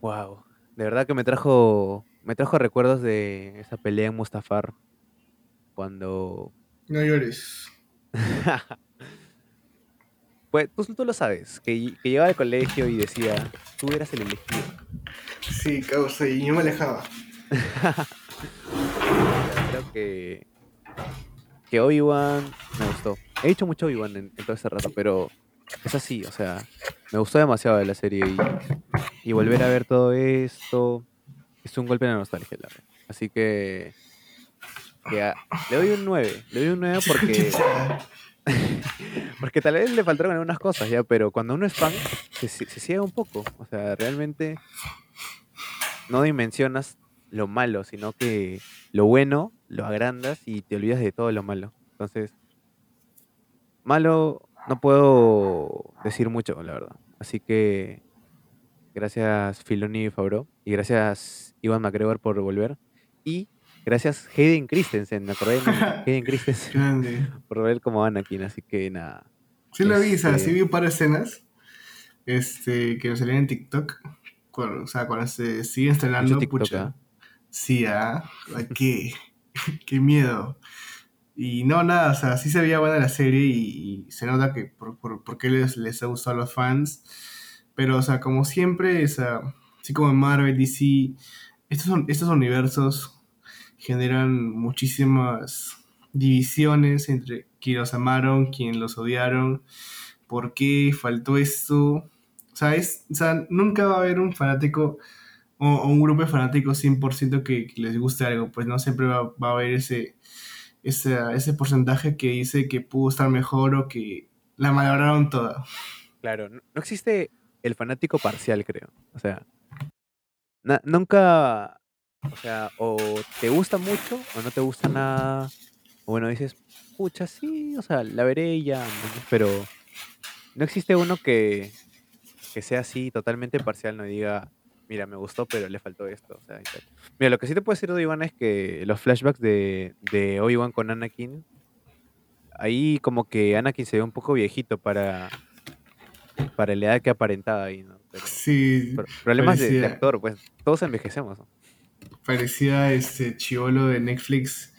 Wow, 0.01 0.45
de 0.77 0.85
verdad 0.85 1.05
que 1.05 1.15
me 1.15 1.25
trajo 1.25 2.05
me 2.23 2.37
trajo 2.37 2.59
recuerdos 2.59 3.03
de 3.03 3.59
esa 3.59 3.77
pelea 3.77 4.07
en 4.07 4.15
Mustafar 4.15 4.73
cuando 5.75 6.53
No 6.89 7.03
llores. 7.03 7.69
pues 10.51 10.69
tú, 10.75 10.85
tú 10.95 11.05
lo 11.05 11.13
sabes, 11.13 11.61
que, 11.61 11.95
que 12.03 12.11
llegaba 12.11 12.29
al 12.29 12.37
colegio 12.37 12.89
y 12.89 12.97
decía, 12.97 13.51
tú 13.79 13.89
eras 13.93 14.13
el 14.13 14.23
elegido. 14.23 14.61
Sí, 15.41 15.81
causa, 15.83 16.29
y 16.29 16.47
yo 16.47 16.55
me 16.55 16.61
alejaba. 16.61 17.05
Creo 19.71 19.93
que 19.93 20.47
que 21.71 21.81
Obi-Wan 21.81 22.45
me 22.81 22.87
gustó. 22.87 23.17
He 23.45 23.49
dicho 23.49 23.65
mucho 23.65 23.87
Obi-Wan 23.87 24.17
en, 24.17 24.33
en 24.37 24.45
todo 24.45 24.55
este 24.55 24.69
rato, 24.69 24.91
pero 24.91 25.31
es 25.85 25.95
así, 25.95 26.25
o 26.25 26.33
sea, 26.33 26.67
me 27.13 27.21
gustó 27.21 27.39
demasiado 27.39 27.79
de 27.79 27.85
la 27.85 27.95
serie 27.95 28.27
y, 28.27 29.31
y 29.31 29.33
volver 29.33 29.63
a 29.63 29.69
ver 29.69 29.85
todo 29.85 30.13
esto 30.13 31.07
es 31.63 31.77
un 31.79 31.87
golpe 31.87 32.07
de 32.07 32.15
nostalgia, 32.15 32.59
la 32.61 32.69
verdad. 32.69 32.85
Así 33.09 33.29
que, 33.29 33.93
le 35.11 35.77
doy 35.77 35.91
un 35.91 36.05
9, 36.05 36.45
le 36.53 36.61
doy 36.61 36.69
un 36.71 36.81
9 36.81 36.99
porque, 37.07 37.53
porque 39.41 39.61
tal 39.61 39.75
vez 39.75 39.91
le 39.91 40.05
faltaron 40.05 40.33
algunas 40.33 40.59
cosas 40.59 40.89
ya, 40.89 41.03
pero 41.03 41.31
cuando 41.31 41.55
uno 41.55 41.67
es 41.67 41.75
fan 41.75 41.93
se, 42.31 42.49
se, 42.49 42.67
ciega 42.67 43.03
un 43.03 43.13
poco, 43.13 43.45
o 43.59 43.67
sea, 43.67 43.97
realmente 43.97 44.57
no 46.09 46.23
dimensionas 46.23 46.99
lo 47.31 47.47
malo, 47.47 47.85
sino 47.85 48.13
que 48.13 48.61
lo 48.93 49.05
bueno 49.07 49.53
lo 49.69 49.87
agrandas 49.87 50.43
y 50.47 50.63
te 50.63 50.77
olvidas 50.77 51.01
de 51.01 51.13
todo 51.13 51.31
lo 51.31 51.43
malo. 51.43 51.73
Entonces, 51.93 52.35
malo 53.85 54.49
no 54.69 54.81
puedo 54.81 55.95
decir 56.05 56.29
mucho, 56.29 56.63
la 56.63 56.73
verdad. 56.73 56.97
Así 57.19 57.41
que 57.41 58.03
gracias 58.95 59.63
Filoni 59.63 60.07
y 60.07 60.11
Fabro. 60.11 60.49
Y 60.65 60.73
gracias 60.73 61.55
Ivan 61.63 61.83
McGregor 61.83 62.19
por 62.21 62.41
volver. 62.41 62.79
Y 63.25 63.49
gracias 63.85 64.29
Hayden 64.37 64.67
Christensen, 64.67 65.25
me 65.25 65.33
acordé 65.33 65.61
de 65.61 65.61
Hayden 66.07 66.25
Christensen 66.25 66.73
Grande. 66.73 67.29
por 67.49 67.59
volver 67.59 67.81
como 67.81 68.05
Anakin. 68.05 68.43
Así 68.43 68.63
que 68.63 68.91
nada. 68.91 69.27
Sí 69.73 69.85
lo 69.85 69.99
vi, 70.01 70.15
o 70.15 70.19
sea, 70.19 70.31
Este- 70.31 70.45
sí 70.47 70.53
vi 70.53 70.63
un 70.63 70.69
par 70.69 70.83
de 70.83 70.89
escenas 70.89 71.45
este, 72.27 72.99
que 72.99 73.11
me 73.11 73.17
salían 73.17 73.39
en 73.39 73.47
TikTok. 73.47 73.95
Cuando, 74.51 74.83
o 74.85 74.87
sea, 74.87 75.07
cuando 75.07 75.27
se 75.27 75.65
sigue 75.65 75.91
estrenando, 75.91 76.39
pucha. 76.41 76.83
¿ah? 76.83 76.97
Sí, 77.51 77.87
¿ah? 77.87 78.25
¿Qué? 78.75 79.13
qué 79.87 80.01
miedo. 80.01 80.59
Y 81.37 81.65
no, 81.65 81.83
nada, 81.85 82.13
o 82.13 82.15
sea, 82.15 82.37
sí 82.37 82.51
se 82.51 82.61
veía 82.61 82.81
buena 82.81 82.99
la 82.99 83.09
serie 83.09 83.45
y, 83.47 84.05
y 84.07 84.11
se 84.11 84.27
nota 84.27 84.53
que 84.53 84.65
por, 84.67 84.99
por, 84.99 85.25
por 85.25 85.39
qué 85.39 85.49
les, 85.49 85.77
les 85.77 86.03
ha 86.03 86.07
gustado 86.07 86.37
a 86.37 86.41
los 86.41 86.53
fans. 86.53 87.05
Pero, 87.75 87.97
o 87.97 88.03
sea, 88.03 88.21
como 88.21 88.45
siempre, 88.45 89.05
o 89.05 89.09
sea, 89.09 89.41
así 89.81 89.93
como 89.93 90.11
en 90.11 90.17
Marvel, 90.17 90.59
DC, 90.59 91.15
estos, 91.71 91.87
son, 91.87 92.05
estos 92.09 92.29
universos 92.29 93.20
generan 93.81 94.51
muchísimas 94.51 95.85
divisiones 96.13 97.09
entre 97.09 97.47
quien 97.61 97.79
los 97.79 97.95
amaron, 97.95 98.53
quien 98.53 98.79
los 98.79 98.99
odiaron, 98.99 99.63
por 100.27 100.55
qué 100.55 100.93
faltó 100.99 101.37
esto. 101.37 102.11
O 102.53 102.57
sea, 102.57 102.75
o 102.79 103.15
sea 103.15 103.47
nunca 103.51 103.87
va 103.87 103.97
a 103.97 104.01
haber 104.01 104.21
un 104.21 104.33
fanático 104.33 104.99
o, 105.59 105.87
un 105.89 106.01
grupo 106.01 106.23
de 106.23 106.29
fanáticos 106.29 106.83
100% 106.83 107.43
que, 107.43 107.67
que 107.67 107.83
les 107.83 107.99
guste 107.99 108.25
algo, 108.25 108.51
pues 108.51 108.67
no 108.67 108.79
siempre 108.79 109.07
va, 109.07 109.33
a 109.41 109.51
haber 109.51 109.75
ese, 109.75 110.17
ese, 110.83 111.19
ese 111.35 111.55
porcentaje 111.55 112.17
que 112.17 112.29
dice 112.29 112.69
que 112.69 112.81
pudo 112.81 113.11
estar 113.11 113.29
mejor 113.29 113.75
o 113.75 113.89
que 113.89 114.29
la 114.57 114.73
malograron 114.73 115.31
toda. 115.31 115.65
Claro, 116.21 116.49
no 116.49 116.61
existe 116.75 117.31
el 117.63 117.75
fanático 117.75 118.19
parcial, 118.19 118.65
creo. 118.65 118.89
O 119.15 119.19
sea, 119.19 119.47
nunca, 120.85 121.80
o 122.31 122.37
sea, 122.37 122.71
o 122.79 122.97
te 123.41 123.49
gusta 123.49 123.79
mucho 123.79 124.21
o 124.37 124.43
no 124.43 124.51
te 124.51 124.61
gusta 124.61 124.89
nada. 124.89 125.49
O 126.07 126.13
bueno, 126.13 126.29
dices, 126.29 126.57
pucha, 126.97 127.27
sí, 127.27 127.77
o 127.77 127.83
sea, 127.83 128.03
la 128.05 128.25
veré 128.25 128.55
y 128.55 128.65
ya, 128.65 128.81
¿no? 128.85 128.91
pero 129.31 129.49
no 130.55 130.65
existe 130.65 130.97
uno 130.97 131.17
que, 131.17 131.71
que 132.53 132.63
sea 132.63 132.81
así 132.81 133.11
totalmente 133.11 133.59
parcial, 133.61 133.97
no 133.97 134.05
diga, 134.05 134.51
mira, 134.89 135.07
me 135.07 135.17
gustó, 135.17 135.47
pero 135.47 135.69
le 135.69 135.79
faltó 135.79 136.07
esto. 136.09 136.35
O 136.35 136.45
sea. 136.47 136.61
Mira, 137.19 137.31
lo 137.31 137.39
que 137.39 137.47
sí 137.47 137.55
te 137.55 137.63
puedo 137.63 137.75
decir 137.75 137.89
de 137.89 137.95
Obi-Wan 137.95 138.23
es 138.23 138.33
que 138.33 138.83
los 138.87 139.01
flashbacks 139.01 139.39
de, 139.41 139.95
de 140.13 140.41
Obi-Wan 140.41 140.73
con 140.73 140.91
Anakin, 140.91 141.45
ahí 142.59 142.99
como 143.01 143.25
que 143.25 143.57
Anakin 143.57 143.87
se 143.87 143.97
ve 143.99 144.03
un 144.03 144.13
poco 144.13 144.33
viejito 144.33 144.79
para, 144.79 145.29
para 146.57 146.75
la 146.75 146.87
edad 146.87 147.03
que 147.03 147.11
aparentaba 147.11 147.65
ahí, 147.65 147.83
¿no? 147.83 147.99
Pero, 148.11 148.27
Sí, 148.27 148.93
pro- 148.97 149.07
problemas 149.23 149.59
de, 149.59 149.67
de 149.81 149.87
actor, 149.87 150.21
pues 150.21 150.35
todos 150.65 150.83
envejecemos. 150.83 151.39
¿no? 151.39 151.49
Parecía 152.25 152.93
este 152.93 153.37
chivolo 153.37 153.87
de 153.87 154.01
Netflix 154.01 154.73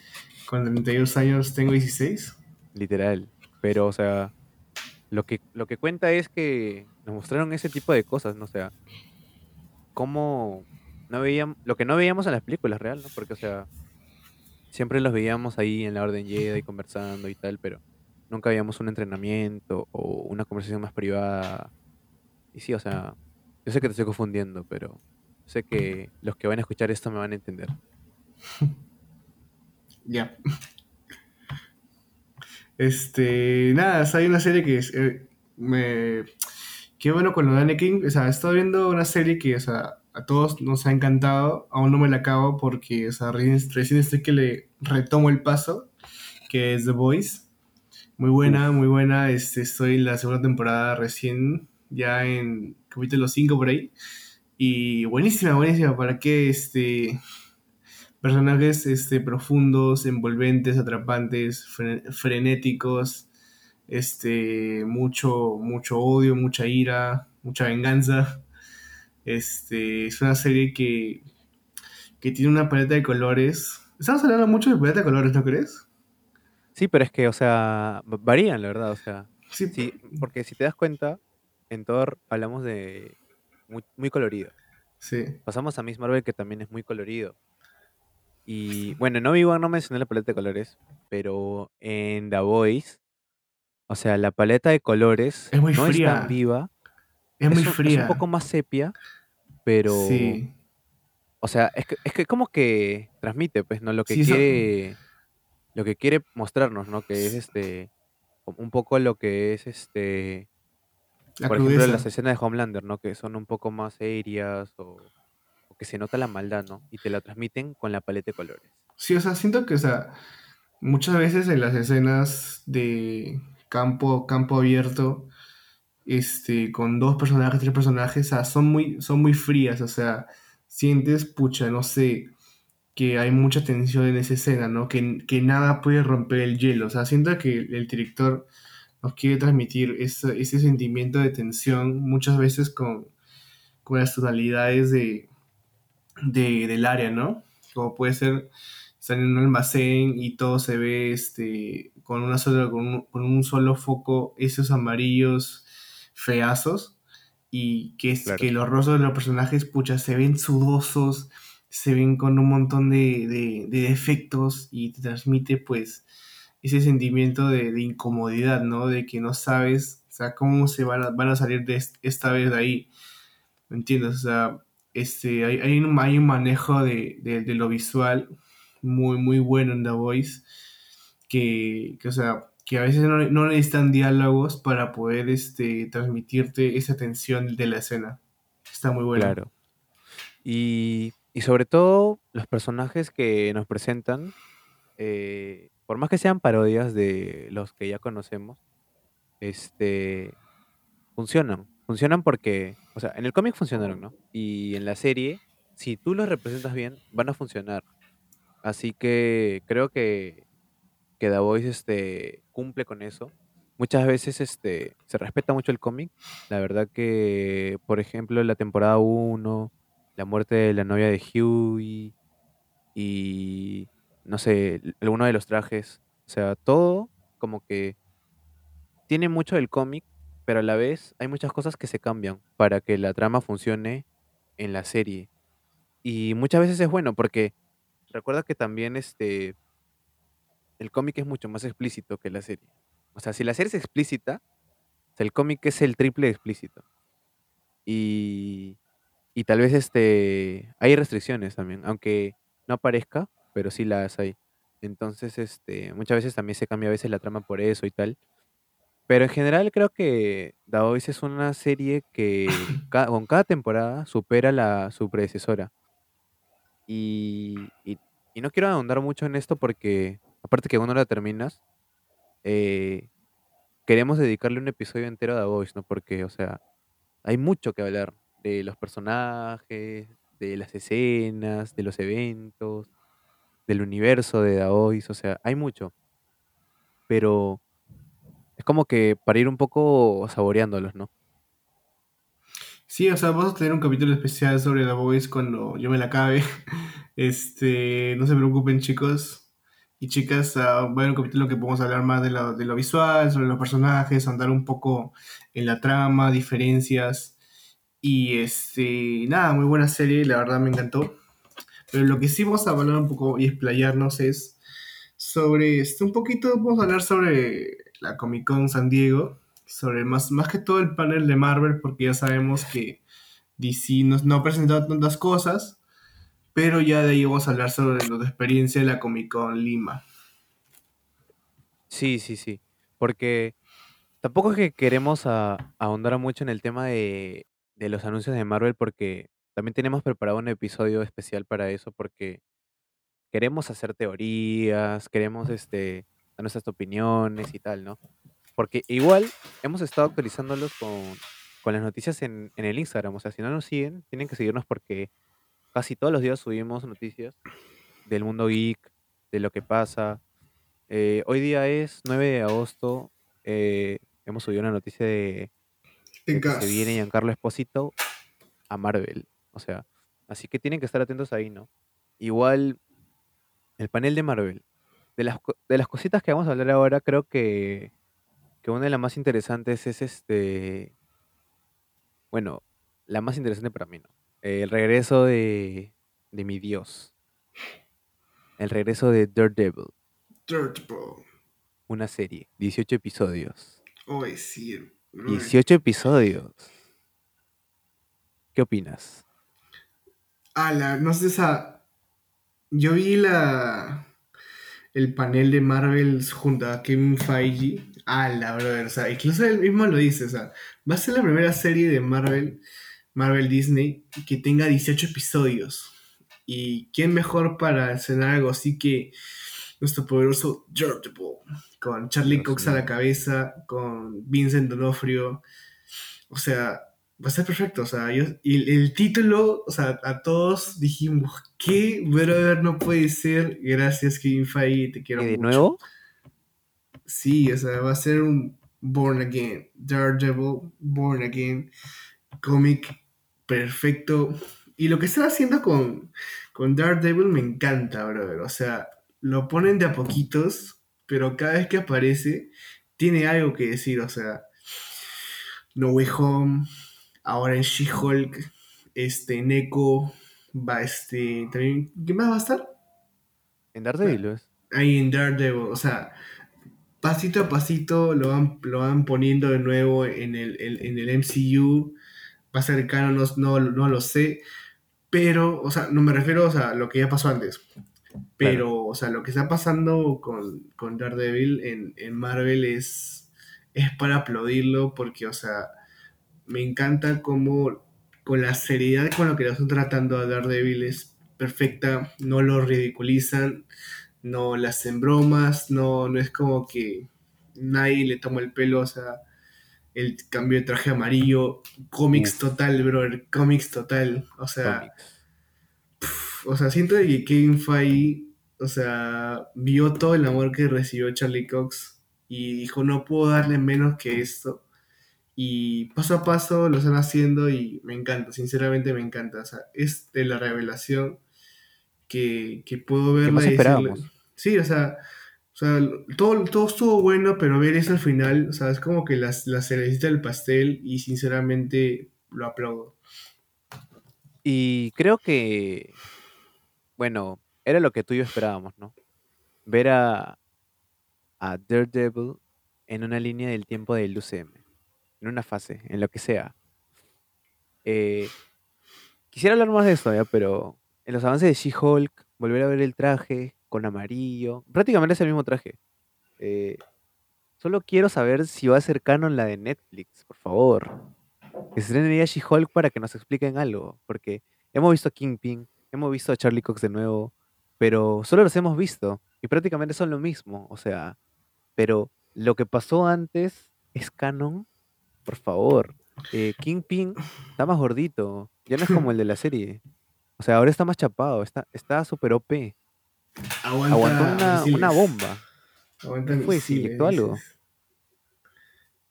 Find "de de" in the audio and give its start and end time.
144.92-146.68, 162.90-163.66, 163.28-163.82, 167.50-167.82, 176.84-177.42, 177.22-177.56, 365.06-366.42, 385.26-386.46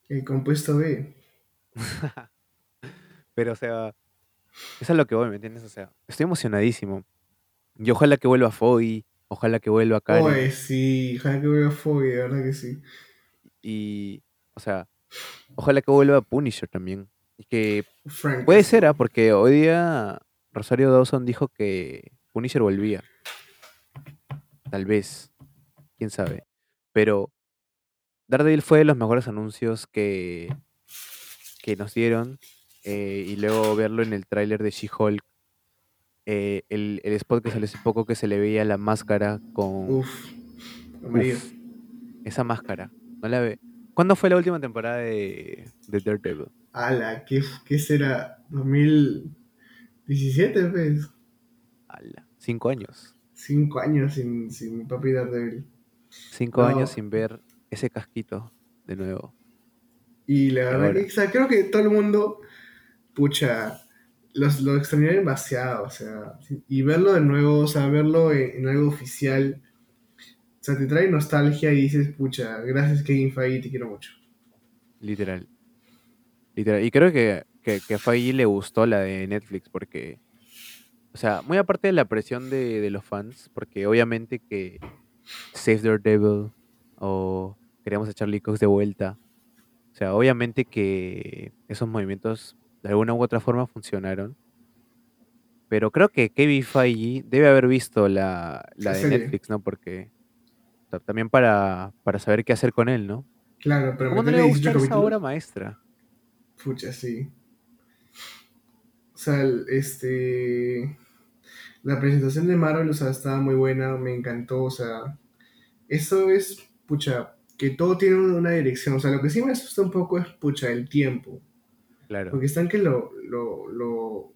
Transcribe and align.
El 0.08 0.24
compuesto 0.24 0.76
B. 0.76 1.14
Pero, 3.34 3.52
o 3.52 3.56
sea, 3.56 3.94
eso 4.80 4.92
es 4.92 4.96
lo 4.96 5.06
que 5.06 5.14
voy, 5.14 5.28
¿me 5.28 5.36
entiendes? 5.36 5.62
O 5.62 5.68
sea, 5.68 5.92
estoy 6.08 6.24
emocionadísimo. 6.24 7.04
Y 7.78 7.90
ojalá 7.90 8.16
que 8.16 8.28
vuelva 8.28 8.50
Foy, 8.50 9.06
ojalá 9.28 9.60
que 9.60 9.70
vuelva 9.70 10.00
Karen. 10.00 10.24
Oye, 10.24 10.50
sí, 10.50 11.16
ojalá 11.18 11.40
que 11.40 11.46
vea 11.46 11.70
Foggy, 11.70 12.08
de 12.08 12.16
verdad 12.16 12.42
que 12.42 12.52
sí. 12.52 12.82
Y, 13.62 14.22
o 14.54 14.60
sea, 14.60 14.88
ojalá 15.56 15.82
que 15.82 15.90
vuelva 15.90 16.20
Punisher 16.20 16.68
también. 16.68 17.08
Y 17.36 17.44
que 17.44 17.84
Frank. 18.06 18.44
puede 18.44 18.62
ser, 18.62 18.84
¿ah? 18.86 18.94
Porque 18.94 19.32
hoy 19.32 19.52
día 19.62 20.18
Rosario 20.52 20.90
Dawson 20.92 21.24
dijo 21.24 21.48
que 21.48 22.12
Punisher 22.32 22.62
volvía. 22.62 23.02
Tal 24.70 24.84
vez. 24.84 25.32
Quién 25.96 26.10
sabe. 26.10 26.44
Pero 26.92 27.32
Daredevil 28.28 28.62
fue 28.62 28.78
de 28.78 28.84
los 28.84 28.96
mejores 28.96 29.26
anuncios 29.28 29.86
que, 29.86 30.54
que 31.62 31.76
nos 31.76 31.94
dieron. 31.94 32.38
eh, 32.84 33.24
y 33.26 33.36
luego 33.36 33.74
verlo 33.76 34.02
en 34.02 34.12
el 34.12 34.26
tráiler 34.26 34.62
de 34.62 34.70
She-Hulk. 34.70 35.22
eh, 36.26 36.62
el, 36.68 37.00
el 37.04 37.12
spot 37.14 37.42
que 37.44 37.50
salió 37.50 37.64
hace 37.64 37.78
poco 37.82 38.04
que 38.06 38.14
se 38.14 38.26
le 38.28 38.38
veía 38.38 38.64
la 38.64 38.76
máscara 38.78 39.40
con... 39.52 39.90
Uf, 39.90 40.30
esa 42.24 42.44
máscara. 42.44 42.90
No 43.22 43.28
la 43.28 43.40
ve. 43.40 43.58
¿Cuándo 44.00 44.16
fue 44.16 44.30
la 44.30 44.38
última 44.38 44.58
temporada 44.58 44.96
de, 44.96 45.70
de 45.88 46.00
Daredevil? 46.00 46.46
Ala, 46.72 47.22
¿qué, 47.26 47.42
¿qué 47.66 47.78
será? 47.78 48.38
¿2017, 48.50 49.30
pues? 50.72 51.10
Ala, 51.86 52.26
cinco 52.38 52.70
años. 52.70 53.14
Cinco 53.34 53.78
años 53.78 54.14
sin, 54.14 54.50
sin 54.50 54.78
mi 54.78 54.84
papi 54.86 55.12
Daredevil. 55.12 55.66
Cinco 56.08 56.62
No. 56.62 56.68
años 56.68 56.88
sin 56.88 57.10
ver 57.10 57.42
ese 57.68 57.90
casquito 57.90 58.50
de 58.86 58.96
nuevo. 58.96 59.34
Y 60.26 60.50
la 60.50 60.64
verdad 60.64 60.94
que, 60.94 61.06
o 61.06 61.10
sea, 61.10 61.30
creo 61.30 61.46
que 61.46 61.64
todo 61.64 61.82
el 61.82 61.90
mundo, 61.90 62.40
pucha, 63.14 63.82
los, 64.34 64.62
lo 64.62 64.76
extrañó 64.76 65.08
demasiado, 65.08 65.84
o 65.84 65.90
sea, 65.90 66.38
y 66.68 66.82
verlo 66.82 67.12
de 67.12 67.20
nuevo, 67.20 67.58
o 67.60 67.66
sea, 67.66 67.88
verlo 67.88 68.32
en, 68.32 68.60
en 68.60 68.68
algo 68.68 68.88
oficial, 68.88 69.60
o 70.60 70.62
sea, 70.62 70.76
te 70.76 70.86
trae 70.86 71.10
nostalgia 71.10 71.72
y 71.72 71.82
dices, 71.82 72.14
pucha, 72.14 72.58
gracias 72.58 73.02
Kevin 73.02 73.32
Feige, 73.32 73.60
te 73.60 73.70
quiero 73.70 73.88
mucho. 73.88 74.12
Literal. 75.00 75.48
Literal. 76.54 76.84
Y 76.84 76.90
creo 76.90 77.10
que, 77.12 77.44
que, 77.62 77.80
que 77.86 77.94
a 77.94 77.98
Feige 77.98 78.34
le 78.34 78.44
gustó 78.44 78.84
la 78.84 79.00
de 79.00 79.26
Netflix 79.26 79.70
porque, 79.70 80.20
o 81.14 81.16
sea, 81.16 81.40
muy 81.46 81.56
aparte 81.56 81.88
de 81.88 81.92
la 81.92 82.04
presión 82.04 82.50
de, 82.50 82.82
de 82.82 82.90
los 82.90 83.02
fans, 83.02 83.50
porque 83.54 83.86
obviamente 83.86 84.38
que 84.38 84.78
Save 85.54 85.78
Daredevil 85.78 86.52
o 86.96 87.56
queríamos 87.82 88.10
a 88.10 88.12
Charlie 88.12 88.42
Cox 88.42 88.60
de 88.60 88.66
vuelta, 88.66 89.18
o 89.92 89.94
sea, 89.94 90.14
obviamente 90.14 90.66
que 90.66 91.52
esos 91.68 91.88
movimientos 91.88 92.58
de 92.82 92.90
alguna 92.90 93.14
u 93.14 93.22
otra 93.22 93.40
forma 93.40 93.66
funcionaron. 93.66 94.36
Pero 95.68 95.90
creo 95.90 96.08
que 96.08 96.30
Kevin 96.30 96.64
Feige 96.64 97.24
debe 97.26 97.48
haber 97.48 97.66
visto 97.66 98.08
la, 98.08 98.68
la 98.76 98.92
de. 98.92 99.08
Netflix, 99.08 99.48
¿no? 99.48 99.60
Porque 99.60 100.10
también 100.98 101.28
para, 101.30 101.92
para 102.02 102.18
saber 102.18 102.44
qué 102.44 102.52
hacer 102.52 102.72
con 102.72 102.88
él, 102.88 103.06
¿no? 103.06 103.24
Claro, 103.60 103.94
pero 103.96 104.10
¿Cómo 104.10 104.22
no 104.22 104.30
le 104.30 104.38
va 104.38 104.42
a 104.44 104.46
18 104.46 104.72
gustar 104.72 104.76
esa 104.76 104.98
obra 104.98 105.18
maestra? 105.18 105.78
pucha, 106.64 106.92
sí. 106.92 107.30
O 109.14 109.18
sea, 109.22 109.44
este, 109.68 110.96
la 111.82 112.00
presentación 112.00 112.46
de 112.48 112.56
Marvel, 112.56 112.88
o 112.88 112.94
sea, 112.94 113.10
estaba 113.10 113.40
muy 113.40 113.54
buena, 113.54 113.96
me 113.96 114.14
encantó, 114.14 114.64
o 114.64 114.70
sea, 114.70 115.18
eso 115.88 116.30
es, 116.30 116.58
pucha, 116.86 117.36
que 117.58 117.70
todo 117.70 117.98
tiene 117.98 118.16
una 118.16 118.50
dirección, 118.52 118.96
o 118.96 119.00
sea, 119.00 119.10
lo 119.10 119.20
que 119.20 119.28
sí 119.30 119.42
me 119.42 119.52
asusta 119.52 119.82
un 119.82 119.90
poco 119.90 120.18
es, 120.18 120.26
pucha, 120.28 120.70
el 120.70 120.88
tiempo. 120.88 121.40
Claro. 122.08 122.30
Porque 122.30 122.46
están 122.46 122.68
que 122.68 122.78
lo, 122.78 123.12
lo, 123.24 123.68
lo 123.68 124.32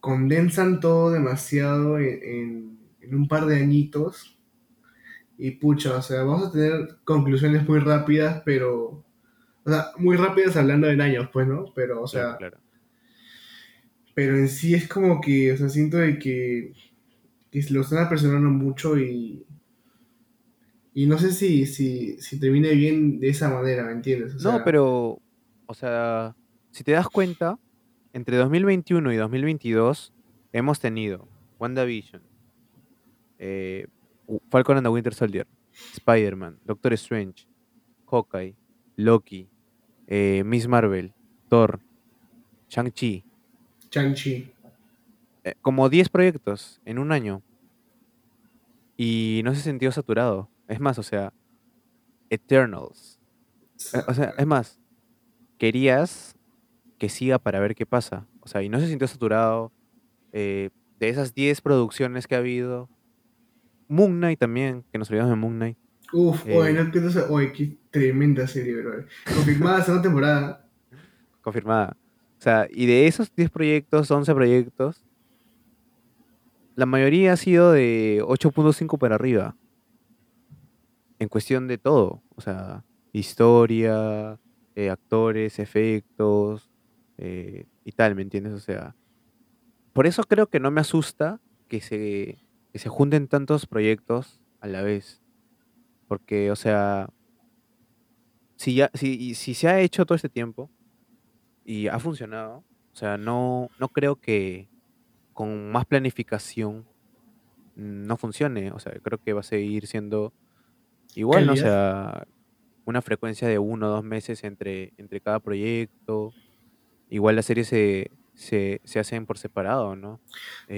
condensan 0.00 0.80
todo 0.80 1.10
demasiado 1.10 1.98
en, 1.98 2.22
en- 2.22 2.78
en 3.00 3.14
un 3.14 3.26
par 3.28 3.46
de 3.46 3.56
añitos. 3.56 4.37
Y 5.38 5.52
pucha, 5.52 5.96
o 5.96 6.02
sea, 6.02 6.24
vamos 6.24 6.48
a 6.48 6.52
tener 6.52 6.98
conclusiones 7.04 7.66
muy 7.68 7.78
rápidas, 7.78 8.42
pero. 8.44 9.04
O 9.64 9.70
sea, 9.70 9.92
muy 9.98 10.16
rápidas 10.16 10.56
hablando 10.56 10.88
en 10.88 11.00
años, 11.00 11.28
pues, 11.32 11.46
¿no? 11.46 11.72
Pero, 11.74 12.02
o 12.02 12.06
sea, 12.08 12.36
claro, 12.36 12.56
claro. 12.56 12.58
pero 14.14 14.36
en 14.36 14.48
sí 14.48 14.74
es 14.74 14.88
como 14.88 15.20
que, 15.20 15.52
o 15.52 15.56
sea, 15.56 15.68
siento 15.68 15.98
de 15.98 16.18
que, 16.18 16.72
que 17.50 17.62
lo 17.70 17.82
están 17.82 18.04
apresurando 18.04 18.48
mucho 18.50 18.98
y. 18.98 19.44
Y 20.94 21.06
no 21.06 21.16
sé 21.18 21.30
si, 21.32 21.66
si, 21.66 22.20
si 22.20 22.40
termine 22.40 22.72
bien 22.74 23.20
de 23.20 23.28
esa 23.28 23.48
manera, 23.50 23.84
¿me 23.84 23.92
entiendes? 23.92 24.34
O 24.34 24.38
No, 24.42 24.56
sea, 24.56 24.64
pero, 24.64 25.20
o 25.66 25.74
sea, 25.74 26.34
si 26.72 26.82
te 26.82 26.92
das 26.92 27.08
cuenta, 27.08 27.56
entre 28.12 28.36
2021 28.36 29.12
y 29.12 29.16
2022 29.16 30.12
hemos 30.52 30.80
tenido 30.80 31.28
WandaVision, 31.60 32.22
eh, 33.38 33.86
Falcon 34.50 34.76
and 34.78 34.86
the 34.86 34.90
Winter 34.90 35.14
Soldier, 35.14 35.46
Spider-Man, 35.96 36.58
Doctor 36.64 36.92
Strange, 36.94 37.46
Hawkeye, 38.06 38.54
Loki, 38.96 39.48
eh, 40.06 40.42
Miss 40.44 40.66
Marvel, 40.68 41.12
Thor, 41.48 41.80
Shang-Chi, 42.68 43.24
Shang-Chi. 43.90 44.52
eh, 45.44 45.54
como 45.62 45.88
10 45.88 46.08
proyectos 46.08 46.80
en 46.84 46.98
un 46.98 47.12
año. 47.12 47.42
Y 48.96 49.42
no 49.44 49.54
se 49.54 49.60
sintió 49.62 49.92
saturado. 49.92 50.50
Es 50.66 50.80
más, 50.80 50.98
o 50.98 51.02
sea, 51.02 51.32
Eternals. 52.30 53.18
Eh, 53.94 54.02
O 54.08 54.14
sea, 54.14 54.34
es 54.36 54.46
más, 54.46 54.80
querías 55.56 56.34
que 56.98 57.08
siga 57.08 57.38
para 57.38 57.60
ver 57.60 57.74
qué 57.74 57.86
pasa. 57.86 58.26
O 58.40 58.48
sea, 58.48 58.62
y 58.62 58.68
no 58.68 58.80
se 58.80 58.88
sintió 58.88 59.06
saturado. 59.06 59.72
de 60.32 60.70
esas 61.08 61.32
10 61.32 61.60
producciones 61.60 62.26
que 62.26 62.34
ha 62.34 62.38
habido. 62.38 62.88
Moon 63.88 64.18
Knight 64.18 64.38
también, 64.38 64.84
que 64.92 64.98
nos 64.98 65.08
olvidamos 65.10 65.30
de 65.30 65.36
Moon 65.36 65.56
Knight. 65.56 65.78
Uf, 66.12 66.46
Eh, 66.46 66.56
oye, 66.56 66.72
no, 66.72 66.90
que 66.90 67.00
no 67.00 67.10
sé- 67.10 67.24
oye, 67.28 67.52
qué 67.52 67.76
tremenda 67.90 68.46
serie, 68.46 68.76
bro. 68.80 69.04
Confirmada 69.34 69.82
segunda 69.82 70.02
temporada. 70.02 70.68
Confirmada. 71.42 71.96
O 72.38 72.42
sea, 72.42 72.66
y 72.70 72.86
de 72.86 73.06
esos 73.06 73.34
10 73.34 73.50
proyectos, 73.50 74.10
11 74.10 74.34
proyectos, 74.34 75.02
la 76.76 76.86
mayoría 76.86 77.32
ha 77.32 77.36
sido 77.36 77.72
de 77.72 78.22
8.5 78.24 78.98
para 78.98 79.16
arriba. 79.16 79.56
En 81.18 81.28
cuestión 81.28 81.66
de 81.66 81.78
todo. 81.78 82.22
O 82.36 82.40
sea, 82.40 82.84
historia, 83.12 84.38
eh, 84.76 84.90
actores, 84.90 85.58
efectos 85.58 86.70
eh, 87.16 87.66
y 87.84 87.92
tal, 87.92 88.14
¿me 88.14 88.22
entiendes? 88.22 88.52
O 88.52 88.60
sea, 88.60 88.94
por 89.92 90.06
eso 90.06 90.22
creo 90.22 90.46
que 90.48 90.60
no 90.60 90.70
me 90.70 90.80
asusta 90.80 91.40
que 91.66 91.80
se, 91.80 92.38
que 92.72 92.78
se 92.78 92.88
junten 92.88 93.28
tantos 93.28 93.66
proyectos 93.66 94.40
a 94.60 94.66
la 94.66 94.82
vez. 94.82 95.22
Porque, 96.06 96.50
o 96.50 96.56
sea, 96.56 97.10
si, 98.56 98.74
ya, 98.74 98.90
si, 98.94 99.34
si 99.34 99.54
se 99.54 99.68
ha 99.68 99.80
hecho 99.80 100.06
todo 100.06 100.16
este 100.16 100.28
tiempo 100.28 100.70
y 101.64 101.88
ha 101.88 101.98
funcionado, 101.98 102.64
o 102.92 102.96
sea, 102.96 103.16
no, 103.16 103.68
no 103.78 103.88
creo 103.88 104.16
que 104.16 104.68
con 105.32 105.70
más 105.70 105.84
planificación 105.86 106.86
no 107.76 108.16
funcione. 108.16 108.72
O 108.72 108.78
sea, 108.80 108.92
creo 109.02 109.18
que 109.18 109.32
va 109.32 109.40
a 109.40 109.44
seguir 109.44 109.86
siendo 109.86 110.32
igual, 111.14 111.46
¿no? 111.46 111.52
O 111.52 111.56
sea, 111.56 112.26
una 112.84 113.02
frecuencia 113.02 113.46
de 113.46 113.58
uno 113.58 113.86
o 113.86 113.90
dos 113.90 114.04
meses 114.04 114.42
entre, 114.44 114.94
entre 114.96 115.20
cada 115.20 115.38
proyecto. 115.38 116.32
Igual 117.08 117.36
las 117.36 117.46
series 117.46 117.68
se, 117.68 118.10
se, 118.38 118.80
se 118.84 118.98
hacen 119.00 119.26
por 119.26 119.36
separado, 119.38 119.96
¿no? 119.96 120.20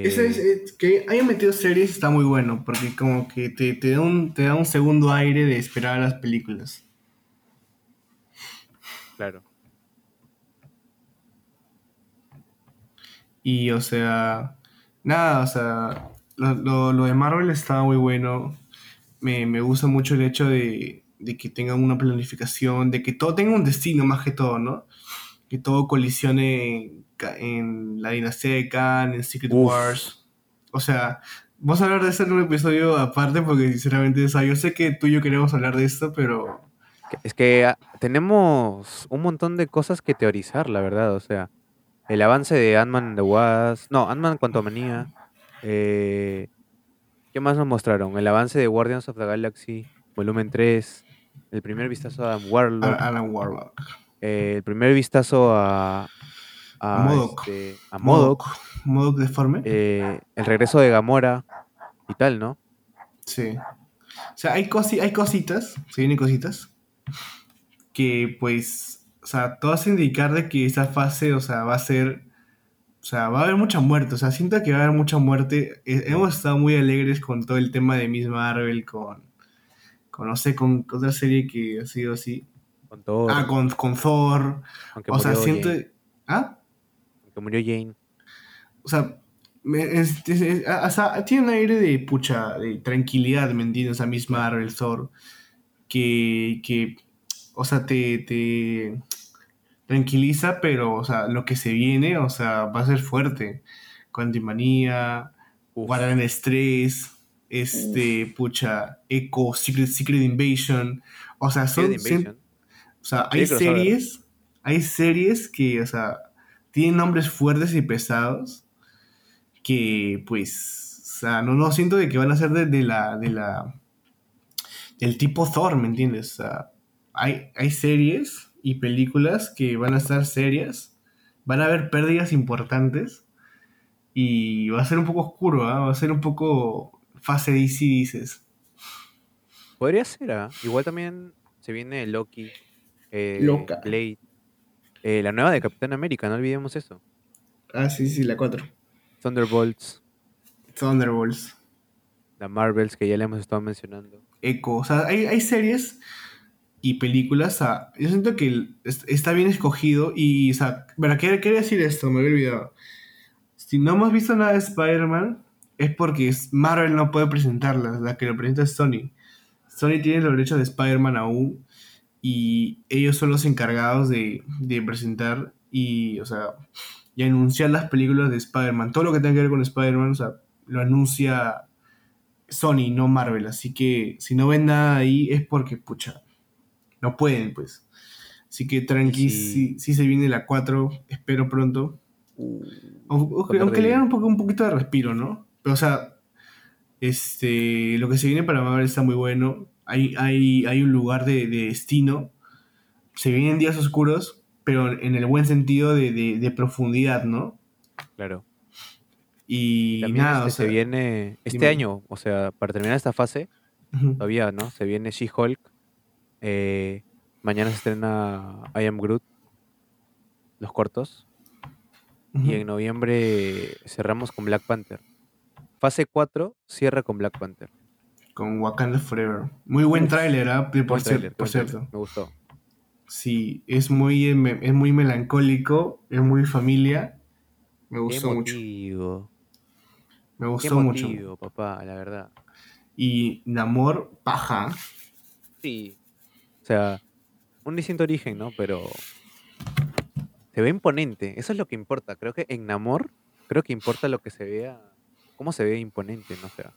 Ese 0.02 0.26
es, 0.28 0.38
Eh, 0.38 0.62
es- 0.64 0.72
que 0.72 1.06
hayan 1.08 1.26
metido 1.26 1.52
series 1.52 1.90
está 1.90 2.10
muy 2.10 2.24
bueno, 2.24 2.64
porque 2.64 2.96
como 2.96 3.28
que 3.28 3.50
te, 3.50 3.74
te 3.74 3.90
da 3.92 4.00
un, 4.00 4.32
te 4.34 4.44
da 4.44 4.54
un 4.54 4.64
segundo 4.66 5.12
aire 5.12 5.44
de 5.44 5.58
esperar 5.58 5.98
a 5.98 6.00
las 6.02 6.14
películas. 6.14 6.86
claro. 9.16 9.42
Y, 13.42 13.70
o 13.70 13.80
sea, 13.80 14.56
nada, 15.02 15.42
o 15.42 15.46
sea, 15.46 16.08
lo, 16.36 16.54
lo- 16.54 16.92
lo 16.92 17.04
de 17.04 17.14
Marvel 17.14 17.50
está 17.50 17.82
muy 17.82 17.96
bueno. 17.96 18.56
Me, 19.20 19.46
me 19.46 19.60
gusta 19.60 19.86
mucho 19.86 20.14
el 20.14 20.22
hecho 20.22 20.48
de, 20.48 21.04
de 21.18 21.36
que 21.36 21.50
tengan 21.50 21.82
una 21.82 21.98
planificación, 21.98 22.90
de 22.90 23.02
que 23.02 23.12
todo 23.12 23.34
tenga 23.34 23.54
un 23.56 23.64
destino 23.64 24.04
más 24.06 24.24
que 24.24 24.32
todo, 24.32 24.58
¿no? 24.58 24.86
Que 25.50 25.58
todo 25.58 25.86
colisione 25.88 26.92
en, 27.38 28.00
la 28.00 28.10
dinastía 28.12 28.54
de 28.54 28.68
Khan, 28.70 29.12
en 29.12 29.24
Secret 29.24 29.52
Uf. 29.52 29.68
Wars. 29.68 30.26
O 30.72 30.80
sea, 30.80 31.20
vamos 31.58 31.82
a 31.82 31.84
hablar 31.84 32.02
de 32.04 32.08
esto 32.10 32.22
en 32.22 32.32
un 32.32 32.42
episodio 32.44 32.96
aparte 32.96 33.42
porque 33.42 33.68
sinceramente, 33.68 34.24
o 34.24 34.28
sea, 34.28 34.44
yo 34.44 34.54
sé 34.56 34.72
que 34.72 34.92
tú 34.92 35.08
y 35.08 35.12
yo 35.12 35.20
queremos 35.20 35.52
hablar 35.52 35.76
de 35.76 35.84
esto, 35.84 36.12
pero 36.12 36.62
Es 37.24 37.34
que 37.34 37.66
ah, 37.66 37.76
tenemos 37.98 39.06
un 39.10 39.22
montón 39.22 39.56
de 39.56 39.66
cosas 39.66 40.00
que 40.00 40.14
teorizar, 40.14 40.70
la 40.70 40.80
verdad. 40.80 41.14
O 41.14 41.20
sea, 41.20 41.50
el 42.08 42.22
avance 42.22 42.54
de 42.54 42.76
Ant-Man 42.78 43.16
the 43.16 43.22
Wasp. 43.22 43.90
No, 43.90 44.08
Ant-Man 44.08 44.38
Quantumania. 44.38 45.12
Eh, 45.62 46.48
¿Qué 47.32 47.40
más 47.40 47.56
nos 47.56 47.66
mostraron? 47.66 48.16
El 48.16 48.26
avance 48.28 48.58
de 48.58 48.66
Guardians 48.68 49.08
of 49.08 49.16
the 49.18 49.26
Galaxy, 49.26 49.86
volumen 50.16 50.50
3. 50.50 51.04
El 51.50 51.62
primer 51.62 51.88
vistazo 51.88 52.24
a 52.24 52.36
Warlock. 52.36 52.84
A- 52.84 53.08
Alan 53.08 53.30
Warlock. 53.34 53.72
Eh, 54.20 54.54
el 54.56 54.62
primer 54.62 54.94
vistazo 54.94 55.54
a. 55.56 56.08
A, 56.82 57.14
este, 57.14 57.76
a 57.90 57.98
Modok. 57.98 58.44
Modok 58.86 59.18
deforme. 59.18 59.60
eh, 59.66 60.20
el 60.34 60.46
regreso 60.46 60.80
de 60.80 60.88
Gamora 60.88 61.44
y 62.08 62.14
tal, 62.14 62.38
¿no? 62.38 62.56
Sí. 63.26 63.54
O 63.56 64.36
sea, 64.36 64.54
hay, 64.54 64.68
cosi- 64.70 65.00
hay 65.00 65.12
cositas, 65.12 65.74
se 65.90 66.00
vienen 66.00 66.16
cositas, 66.16 66.74
que 67.92 68.36
pues, 68.40 69.06
o 69.22 69.26
sea, 69.26 69.58
todo 69.58 69.72
hace 69.72 69.90
indicar 69.90 70.32
de 70.32 70.48
que 70.48 70.64
esa 70.64 70.86
fase, 70.86 71.34
o 71.34 71.40
sea, 71.40 71.64
va 71.64 71.74
a 71.74 71.78
ser, 71.78 72.22
o 73.00 73.04
sea, 73.04 73.28
va 73.28 73.40
a 73.40 73.42
haber 73.44 73.56
mucha 73.56 73.80
muerte, 73.80 74.14
o 74.14 74.18
sea, 74.18 74.30
siento 74.30 74.62
que 74.62 74.72
va 74.72 74.78
a 74.78 74.84
haber 74.84 74.96
mucha 74.96 75.18
muerte. 75.18 75.82
Eh, 75.84 76.04
hemos 76.06 76.34
estado 76.34 76.58
muy 76.58 76.76
alegres 76.76 77.20
con 77.20 77.44
todo 77.44 77.58
el 77.58 77.70
tema 77.70 77.96
de 77.96 78.08
Miss 78.08 78.28
Marvel, 78.28 78.84
con, 78.84 79.22
con 80.10 80.28
no 80.28 80.36
sé, 80.36 80.54
con 80.54 80.86
otra 80.92 81.12
serie 81.12 81.46
que 81.46 81.80
ha 81.80 81.86
sido 81.86 82.14
así. 82.14 82.46
Con 82.90 83.04
todo. 83.04 83.30
Ah, 83.30 83.46
con, 83.46 83.70
con 83.70 83.94
Thor. 83.96 84.62
aunque 84.94 85.12
O 85.12 85.18
sea, 85.20 85.36
siento... 85.36 85.68
Jane, 85.68 85.90
¿Ah? 86.26 86.58
aunque 87.24 87.40
murió 87.40 87.60
Jane. 87.64 87.94
O 88.82 88.88
sea, 88.88 89.16
me- 89.62 90.00
es- 90.00 90.26
es- 90.28 90.40
es- 90.40 90.66
a- 90.68 90.86
o 90.86 90.90
sea, 90.90 91.24
tiene 91.24 91.44
un 91.44 91.50
aire 91.50 91.76
de 91.76 91.98
pucha, 92.00 92.58
de 92.58 92.78
tranquilidad, 92.78 93.50
¿me 93.52 93.62
entiendes? 93.62 93.92
O 93.92 93.94
sea, 93.98 94.06
Miss 94.06 94.28
Marvel, 94.28 94.74
Thor, 94.74 95.10
que, 95.88 96.60
que 96.64 96.96
o 97.54 97.64
sea, 97.64 97.86
te, 97.86 98.18
te 98.18 99.00
tranquiliza, 99.86 100.60
pero, 100.60 100.94
o 100.94 101.04
sea, 101.04 101.28
lo 101.28 101.44
que 101.44 101.54
se 101.54 101.72
viene, 101.72 102.18
o 102.18 102.28
sea, 102.28 102.64
va 102.64 102.80
a 102.80 102.86
ser 102.86 102.98
fuerte. 102.98 103.62
Quantumania, 104.10 105.30
Uf. 105.74 105.86
Guardian 105.86 106.20
Stress, 106.28 107.12
este, 107.48 108.32
pucha, 108.36 108.98
Echo, 109.08 109.52
Secret, 109.54 109.86
Secret 109.88 110.22
Invasion, 110.22 111.02
o 111.38 111.50
sea, 111.52 111.66
son, 111.68 111.92
Secret 111.92 112.00
Invasion. 112.12 112.39
O 113.02 113.04
sea, 113.04 113.28
hay 113.30 113.46
Sí, 113.46 113.56
series, 113.58 114.20
hay 114.62 114.82
series 114.82 115.48
que, 115.48 115.80
o 115.80 115.86
sea, 115.86 116.18
tienen 116.70 116.96
nombres 116.96 117.30
fuertes 117.30 117.74
y 117.74 117.82
pesados 117.82 118.66
que, 119.62 120.22
pues, 120.26 121.00
o 121.02 121.18
sea, 121.20 121.42
no, 121.42 121.54
no 121.54 121.70
siento 121.72 121.96
de 121.96 122.08
que 122.08 122.18
van 122.18 122.32
a 122.32 122.36
ser 122.36 122.50
de, 122.50 122.66
de 122.66 122.82
la, 122.82 123.18
de 123.18 123.30
la, 123.30 123.80
del 124.98 125.18
tipo 125.18 125.50
Thor, 125.50 125.76
¿me 125.76 125.88
entiendes? 125.88 126.32
O 126.32 126.42
sea, 126.42 126.70
hay, 127.12 127.50
hay 127.56 127.70
series 127.70 128.52
y 128.62 128.76
películas 128.76 129.52
que 129.54 129.76
van 129.76 129.94
a 129.94 129.98
estar 129.98 130.24
serias, 130.26 130.98
van 131.44 131.60
a 131.60 131.66
haber 131.66 131.90
pérdidas 131.90 132.32
importantes 132.32 133.26
y 134.14 134.68
va 134.70 134.82
a 134.82 134.84
ser 134.84 134.98
un 134.98 135.06
poco 135.06 135.20
oscuro, 135.20 135.68
¿ah? 135.68 135.80
va 135.80 135.90
a 135.90 135.94
ser 135.94 136.12
un 136.12 136.20
poco 136.20 137.00
fase 137.20 137.52
DC, 137.52 137.84
dices. 137.84 138.46
Podría 139.78 140.04
ser, 140.04 140.32
¿ah? 140.32 140.50
Igual 140.62 140.84
también 140.84 141.32
se 141.60 141.72
viene 141.72 142.06
Loki, 142.06 142.50
eh, 143.10 143.38
Loca. 143.40 143.80
Blade, 143.84 144.18
eh, 145.02 145.22
la 145.22 145.32
nueva 145.32 145.50
de 145.50 145.60
Capitán 145.60 145.92
América, 145.92 146.28
no 146.28 146.34
olvidemos 146.34 146.76
eso. 146.76 147.00
Ah, 147.72 147.88
sí, 147.88 148.08
sí, 148.08 148.22
la 148.22 148.36
4. 148.36 148.64
Thunderbolts, 149.22 150.02
Thunderbolts. 150.78 151.56
la 152.38 152.48
Marvels 152.48 152.96
que 152.96 153.08
ya 153.08 153.16
le 153.16 153.24
hemos 153.24 153.40
estado 153.40 153.60
mencionando. 153.60 154.22
Echo. 154.42 154.76
O 154.76 154.84
sea, 154.84 155.06
hay, 155.06 155.26
hay 155.26 155.40
series 155.40 156.00
y 156.80 156.94
películas. 156.94 157.56
o 157.56 157.58
sea, 157.58 157.92
yo 157.98 158.08
siento 158.08 158.36
que 158.36 158.68
está 158.84 159.32
bien 159.32 159.48
escogido. 159.48 160.12
Y, 160.16 160.50
o 160.50 160.54
sea, 160.54 160.86
quería, 161.18 161.40
quería 161.40 161.60
decir 161.60 161.80
esto, 161.80 162.10
me 162.10 162.20
había 162.20 162.32
olvidado. 162.32 162.74
Si 163.56 163.78
no 163.78 163.92
hemos 163.92 164.12
visto 164.12 164.34
nada 164.34 164.52
de 164.52 164.58
Spider-Man, 164.58 165.42
es 165.78 165.94
porque 165.94 166.34
Marvel 166.52 166.96
no 166.96 167.10
puede 167.10 167.26
presentarla. 167.26 168.00
La 168.00 168.16
que 168.16 168.26
lo 168.26 168.36
presenta 168.36 168.62
es 168.62 168.72
Sony. 168.72 169.12
Sony 169.68 170.00
tiene 170.02 170.22
los 170.22 170.32
derechos 170.32 170.58
de 170.58 170.64
Spider-Man 170.64 171.16
aún. 171.16 171.64
Y 172.22 172.84
ellos 172.88 173.16
son 173.16 173.30
los 173.30 173.44
encargados 173.44 174.08
de, 174.08 174.44
de 174.60 174.82
presentar 174.82 175.54
y, 175.70 176.20
o 176.20 176.26
sea, 176.26 176.48
y 177.16 177.22
anunciar 177.22 177.70
las 177.70 177.88
películas 177.88 178.30
de 178.30 178.36
Spider-Man. 178.36 178.92
Todo 178.92 179.04
lo 179.04 179.12
que 179.12 179.20
tenga 179.20 179.34
que 179.34 179.40
ver 179.42 179.50
con 179.50 179.62
Spider-Man, 179.62 180.10
o 180.10 180.14
sea, 180.14 180.32
lo 180.66 180.80
anuncia 180.80 181.62
Sony, 182.48 182.90
no 182.92 183.08
Marvel. 183.08 183.46
Así 183.46 183.72
que 183.72 184.16
si 184.18 184.34
no 184.34 184.48
ven 184.48 184.66
nada 184.66 184.96
ahí 184.96 185.28
es 185.30 185.46
porque, 185.46 185.76
pucha, 185.76 186.22
no 187.00 187.16
pueden, 187.16 187.54
pues. 187.54 187.88
Así 188.48 188.66
que 188.66 188.80
tranqui, 188.80 189.30
sí, 189.30 189.78
sí 189.78 189.94
se 189.94 190.06
viene 190.06 190.28
la 190.28 190.44
4, 190.44 190.90
espero 191.08 191.48
pronto. 191.48 192.00
Aunque, 193.08 193.58
aunque- 193.58 193.80
le 193.80 193.88
den 193.90 194.02
un, 194.02 194.08
poco, 194.08 194.26
un 194.26 194.36
poquito 194.36 194.64
de 194.64 194.70
respiro, 194.70 195.14
¿no? 195.14 195.46
Pero, 195.62 195.74
o 195.74 195.76
sea, 195.76 196.16
este, 197.00 197.96
lo 197.98 198.08
que 198.08 198.18
se 198.18 198.26
viene 198.26 198.42
para 198.42 198.62
Marvel 198.62 198.84
está 198.84 199.02
muy 199.02 199.14
bueno. 199.14 199.69
Hay, 199.90 200.14
hay, 200.16 200.64
hay 200.66 200.82
un 200.82 200.92
lugar 200.92 201.24
de, 201.24 201.46
de 201.46 201.66
destino. 201.66 202.30
Se 203.14 203.30
vienen 203.30 203.58
días 203.58 203.76
oscuros, 203.76 204.42
pero 204.64 204.92
en 204.98 205.14
el 205.14 205.26
buen 205.26 205.44
sentido 205.46 205.94
de, 205.94 206.12
de- 206.12 206.38
de 206.38 206.50
profundidad, 206.50 207.24
¿no? 207.24 207.58
Claro. 208.16 208.44
Y 209.46 210.00
También 210.00 210.24
nada, 210.24 210.38
este, 210.38 210.46
o 210.46 210.50
sea, 210.50 210.64
se 210.66 210.70
viene 210.70 211.38
este 211.44 211.58
dime. 211.58 211.66
año, 211.68 212.02
o 212.08 212.16
sea, 212.16 212.52
para 212.52 212.72
terminar 212.72 212.96
esta 212.96 213.12
fase, 213.12 213.48
todavía, 214.00 214.52
¿no? 214.52 214.70
Se 214.70 214.84
viene 214.84 215.10
She-Hulk. 215.10 215.58
eh, 216.40 217.02
mañana 217.42 217.70
se 217.70 217.76
estrena 217.76 218.62
I 218.80 218.84
Am 218.84 218.98
Groot, 218.98 219.22
los 220.60 220.72
cortos. 220.72 221.26
Y 222.32 222.52
en 222.54 222.66
noviembre 222.68 223.76
cerramos 223.86 224.30
con 224.30 224.44
Black 224.44 224.62
Panther. 224.62 225.00
Fase 225.80 226.06
4 226.06 226.54
cierra 226.66 227.02
con 227.02 227.18
Black 227.18 227.36
Panther. 227.38 227.70
Con 228.40 228.58
Wakanda 228.58 228.98
Forever. 228.98 229.50
Muy 229.66 229.84
buen 229.84 230.08
tráiler, 230.08 230.48
¿ah? 230.48 230.70
Por, 230.70 231.02
tráiler, 231.02 231.34
por 231.34 231.46
cierto. 231.46 231.86
Me 231.92 231.98
gustó. 231.98 232.32
Sí, 233.06 233.62
es 233.66 233.90
muy, 233.90 234.24
eh, 234.30 234.58
es 234.62 234.72
muy 234.72 234.92
melancólico, 234.92 236.02
es 236.08 236.22
muy 236.22 236.46
familia. 236.46 237.20
Me 237.90 237.98
gustó 238.00 238.32
mucho. 238.32 238.56
Me 240.38 240.46
gustó 240.46 240.80
mucho. 240.80 241.36
papá, 241.36 241.84
la 241.84 241.94
verdad. 241.94 242.30
Y 242.96 243.42
Namor, 243.44 244.18
paja. 244.22 244.74
Sí. 245.62 245.98
O 246.62 246.64
sea, 246.64 247.02
un 247.62 247.76
distinto 247.76 248.04
origen, 248.04 248.38
¿no? 248.38 248.52
Pero 248.56 248.88
se 250.54 250.62
ve 250.62 250.70
imponente. 250.70 251.38
Eso 251.38 251.52
es 251.52 251.58
lo 251.58 251.68
que 251.68 251.74
importa. 251.74 252.16
Creo 252.16 252.32
que 252.32 252.46
en 252.48 252.64
Namor, 252.64 253.10
creo 253.48 253.62
que 253.62 253.74
importa 253.74 254.08
lo 254.08 254.20
que 254.20 254.30
se 254.30 254.46
vea 254.46 254.80
cómo 255.36 255.52
se 255.52 255.64
ve 255.64 255.78
imponente, 255.78 256.36
¿no? 256.40 256.46
O 256.46 256.50
sea, 256.50 256.72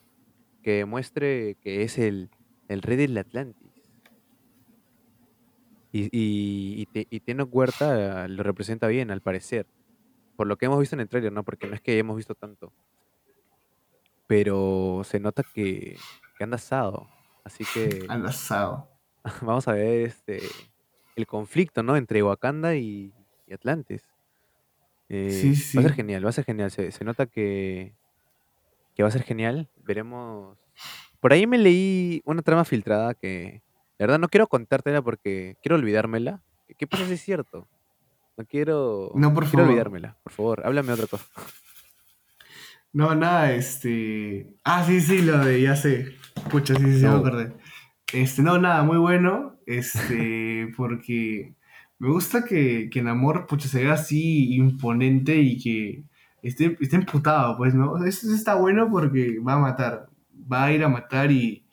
que 0.64 0.72
demuestre 0.74 1.58
que 1.62 1.84
es 1.84 1.98
el, 2.00 2.32
el 2.70 2.82
rey 2.82 2.98
del 2.98 3.18
Atlantis. 3.18 3.74
Y, 5.92 6.06
y, 6.06 6.82
y, 6.82 6.86
Te- 6.88 7.08
y 7.10 7.20
Tenoch 7.20 7.50
Huerta 7.54 8.28
lo 8.28 8.44
representa 8.44 8.88
bien, 8.88 9.12
al 9.12 9.22
parecer. 9.22 9.68
Por 10.36 10.48
lo 10.48 10.58
que 10.58 10.66
hemos 10.66 10.80
visto 10.80 10.96
en 10.96 11.02
el 11.02 11.10
trailer, 11.10 11.32
¿no? 11.32 11.44
Porque 11.44 11.68
no 11.68 11.76
es 11.76 11.82
que 11.82 12.00
hemos 12.00 12.18
visto 12.18 12.36
tanto. 12.36 12.74
Pero 14.28 15.02
se 15.04 15.20
nota 15.20 15.44
que, 15.44 15.98
que 16.38 16.44
anda 16.44 16.56
asado. 16.56 17.08
Así 17.44 17.66
que 17.74 18.06
Al 18.10 18.26
asado. 18.26 18.90
vamos 19.42 19.68
a 19.68 19.74
ver 19.74 20.02
este 20.08 20.42
el 21.16 21.28
conflicto, 21.28 21.84
¿no? 21.84 21.96
Entre 21.96 22.24
Wakanda 22.24 22.76
y, 22.76 23.14
Atlantis. 23.52 24.10
Eh, 25.10 25.30
Sí, 25.30 25.78
Va 25.78 25.82
a 25.82 25.88
ser 25.88 25.94
genial, 25.94 26.26
va 26.26 26.30
a 26.30 26.34
ser 26.34 26.46
genial. 26.46 26.72
Se, 26.72 26.92
se 26.92 27.04
nota 27.06 27.28
que, 27.28 27.96
que 28.96 29.04
va 29.04 29.10
a 29.10 29.12
ser 29.12 29.24
genial. 29.24 29.70
Veremos. 29.84 30.58
Por 31.20 31.34
ahí 31.34 31.48
me 31.48 31.58
leí 31.58 32.22
una 32.26 32.42
trama 32.42 32.66
filtrada 32.66 33.14
que, 33.14 33.62
la 33.98 34.06
verdad, 34.06 34.20
no 34.20 34.28
quiero 34.28 34.48
contártela 34.48 35.02
porque 35.02 35.56
quiero 35.62 35.76
olvidármela. 35.76 36.42
¿Qué- 36.68 36.76
¿Qué 36.76 36.88
pasa 36.88 37.06
si 37.08 37.14
es 37.14 37.22
cierto? 37.22 37.68
No 38.38 38.46
quiero, 38.46 39.12
No, 39.16 39.34
por 39.34 39.44
quiero 39.44 39.52
favor. 39.60 39.68
olvidármela. 39.70 40.18
Por 40.24 40.34
favor, 40.34 40.66
háblame 40.66 40.92
otra 40.94 41.08
cosa. 41.08 41.26
No, 42.92 43.16
nada, 43.16 43.52
este. 43.54 44.54
Ah, 44.64 44.84
sí, 44.86 45.02
sí, 45.02 45.22
lo 45.22 45.38
de 45.40 45.62
ya 45.62 45.76
sé. 45.76 46.16
Pucha, 46.52 46.76
sí, 46.76 46.84
sí, 46.84 47.00
sí, 47.00 47.04
me 47.06 47.10
No. 47.10 47.16
acordé. 47.18 47.54
Este, 48.14 48.44
no, 48.44 48.60
nada, 48.60 48.84
muy 48.84 48.98
bueno. 48.98 49.58
Este, 49.66 50.68
porque 50.78 51.56
me 52.00 52.10
gusta 52.10 52.46
que, 52.46 52.90
que 52.92 53.02
Namor, 53.02 53.48
pucha, 53.48 53.68
se 53.68 53.84
vea 53.84 53.94
así 53.94 54.54
imponente 54.56 55.36
y 55.38 55.58
que 55.62 56.04
esté, 56.44 56.78
esté 56.80 56.96
emputado, 56.98 57.58
pues, 57.58 57.74
¿no? 57.74 58.04
Eso, 58.06 58.34
está 58.34 58.56
bueno 58.56 58.90
porque 58.92 59.40
va 59.40 59.54
a 59.54 59.60
matar. 59.60 60.10
Va 60.52 60.66
a 60.66 60.72
ir 60.72 60.84
a 60.84 60.90
matar 60.90 61.32
y. 61.32 61.66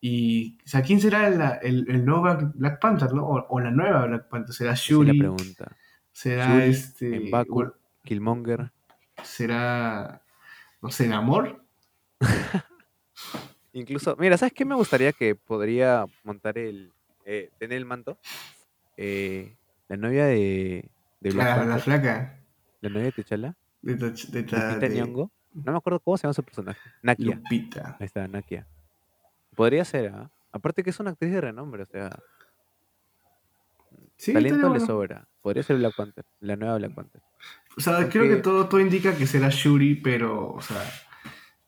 Y, 0.00 0.58
o 0.64 0.68
sea, 0.68 0.82
¿quién 0.82 1.00
será 1.00 1.26
el, 1.28 1.40
el, 1.62 1.86
el 1.90 2.04
nuevo 2.04 2.22
Black, 2.54 2.80
Panther, 2.80 3.12
no? 3.12 3.26
O, 3.26 3.46
o 3.48 3.60
la 3.60 3.70
nueva 3.70 4.06
Black 4.06 4.28
Panther. 4.28 4.54
¿Será 4.54 4.72
Esa 4.72 4.82
es 4.84 4.90
la 4.90 4.96
Shuri? 5.12 5.18
pregunta. 5.18 5.76
¿Será 6.12 6.46
Shuri, 6.58 6.70
este. 6.70 7.20
M'Baku. 7.20 7.72
Killmonger. 8.04 8.70
¿Será. 9.24 10.22
No 10.82 10.90
sé, 10.90 11.08
Namor? 11.08 11.64
Incluso, 13.72 14.16
mira, 14.18 14.36
¿sabes 14.38 14.52
qué 14.54 14.64
me 14.64 14.74
gustaría 14.74 15.12
que 15.12 15.34
podría 15.34 16.06
montar 16.24 16.56
el. 16.58 16.92
eh, 17.24 17.50
tener 17.58 17.76
el 17.78 17.84
manto? 17.84 18.18
Eh, 18.96 19.56
la 19.88 19.96
novia 19.96 20.26
de, 20.26 20.88
de 21.20 21.30
Black 21.30 21.58
La, 21.58 21.64
la 21.64 21.78
flaca. 21.78 22.38
la 22.80 22.88
novia 22.88 23.04
de 23.06 23.12
T'Challa, 23.12 23.54
De, 23.94 24.10
de, 24.10 24.42
ta- 24.42 24.74
Lupita 24.74 24.88
Nyong'o. 24.88 25.30
No 25.54 25.72
me 25.72 25.78
acuerdo 25.78 26.00
cómo 26.00 26.16
se 26.16 26.24
llama 26.24 26.34
su 26.34 26.42
personaje. 26.42 26.80
Nakia. 27.02 27.36
Lupita. 27.36 27.96
Ahí 27.98 28.06
está, 28.06 28.26
Nakia. 28.28 28.66
Podría 29.54 29.84
ser, 29.84 30.12
¿ah? 30.14 30.30
Aparte 30.52 30.82
que 30.82 30.90
es 30.90 31.00
una 31.00 31.10
actriz 31.10 31.32
de 31.32 31.40
renombre, 31.40 31.82
o 31.82 31.86
sea, 31.86 32.10
Sí, 34.16 34.32
talento 34.32 34.72
le 34.72 34.80
sobra. 34.80 35.28
Podría 35.42 35.62
ser 35.62 35.76
Black 35.76 35.94
Panther, 35.94 36.24
la 36.40 36.56
nueva 36.56 36.78
Black 36.78 36.94
Panther. 36.94 37.22
O 37.76 37.80
sea, 37.80 38.08
creo 38.08 38.24
que 38.24 38.36
todo, 38.42 38.66
todo 38.68 38.80
indica 38.80 39.14
que 39.16 39.26
será 39.26 39.50
Shuri, 39.50 39.96
pero, 39.96 40.54
o 40.54 40.60
sea, 40.62 40.82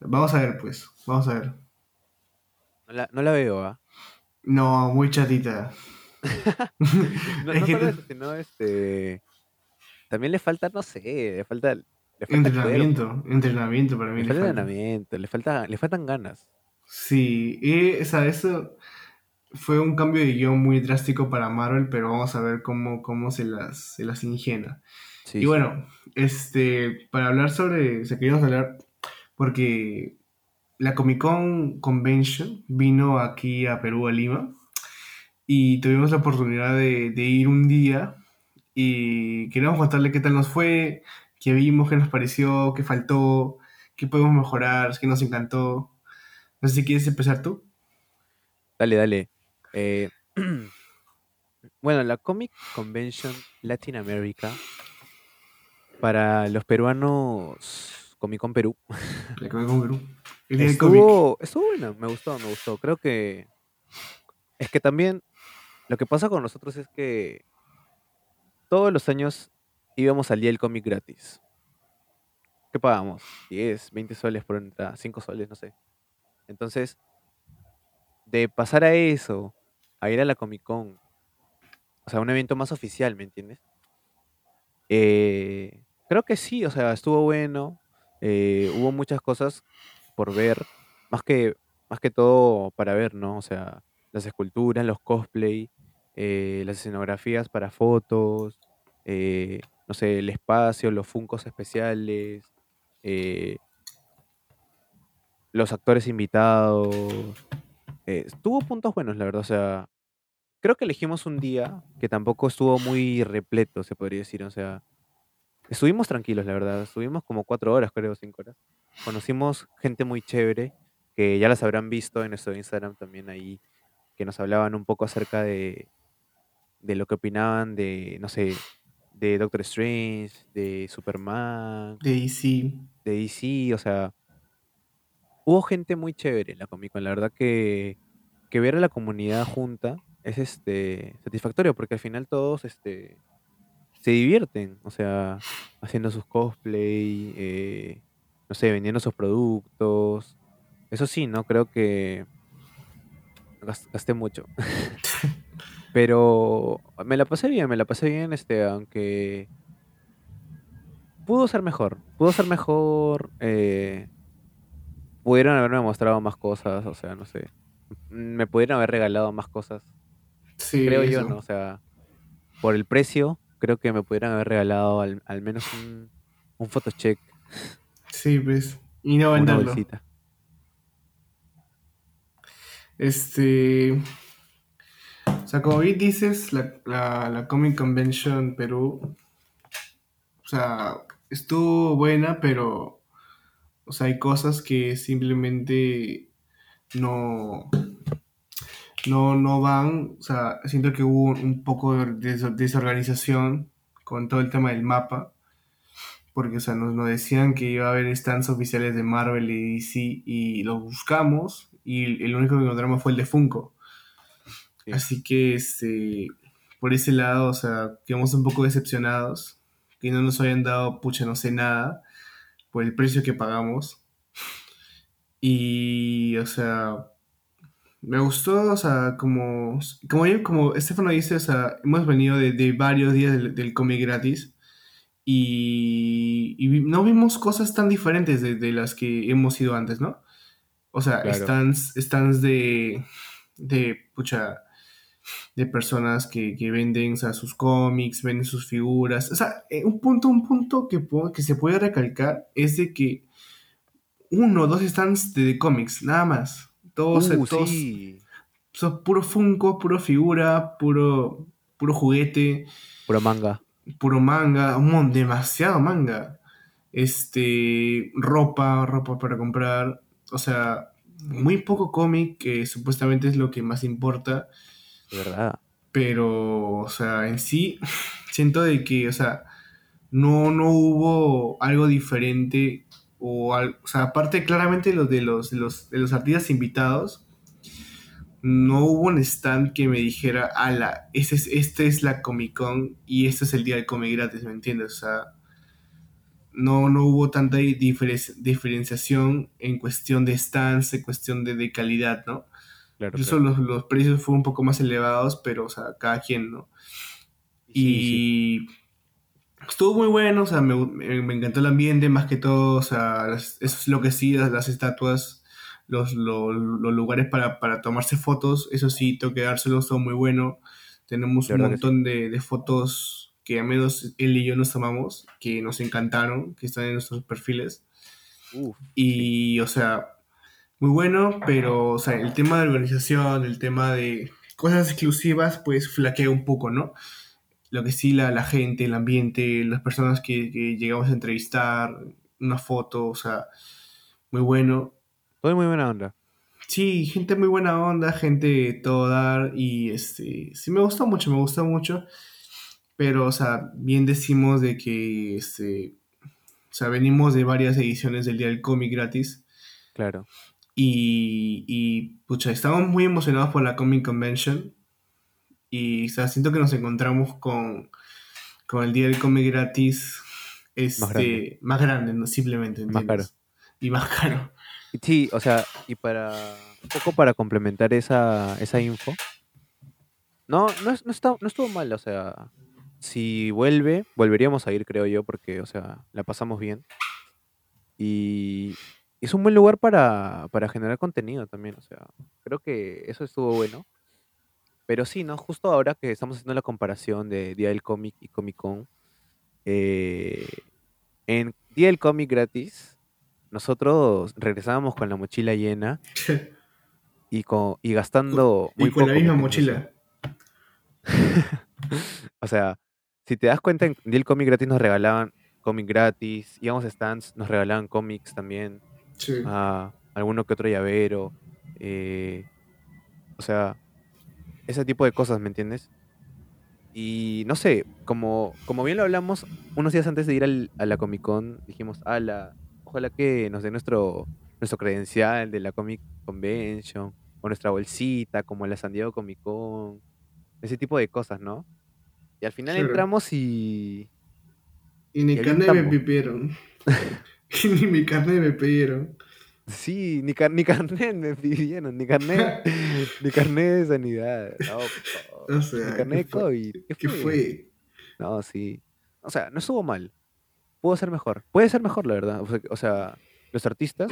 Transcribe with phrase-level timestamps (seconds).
[0.01, 0.89] vamos a ver, pues.
[1.07, 1.53] Vamos a ver.
[2.87, 3.79] No la, no la veo, ¿ah?
[4.43, 5.71] No, muy chatita.
[7.45, 9.23] No, no solo eso, sino este.
[10.09, 11.01] También le falta, no sé,
[11.37, 11.77] le falta.
[12.27, 14.23] Entrenamiento, entrenamiento para mí.
[14.23, 14.63] Le le falta falta.
[14.63, 16.47] entrenamiento, le, falta, le faltan ganas.
[16.85, 18.77] Sí, y, o sea, eso
[19.53, 23.31] fue un cambio de guion muy drástico para Marvel, pero vamos a ver cómo, cómo
[23.31, 24.83] se las, se las ingenia.
[25.25, 25.47] Sí, Y sí.
[25.47, 28.79] bueno, este, para hablar sobre, o sea, queríamos hablar
[29.37, 30.19] porque
[30.79, 34.55] la Comic Con Convention vino aquí a Perú, a Lima,
[35.47, 38.17] y tuvimos la oportunidad de, de ir un día
[38.75, 41.03] y queríamos contarle qué tal nos fue,
[41.41, 43.59] qué vimos, qué nos pareció, qué faltó,
[43.97, 45.95] qué podemos mejorar, qué nos encantó.
[46.61, 47.65] No sé si quieres empezar tú.
[48.79, 49.31] Dale, dale.
[49.73, 50.11] Eh,
[51.83, 54.51] bueno, la Comic Convention Latin America
[56.01, 58.77] para los peruanos Comic Con Perú
[59.41, 60.01] La Comic Con Perú.
[60.49, 62.79] El estuvo, estuvo buena, me gustó, me gustó.
[62.79, 63.49] Creo que
[64.59, 65.23] es que también
[65.89, 67.45] lo que pasa con nosotros es que
[68.69, 69.51] todos los años
[70.03, 71.41] íbamos al día del cómic gratis.
[72.73, 73.23] ¿Qué pagamos?
[73.51, 75.75] 10, 20 soles por entrada, 5 soles, no sé.
[76.47, 76.97] Entonces,
[78.27, 79.55] de pasar a eso,
[80.01, 80.99] a ir a la Comic Con,
[82.05, 83.59] o sea, un evento más oficial, ¿me entiendes?
[84.89, 87.81] Eh, creo que sí, o sea, estuvo bueno.
[88.21, 89.63] eh, hubo muchas cosas
[90.17, 90.67] por ver,
[91.11, 91.57] más que,
[91.89, 93.39] más que todo para ver, ¿no?
[93.39, 93.83] O sea,
[94.13, 95.71] las esculturas, los cosplay,
[96.17, 98.59] eh, las escenografías para fotos,
[99.05, 102.45] eh, no sé, el espacio, los funcos especiales,
[103.03, 103.57] eh,
[105.53, 106.95] los actores invitados.
[108.07, 109.41] eh, tuvo puntos buenos, la verdad.
[109.41, 109.89] O sea,
[110.61, 114.43] creo que elegimos un día que tampoco estuvo muy repleto, se podría decir.
[114.45, 114.83] O sea,
[115.71, 116.83] estuvimos tranquilos, la verdad.
[116.83, 118.57] Estuvimos como cuatro horas, creo, cinco horas.
[119.05, 120.75] Conocimos gente muy chévere,
[121.17, 123.61] que ya las habrán visto en nuestro Instagram también ahí,
[124.17, 125.89] que nos hablaban un poco acerca de,
[126.81, 128.55] de lo que opinaban de, no sé,
[129.19, 132.73] de Doctor Strange, de Superman, De DC.
[133.05, 134.13] de DC, o sea,
[135.45, 137.97] hubo gente muy chévere en la Comic Con, la verdad que,
[138.51, 143.17] que ver a la comunidad junta es este satisfactorio porque al final todos este
[144.01, 145.39] se divierten, o sea,
[145.81, 148.01] haciendo sus cosplay, eh,
[148.49, 150.37] no sé, vendiendo sus productos.
[150.91, 151.43] Eso sí, ¿no?
[151.45, 152.25] Creo que
[153.61, 154.45] gas- gasté mucho.
[155.93, 159.49] Pero me la pasé bien, me la pasé bien, este, aunque
[161.27, 164.09] pudo ser mejor, pudo ser mejor, eh,
[165.23, 167.49] pudieron haberme mostrado más cosas, o sea, no sé,
[168.11, 169.83] me pudieron haber regalado más cosas,
[170.57, 171.23] Sí, creo yo.
[171.29, 171.37] ¿no?
[171.37, 171.81] O sea,
[172.61, 176.11] por el precio, creo que me pudieran haber regalado al, al menos un,
[176.59, 177.19] un photocheck
[178.11, 178.79] Sí, pues.
[179.03, 179.65] Y no o una venderlo.
[179.67, 180.03] bolsita.
[182.99, 184.01] Este.
[185.29, 189.17] O sea, como bien dices, la, la, la Comic Convention Perú.
[190.45, 190.97] O sea,
[191.31, 193.01] estuvo buena, pero.
[193.85, 196.29] O sea, hay cosas que simplemente
[196.95, 197.71] no,
[199.07, 200.17] no, no van.
[200.19, 203.71] O sea, siento que hubo un poco de des- desorganización
[204.05, 205.33] con todo el tema del mapa.
[206.35, 209.75] Porque, o sea, nos, nos decían que iba a haber stands oficiales de Marvel y
[209.75, 213.75] DC y los buscamos y el único que encontramos fue el de Funko.
[214.89, 214.93] Sí.
[214.95, 216.29] Así que, este,
[216.81, 219.61] por ese lado, o sea, quedamos un poco decepcionados
[220.01, 222.03] que no nos hayan dado, pucha, no sé nada
[222.71, 224.01] por el precio que pagamos.
[225.41, 227.07] Y, o sea,
[228.01, 229.79] me gustó, o sea, como,
[230.09, 234.01] como, como Estefano dice, o sea, hemos venido de, de varios días del, del cómic
[234.01, 234.55] gratis
[235.25, 240.23] y, y no vimos cosas tan diferentes de, de las que hemos ido antes, ¿no?
[240.91, 241.39] O sea, Claro.
[241.45, 243.05] stands, stands de,
[243.57, 244.63] de, pucha,
[245.57, 249.31] de personas que, que venden o sea, sus cómics, venden sus figuras.
[249.33, 253.25] O sea, eh, un punto, un punto que, que se puede recalcar es de que
[254.31, 256.71] uno o dos stands de, cómics, nada más.
[256.95, 258.19] Todos, Uh, todos sí.
[258.73, 262.67] son puro Funko, puro figura, puro, puro juguete,
[263.07, 263.63] Pura manga.
[263.99, 266.41] puro manga, un demasiado manga.
[266.93, 270.01] Este, ropa, ropa para comprar.
[270.33, 270.91] O sea,
[271.23, 274.49] muy poco cómic, que supuestamente es lo que más importa.
[275.11, 275.61] Verdad.
[275.93, 277.79] Pero, o sea, en sí,
[278.33, 279.45] siento de que, o sea,
[280.11, 282.87] no, no hubo algo diferente.
[283.19, 287.27] O, al- o sea, aparte claramente los de los, de los, de los artistas invitados,
[288.43, 292.97] no hubo un stand que me dijera, ala, este es, este es la Comic Con
[293.05, 294.93] y este es el día del cómic gratis, ¿me entiendes?
[294.95, 295.21] O sea,
[296.53, 302.25] no, no hubo tanta diferen- diferenciación en cuestión de stands, en cuestión de, de calidad,
[302.27, 302.47] ¿no?
[302.99, 303.13] Claro.
[303.15, 303.57] Incluso claro.
[303.57, 306.69] los, los precios fueron un poco más elevados, pero, o sea, cada quien, ¿no?
[307.75, 308.29] Sí, sí.
[308.63, 308.67] Y
[309.69, 310.75] estuvo muy bueno, o sea, me,
[311.23, 314.33] me- encantó el ambiente, más que todo, o sea, las- eso es lo que sí,
[314.35, 315.45] las, las estatuas,
[315.87, 320.15] los, lo- los lugares para, para tomarse fotos, eso sí, tengo que dárselos, todo muy
[320.15, 320.61] bueno.
[321.07, 325.63] Tenemos un montón de, de fotos que al menos él y yo nos tomamos, que
[325.63, 327.87] nos encantaron, que están en nuestros perfiles.
[328.53, 330.18] Uf, Y, o sea,
[330.81, 335.89] muy bueno, pero, o sea, el tema de organización, el tema de cosas exclusivas, pues
[335.89, 336.95] flaquea un poco, ¿no?
[337.71, 341.99] Lo que sí, la, la gente, el ambiente, las personas que, que llegamos a entrevistar,
[342.41, 343.47] una foto, o sea,
[344.31, 344.95] muy bueno.
[345.41, 346.15] todo muy buena onda.
[346.69, 351.39] Sí, gente muy buena onda, gente todo dar y este, sí me gustó mucho, me
[351.39, 352.05] gustó mucho,
[352.97, 358.39] pero, o sea, bien decimos de que, este, o sea, venimos de varias ediciones del
[358.39, 359.45] Día del Cómic gratis
[359.99, 360.27] Claro.
[360.81, 364.77] Y, y, pucha, estamos muy emocionados por la Comic Convention
[365.71, 367.91] y, o sea, siento que nos encontramos con,
[368.69, 370.23] con el Día del Cómic gratis
[370.77, 371.59] este, Más grande.
[371.63, 372.27] más grande, ¿no?
[372.29, 373.35] simplemente, Más ¿entiendes?
[373.81, 374.53] Y más caro.
[375.03, 376.31] Sí, o sea, y para
[376.81, 379.13] un poco para complementar esa, esa info,
[380.47, 382.53] no, no, no, está, no estuvo mal, o sea,
[383.01, 386.87] si vuelve, volveríamos a ir, creo yo, porque, o sea, la pasamos bien.
[387.99, 388.77] Y
[389.21, 392.07] es un buen lugar para, para generar contenido también, o sea,
[392.45, 393.87] creo que eso estuvo bueno.
[394.87, 395.37] Pero sí, ¿no?
[395.37, 398.89] Justo ahora que estamos haciendo la comparación de Día del Cómic y Comic Con,
[399.67, 400.47] eh,
[401.27, 402.97] en Día del Cómic gratis,
[403.51, 406.01] nosotros regresábamos con la mochila llena
[407.31, 409.43] y, con, y gastando y muy con la misma incluso.
[409.43, 409.91] mochila.
[412.41, 412.79] O sea,
[413.27, 416.91] si te das cuenta, en Día del Cómic gratis nos regalaban cómic gratis, íbamos a
[416.91, 418.81] stands, nos regalaban cómics también,
[419.19, 419.43] Sí.
[419.45, 421.33] a alguno que otro llavero,
[421.79, 422.45] eh,
[423.37, 423.77] o sea,
[424.67, 425.91] ese tipo de cosas, ¿me entiendes?
[426.95, 429.47] Y no sé, como, como bien lo hablamos,
[429.77, 432.55] unos días antes de ir al- a la Comic Con, dijimos, ala,
[432.85, 434.27] ojalá que nos dé nuestro,
[434.61, 440.01] nuestro credencial de la Comic Convention, o nuestra bolsita, como la San Diego Comic Con,
[440.63, 441.65] ese tipo de cosas, ¿no?
[442.41, 444.09] Y al final entramos y...
[445.13, 445.91] Y ni carne me tambo.
[447.49, 447.81] Pidieron.
[447.81, 449.17] ni mi carne me pidieron.
[449.67, 452.65] Sí, ni, car- ni carnet me pidieron, ni carnet,
[453.23, 454.57] ni carnet de sanidad.
[454.67, 456.31] No, O sea, ni carnet de.
[456.31, 456.73] COVID.
[456.89, 457.19] ¿Qué ¿Qué fue?
[457.23, 457.71] fue?
[458.19, 458.83] No, sí.
[459.21, 460.11] O sea, no estuvo mal.
[460.81, 461.45] Pudo ser mejor.
[461.53, 462.43] Puede ser mejor, la verdad.
[462.71, 463.19] O sea,
[463.53, 464.11] los artistas,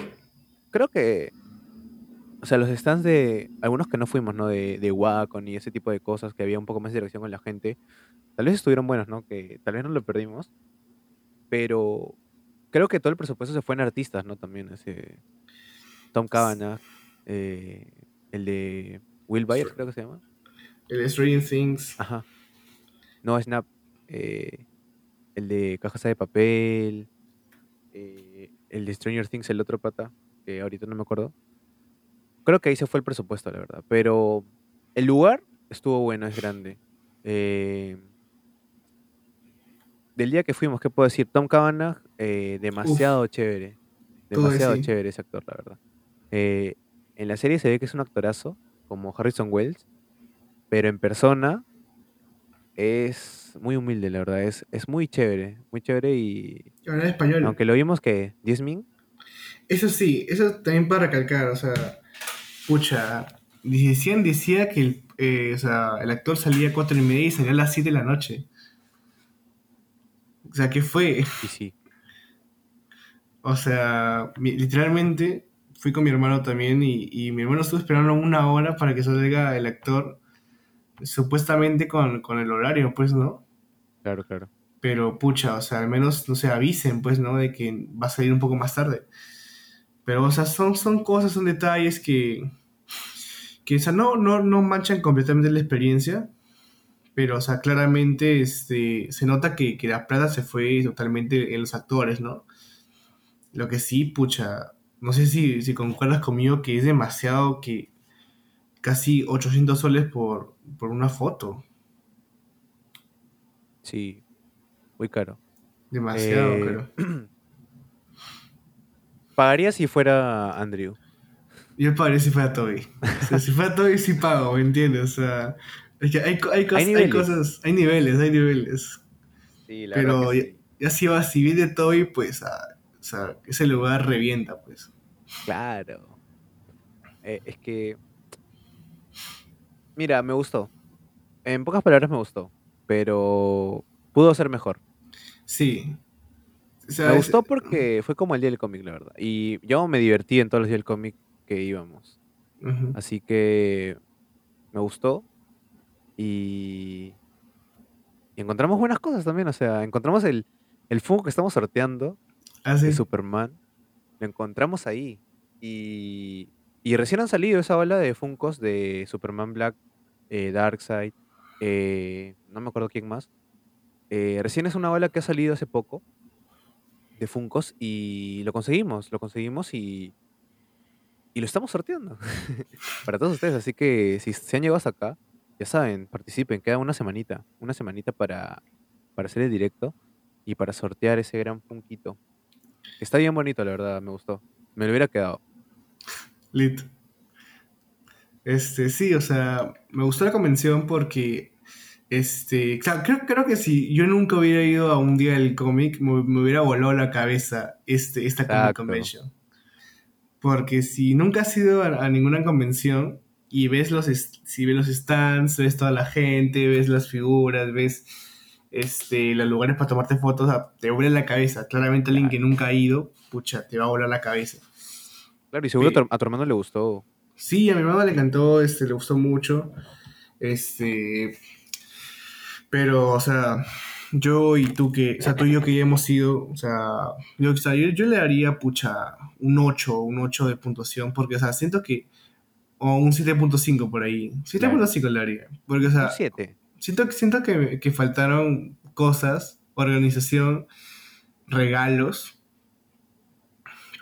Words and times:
creo 0.71 0.89
que. 0.89 1.33
O 2.43 2.47
sea, 2.47 2.59
los 2.59 2.69
stands 2.69 3.03
de. 3.03 3.51
Algunos 3.63 3.87
que 3.89 3.97
no 3.97 4.07
fuimos, 4.07 4.35
¿no? 4.35 4.49
De, 4.49 4.79
de 4.79 4.93
Wacom 4.93 5.49
y 5.49 5.57
ese 5.57 5.71
tipo 5.71 5.91
de 5.91 6.01
cosas, 6.01 6.35
que 6.35 6.43
había 6.43 6.59
un 6.59 6.67
poco 6.67 6.81
más 6.81 6.93
de 6.93 6.99
interacción 6.99 7.23
con 7.23 7.31
la 7.31 7.39
gente. 7.39 7.79
Tal 8.35 8.45
vez 8.45 8.57
estuvieron 8.57 8.87
buenos, 8.87 9.09
¿no? 9.09 9.25
Que 9.27 9.59
tal 9.65 9.73
vez 9.75 9.85
no 9.85 9.91
lo 9.91 10.03
perdimos. 10.05 10.51
Pero. 11.49 12.15
Creo 12.77 12.89
que 12.89 13.01
todo 13.01 13.11
el 13.11 13.17
presupuesto 13.17 13.55
se 13.55 13.63
fue 13.63 13.75
en 13.75 13.81
artistas, 13.81 14.27
¿no? 14.27 14.37
También. 14.37 14.71
Ese. 14.71 15.19
Tom 16.13 16.29
Cavanagh. 16.29 16.79
eh, 17.25 17.91
el 18.33 18.45
de. 18.45 19.01
Will 19.29 19.47
Byers, 19.47 19.73
creo 19.73 19.87
que 19.87 19.93
se 19.93 20.03
llama. 20.03 20.21
El 20.91 21.09
Stranger 21.09 21.43
Things. 21.49 21.99
Ajá. 21.99 22.23
No, 23.23 23.41
Snap. 23.41 23.65
eh, 24.09 24.67
el 25.37 25.49
de 25.49 25.79
Cajas 25.81 26.03
de 26.03 26.15
Papel. 26.17 27.09
eh, 27.95 28.51
el 28.69 28.85
de 28.85 28.93
Stranger 28.93 29.27
Things, 29.27 29.49
el 29.49 29.59
otro 29.63 29.79
pata, 29.79 30.13
que 30.45 30.61
ahorita 30.61 30.85
no 30.85 30.95
me 30.97 31.01
acuerdo. 31.01 31.33
Creo 32.45 32.61
que 32.61 32.69
ahí 32.69 32.77
se 32.77 32.87
fue 32.87 32.99
el 32.99 33.05
presupuesto, 33.05 33.51
la 33.51 33.61
verdad. 33.61 33.85
Pero 33.89 34.45
el 34.95 35.07
lugar 35.07 35.43
estuvo 35.71 36.01
bueno, 36.01 36.27
es 36.27 36.37
grande. 36.37 36.77
Eh, 37.25 37.97
del 40.15 40.31
día 40.31 40.43
que 40.43 40.53
fuimos, 40.53 40.79
¿qué 40.79 40.91
puedo 40.91 41.07
decir? 41.07 41.27
Tom 41.33 41.49
Cavanagh, 41.49 42.03
eh, 42.19 42.59
demasiado 42.61 43.27
chévere. 43.27 43.79
Demasiado 44.31 44.75
sí. 44.77 44.83
chévere 44.83 45.09
ese 45.09 45.21
actor, 45.21 45.45
la 45.47 45.55
verdad. 45.57 45.79
Eh, 46.31 46.75
en 47.15 47.29
la 47.29 47.37
serie 47.37 47.59
se 47.59 47.71
ve 47.71 47.79
que 47.79 47.85
es 47.85 47.95
un 47.95 48.01
actorazo, 48.01 48.57
como 48.89 49.15
Harrison 49.17 49.49
Wells, 49.51 49.87
pero 50.69 50.89
en 50.89 50.99
persona 50.99 51.65
es 52.75 53.57
muy 53.61 53.77
humilde, 53.77 54.11
la 54.11 54.19
verdad. 54.19 54.43
Es, 54.43 54.67
es 54.71 54.89
muy 54.89 55.09
chévere, 55.09 55.59
muy 55.71 55.81
chévere 55.81 56.17
y 56.17 56.73
Hablar 56.87 57.07
español. 57.07 57.45
aunque 57.45 57.65
lo 57.65 57.73
vimos 57.75 58.01
que 58.01 58.35
10 58.43 58.61
min, 58.63 58.87
Eso 59.69 59.89
sí, 59.89 60.27
eso 60.29 60.57
también 60.57 60.89
para 60.89 61.07
recalcar, 61.07 61.49
o 61.49 61.57
sea, 61.57 61.73
pucha, 62.67 63.27
decían, 63.63 64.23
decía 64.23 64.69
que 64.69 64.81
el, 64.81 65.03
eh, 65.19 65.53
o 65.55 65.59
sea, 65.59 65.93
el 66.03 66.11
actor 66.11 66.37
salía 66.37 66.69
a 66.69 66.73
cuatro 66.73 66.97
y 66.97 67.01
media 67.01 67.27
y 67.27 67.31
salía 67.31 67.53
a 67.53 67.55
las 67.55 67.73
7 67.73 67.89
de 67.89 67.95
la 67.95 68.03
noche. 68.03 68.47
O 70.51 70.55
sea, 70.55 70.71
¿qué 70.71 70.83
fue? 70.83 71.21
y 71.21 71.47
sí. 71.47 71.75
O 73.49 73.55
sea, 73.55 74.33
mi- 74.39 74.57
literalmente 74.59 75.49
fui 75.79 75.93
con 75.93 76.03
mi 76.05 76.11
hermano 76.11 76.43
también 76.43 76.83
y, 76.83 77.09
y 77.13 77.31
mi 77.31 77.43
hermano 77.43 77.61
estuvo 77.63 77.79
esperando 77.79 78.13
una 78.15 78.51
hora 78.51 78.75
para 78.77 78.93
que 78.95 79.05
salga 79.05 79.57
el 79.57 79.67
actor, 79.67 80.21
supuestamente 81.03 81.87
con, 81.89 82.23
con 82.23 82.39
el 82.41 82.51
horario, 82.51 82.93
pues, 82.95 83.13
¿no? 83.13 83.47
Claro, 84.03 84.25
claro. 84.27 84.49
Pero 84.81 85.19
pucha, 85.19 85.55
o 85.57 85.61
sea, 85.61 85.79
al 85.81 85.89
menos, 85.89 86.29
no 86.29 86.35
se 86.35 86.49
avisen, 86.49 87.03
pues, 87.03 87.19
¿no? 87.21 87.37
De 87.37 87.53
que 87.53 87.89
va 88.03 88.09
a 88.09 88.11
salir 88.11 88.33
un 88.33 88.41
poco 88.41 88.57
más 88.57 88.75
tarde. 88.75 89.07
Pero, 90.05 90.25
o 90.25 90.31
sea, 90.31 90.47
son, 90.47 90.75
son 90.77 91.05
cosas, 91.05 91.33
son 91.33 91.45
detalles 91.45 92.01
que, 92.01 92.51
que 93.65 93.77
o 93.77 93.79
sea, 93.79 93.93
no, 93.93 94.17
no, 94.17 94.43
no 94.43 94.63
manchan 94.63 95.01
completamente 95.01 95.51
la 95.51 95.61
experiencia. 95.61 96.31
Pero, 97.15 97.39
o 97.39 97.41
sea, 97.41 97.61
claramente 97.61 98.41
este, 98.43 99.09
se 99.11 99.27
nota 99.27 99.57
que, 99.57 99.79
que 99.79 99.89
la 99.89 100.07
plata 100.07 100.29
se 100.29 100.43
fue 100.43 100.83
totalmente 100.85 101.55
en 101.55 101.61
los 101.63 101.75
actores, 101.75 102.21
¿no? 102.21 102.47
Lo 103.57 103.69
que 103.69 103.79
sí, 103.81 104.05
pucha, 104.05 104.73
no 105.01 105.13
sé 105.13 105.27
si, 105.27 105.63
si 105.63 105.75
concuerdas 105.75 106.21
conmigo 106.21 106.63
que 106.63 106.77
es 106.79 106.85
demasiado 106.85 107.61
que 107.61 107.91
casi 108.83 109.25
800 109.29 109.81
soles 109.81 110.07
por, 110.11 110.57
por 110.79 110.91
una 110.91 111.09
foto. 111.09 111.65
Sí, 113.83 114.23
muy 114.99 115.09
caro. 115.09 115.39
Demasiado, 115.91 116.55
Eh, 116.55 116.61
creo. 116.61 116.91
Pagaría 119.35 119.71
si 119.73 119.87
fuera 119.87 120.53
Andrew. 120.61 120.95
Yo 121.77 121.95
pagaré 121.95 122.21
si 122.21 122.31
fuera 122.31 122.53
Toby. 122.53 122.87
O 123.03 123.27
sea, 123.27 123.39
si 123.39 123.51
fuera 123.51 123.75
Toby 123.75 123.99
sí 123.99 124.15
pago, 124.15 124.55
¿me 124.55 124.63
entiendes? 124.63 125.03
O 125.19 125.23
sea, 125.23 125.57
es 126.01 126.11
que 126.11 126.21
hay, 126.21 126.39
co- 126.39 126.51
hay, 126.51 126.67
cosas, 126.67 127.61
hay 127.65 127.73
niveles, 127.75 128.19
hay 128.19 128.31
niveles. 128.31 129.01
Sí, 129.67 129.87
Pero 129.93 130.33
ya, 130.33 130.45
ya 130.81 130.91
si 130.91 131.07
va, 131.07 131.23
si 131.23 131.43
viene 131.43 131.67
Toby, 131.69 132.05
pues, 132.07 132.43
ah, 132.43 132.76
sea, 133.09 133.37
ese 133.47 133.67
lugar 133.67 134.07
revienta, 134.07 134.61
pues. 134.63 134.93
Claro. 135.45 136.19
Eh, 137.23 137.41
es 137.45 137.57
que. 137.59 137.97
Mira, 139.97 140.23
me 140.23 140.33
gustó. 140.33 140.71
En 141.45 141.65
pocas 141.65 141.83
palabras 141.83 142.11
me 142.11 142.17
gustó. 142.17 142.51
Pero 142.87 143.85
pudo 144.13 144.35
ser 144.35 144.49
mejor. 144.49 144.79
Sí. 145.45 145.97
O 146.89 146.93
sea, 146.93 147.07
Me 147.09 147.13
es- 147.13 147.19
gustó 147.19 147.43
porque 147.43 148.01
fue 148.05 148.15
como 148.15 148.35
el 148.35 148.41
día 148.41 148.51
del 148.51 148.59
cómic, 148.59 148.85
la 148.85 148.93
verdad. 148.93 149.13
Y 149.19 149.59
yo 149.67 149.89
me 149.89 149.99
divertí 149.99 150.41
en 150.41 150.49
todos 150.49 150.61
los 150.63 150.69
días 150.69 150.77
del 150.79 150.85
cómic 150.85 151.15
que 151.47 151.63
íbamos. 151.63 152.21
Así 152.95 153.21
que 153.21 153.97
me 154.73 154.81
gustó. 154.81 155.25
Y, 156.17 157.13
y 158.35 158.41
encontramos 158.41 158.79
buenas 158.79 158.99
cosas 158.99 159.25
también. 159.25 159.49
O 159.49 159.53
sea, 159.53 159.83
encontramos 159.85 160.25
el, 160.25 160.47
el 160.89 161.01
Funko 161.01 161.25
que 161.25 161.31
estamos 161.31 161.53
sorteando 161.53 162.17
Ah, 162.67 162.79
sí. 162.79 162.87
de 162.87 162.93
Superman. 162.93 163.59
Lo 164.19 164.27
encontramos 164.27 164.87
ahí. 164.87 165.21
Y, 165.61 166.51
y 166.83 166.97
recién 166.97 167.21
han 167.21 167.29
salido 167.29 167.61
esa 167.61 167.77
ola 167.77 167.99
de 167.99 168.15
Funkos 168.15 168.61
de 168.61 169.07
Superman 169.09 169.53
Black, 169.55 169.77
eh, 170.31 170.53
Darkseid, 170.53 171.13
eh, 171.61 172.37
no 172.51 172.61
me 172.61 172.69
acuerdo 172.69 172.89
quién 172.89 173.09
más. 173.09 173.31
Eh, 174.11 174.41
recién 174.43 174.67
es 174.67 174.75
una 174.75 174.91
ola 174.93 175.09
que 175.09 175.21
ha 175.21 175.23
salido 175.23 175.55
hace 175.55 175.67
poco 175.67 176.03
de 177.19 177.27
Funkos 177.27 177.75
y 177.79 178.43
lo 178.45 178.53
conseguimos, 178.53 179.11
lo 179.11 179.19
conseguimos 179.19 179.73
y, 179.75 180.15
y 181.35 181.41
lo 181.41 181.47
estamos 181.47 181.71
sorteando 181.71 182.19
para 183.05 183.19
todos 183.19 183.35
ustedes. 183.35 183.55
Así 183.55 183.75
que 183.75 184.19
si 184.21 184.33
se 184.33 184.57
han 184.57 184.63
llegado 184.63 184.77
hasta 184.77 184.91
acá, 184.91 185.19
ya 185.59 185.67
saben, 185.67 186.07
participen, 186.07 186.61
queda 186.61 186.79
una 186.79 186.93
semanita, 186.93 187.45
una 187.61 187.75
semanita 187.75 188.13
para, 188.13 188.63
para 189.15 189.27
hacer 189.27 189.43
el 189.43 189.51
directo 189.51 189.95
y 190.45 190.55
para 190.55 190.73
sortear 190.73 191.19
ese 191.19 191.39
gran 191.39 191.63
Funkito. 191.63 192.19
Está 193.01 193.19
bien 193.19 193.35
bonito, 193.35 193.65
la 193.65 193.73
verdad, 193.73 194.03
me 194.03 194.11
gustó. 194.11 194.43
Me 194.75 194.87
lo 194.87 194.93
hubiera 194.93 195.09
quedado. 195.09 195.41
Lit. 196.53 196.81
Este, 198.45 198.91
sí, 198.91 199.13
o 199.15 199.21
sea, 199.21 199.75
me 199.91 200.05
gustó 200.05 200.25
la 200.25 200.33
convención 200.33 200.87
porque, 200.87 201.53
este, 202.11 202.79
claro, 202.79 203.03
creo, 203.05 203.19
creo 203.27 203.45
que 203.45 203.57
si 203.57 203.93
yo 203.95 204.07
nunca 204.07 204.37
hubiera 204.37 204.63
ido 204.63 204.93
a 204.93 204.99
un 204.99 205.17
día 205.17 205.33
del 205.33 205.55
cómic, 205.55 206.01
me, 206.01 206.23
me 206.23 206.43
hubiera 206.43 206.61
volado 206.61 206.93
la 206.93 207.11
cabeza 207.11 207.81
este, 207.87 208.25
esta 208.25 208.45
Comic 208.45 208.59
Exacto. 208.61 208.83
Convention. 208.83 209.33
Porque 210.41 210.83
si 210.83 211.15
nunca 211.15 211.41
has 211.41 211.57
ido 211.57 211.83
a, 211.83 212.05
a 212.05 212.09
ninguna 212.09 212.45
convención 212.45 213.21
y 213.49 213.69
ves 213.69 213.91
los, 213.91 214.07
si 214.07 214.65
ves 214.65 214.77
los 214.77 214.87
stands, 214.87 215.57
ves 215.57 215.77
toda 215.77 215.91
la 215.91 216.07
gente, 216.07 216.69
ves 216.69 216.89
las 216.89 217.11
figuras, 217.11 217.73
ves 217.73 218.07
este, 218.71 219.35
los 219.35 219.47
lugares 219.49 219.77
para 219.77 219.89
tomarte 219.89 220.17
fotos, 220.19 220.51
te 220.81 220.91
vuela 220.91 221.11
la 221.11 221.25
cabeza. 221.27 221.67
Claramente 221.69 222.11
alguien 222.11 222.29
que 222.29 222.39
nunca 222.39 222.67
ha 222.67 222.73
ido, 222.73 223.13
pucha, 223.31 223.67
te 223.69 223.79
va 223.79 223.85
a 223.85 223.89
volar 223.89 224.09
la 224.09 224.21
cabeza. 224.21 224.59
Claro, 225.51 225.67
y 225.67 225.71
seguro 225.71 225.89
a 226.11 226.19
tu- 226.19 226.25
hermano 226.25 226.45
le 226.45 226.55
gustó. 226.55 227.05
Sí, 227.35 227.69
a 227.71 227.75
mi 227.77 227.83
mamá 227.83 228.05
le 228.05 228.13
encantó, 228.13 228.61
este, 228.63 228.87
le 228.87 228.95
gustó 228.95 229.17
mucho. 229.17 229.73
Este. 230.41 231.39
Pero, 232.71 233.13
o 233.13 233.21
sea, 233.21 233.65
yo 234.13 234.57
y 234.57 234.67
tú 234.67 234.91
que, 234.93 235.17
o 235.19 235.23
sea, 235.23 235.35
tú 235.37 235.45
y 235.45 235.53
yo 235.53 235.63
que 235.63 235.75
ya 235.75 235.83
hemos 235.83 236.09
ido, 236.11 236.49
o 236.49 236.57
sea, 236.57 236.79
yo, 237.39 237.53
o 237.53 237.57
sea, 237.57 237.75
yo, 237.75 237.89
yo 237.91 238.07
le 238.07 238.17
daría, 238.17 238.59
pucha, 238.59 239.17
un 239.39 239.59
8, 239.59 240.01
un 240.01 240.19
8 240.19 240.49
de 240.49 240.57
puntuación, 240.57 241.13
porque, 241.13 241.37
o 241.37 241.39
sea, 241.39 241.53
siento 241.53 241.83
que, 241.83 242.09
o 242.79 242.97
un 242.97 243.13
7.5 243.13 243.91
por 243.91 244.03
ahí, 244.03 244.31
7.5 244.45 245.09
le 245.09 245.19
daría, 245.21 245.47
porque, 245.67 245.87
o 245.87 245.91
sea, 245.91 246.05
Un 246.07 246.11
7. 246.17 246.57
Siento, 246.79 247.07
que- 247.07 247.13
siento 247.13 247.43
que, 247.43 247.81
que 247.81 247.91
faltaron 247.93 248.79
cosas, 248.95 249.61
organización, 249.75 250.67
regalos, 251.49 252.41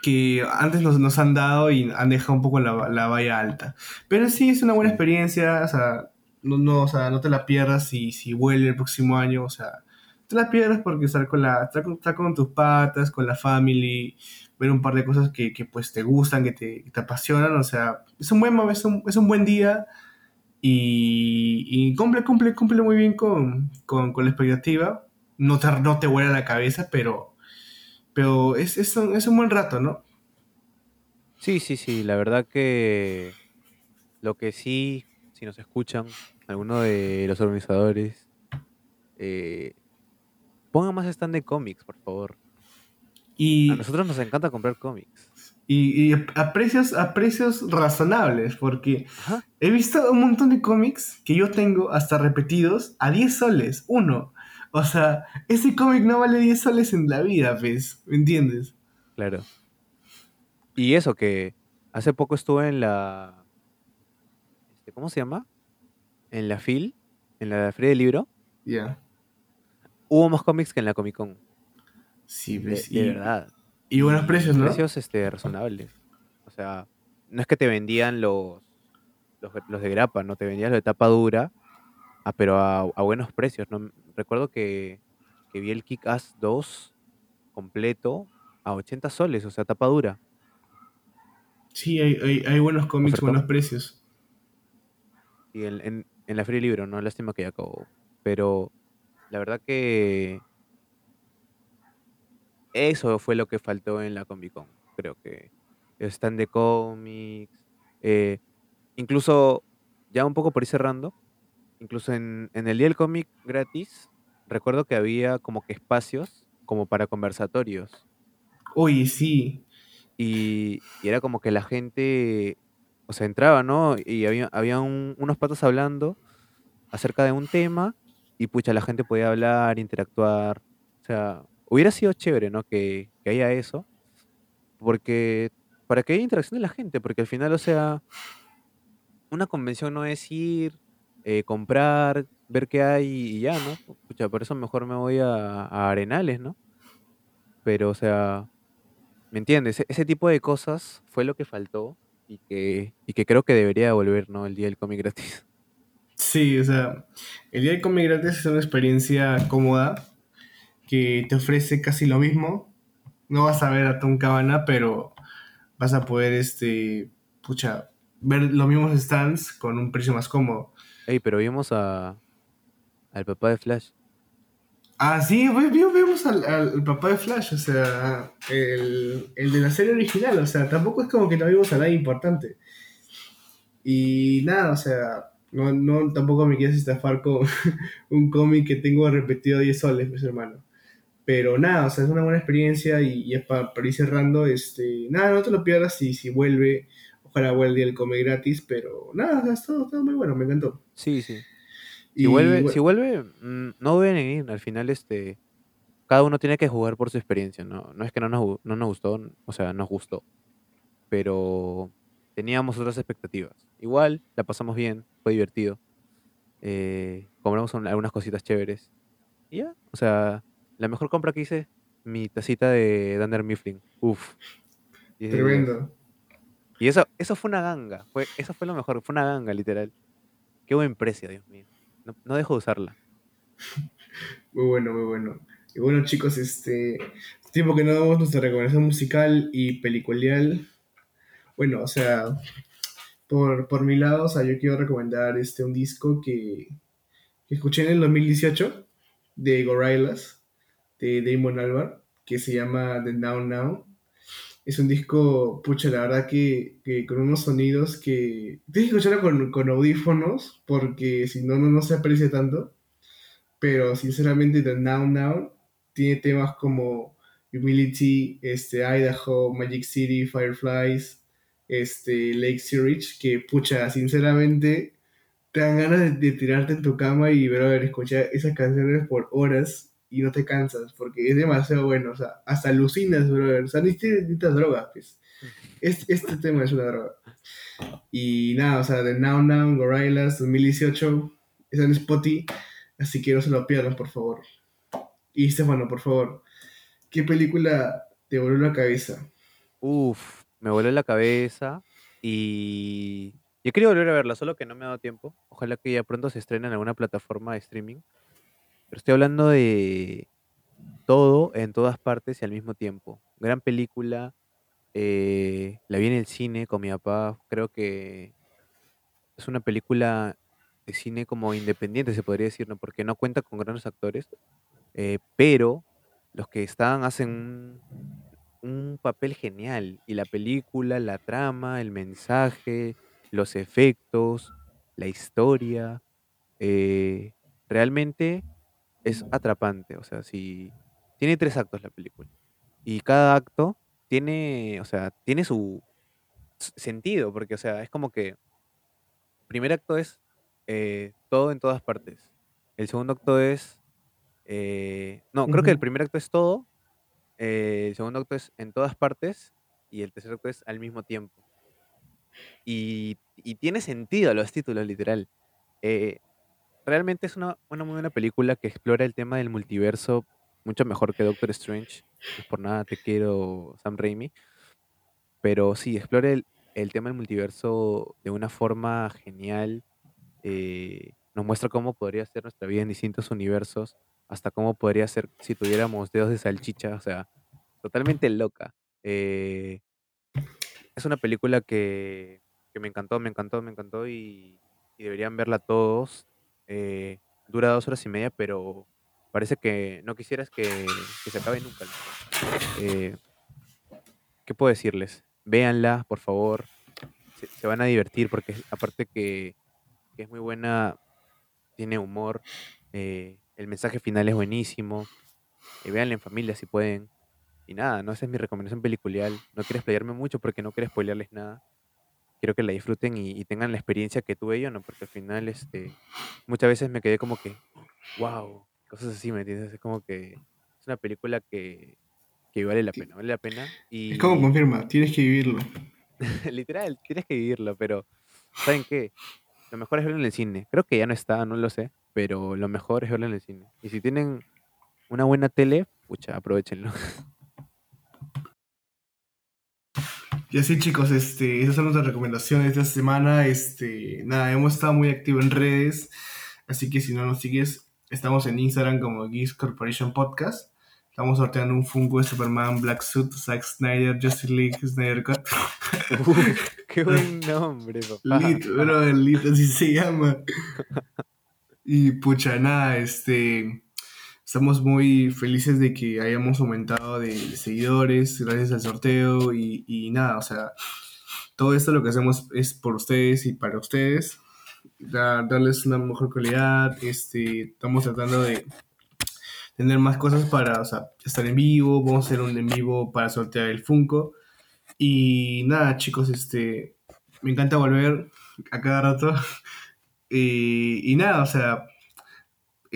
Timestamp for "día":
19.45-19.87, 112.79-112.87, 154.55-154.67, 157.63-157.73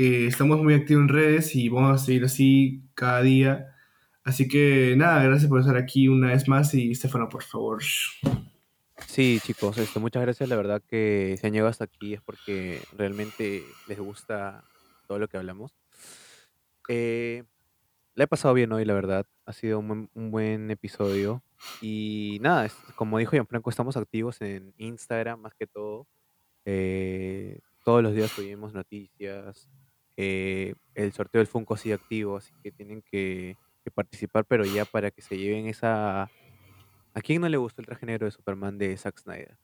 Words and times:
eh, 0.01 0.27
estamos 0.27 0.63
muy 0.63 0.76
activos 0.76 1.01
en 1.01 1.09
redes 1.09 1.55
y 1.55 1.67
vamos 1.67 2.01
a 2.01 2.05
seguir 2.05 2.23
así 2.23 2.85
cada 2.93 3.21
día. 3.21 3.76
Así 4.23 4.47
que 4.47 4.93
nada, 4.95 5.21
gracias 5.23 5.49
por 5.49 5.59
estar 5.59 5.76
aquí 5.76 6.07
una 6.07 6.27
vez 6.27 6.47
más 6.47 6.73
y 6.73 6.91
Estefano, 6.91 7.27
por 7.27 7.43
favor. 7.43 7.84
Sí, 9.07 9.39
chicos, 9.43 9.77
este, 9.77 9.99
muchas 9.99 10.21
gracias. 10.21 10.47
La 10.47 10.55
verdad 10.55 10.81
que 10.88 11.35
se 11.38 11.47
han 11.47 11.51
llegado 11.51 11.69
hasta 11.69 11.84
aquí 11.84 12.13
es 12.13 12.21
porque 12.21 12.80
realmente 12.97 13.61
les 13.89 13.99
gusta 13.99 14.63
todo 15.05 15.19
lo 15.19 15.27
que 15.27 15.35
hablamos. 15.35 15.76
Eh, 16.88 17.43
la 18.15 18.23
he 18.23 18.27
pasado 18.27 18.53
bien 18.53 18.71
hoy, 18.71 18.85
la 18.85 18.93
verdad. 18.93 19.26
Ha 19.45 19.51
sido 19.51 19.80
un 19.80 20.07
buen, 20.13 20.71
episodio. 20.71 21.43
Y 21.81 22.38
nada, 22.39 22.69
como 22.95 23.17
dijo 23.17 23.31
Gianfranco, 23.31 23.69
estamos 23.69 23.97
activos 23.97 24.39
en 24.39 24.73
Instagram 24.77 25.41
más 25.41 25.53
que 25.55 25.67
todo. 25.67 26.07
Eh, 26.63 27.59
todos 27.84 28.01
los 28.01 28.15
días 28.15 28.31
subimos 28.31 28.73
noticias. 28.73 29.67
Eh, 30.22 30.76
el 30.96 31.14
sorteo 31.14 31.40
del 31.40 31.48
Funko 31.48 31.78
sigue 31.78 31.96
activo, 31.96 32.36
así 32.36 32.52
que 32.62 32.74
tienen 32.74 33.02
que, 33.02 33.56
participar, 33.96 34.46
pero 34.46 34.66
ya 34.66 34.86
para 34.86 35.10
que 35.10 35.22
se 35.22 35.38
lleven 35.38 35.66
esa... 35.66 36.24
¿A 36.24 37.22
quién 37.24 37.41
no 37.41 37.50
le 37.50 37.58
gustó 37.58 37.82
el 37.82 37.88
traje 37.88 38.06
negro 38.06 38.26
de 38.26 38.32
Superman 38.32 38.78
de 38.78 38.96
Zack 38.98 39.18
Snyder? 39.18 39.58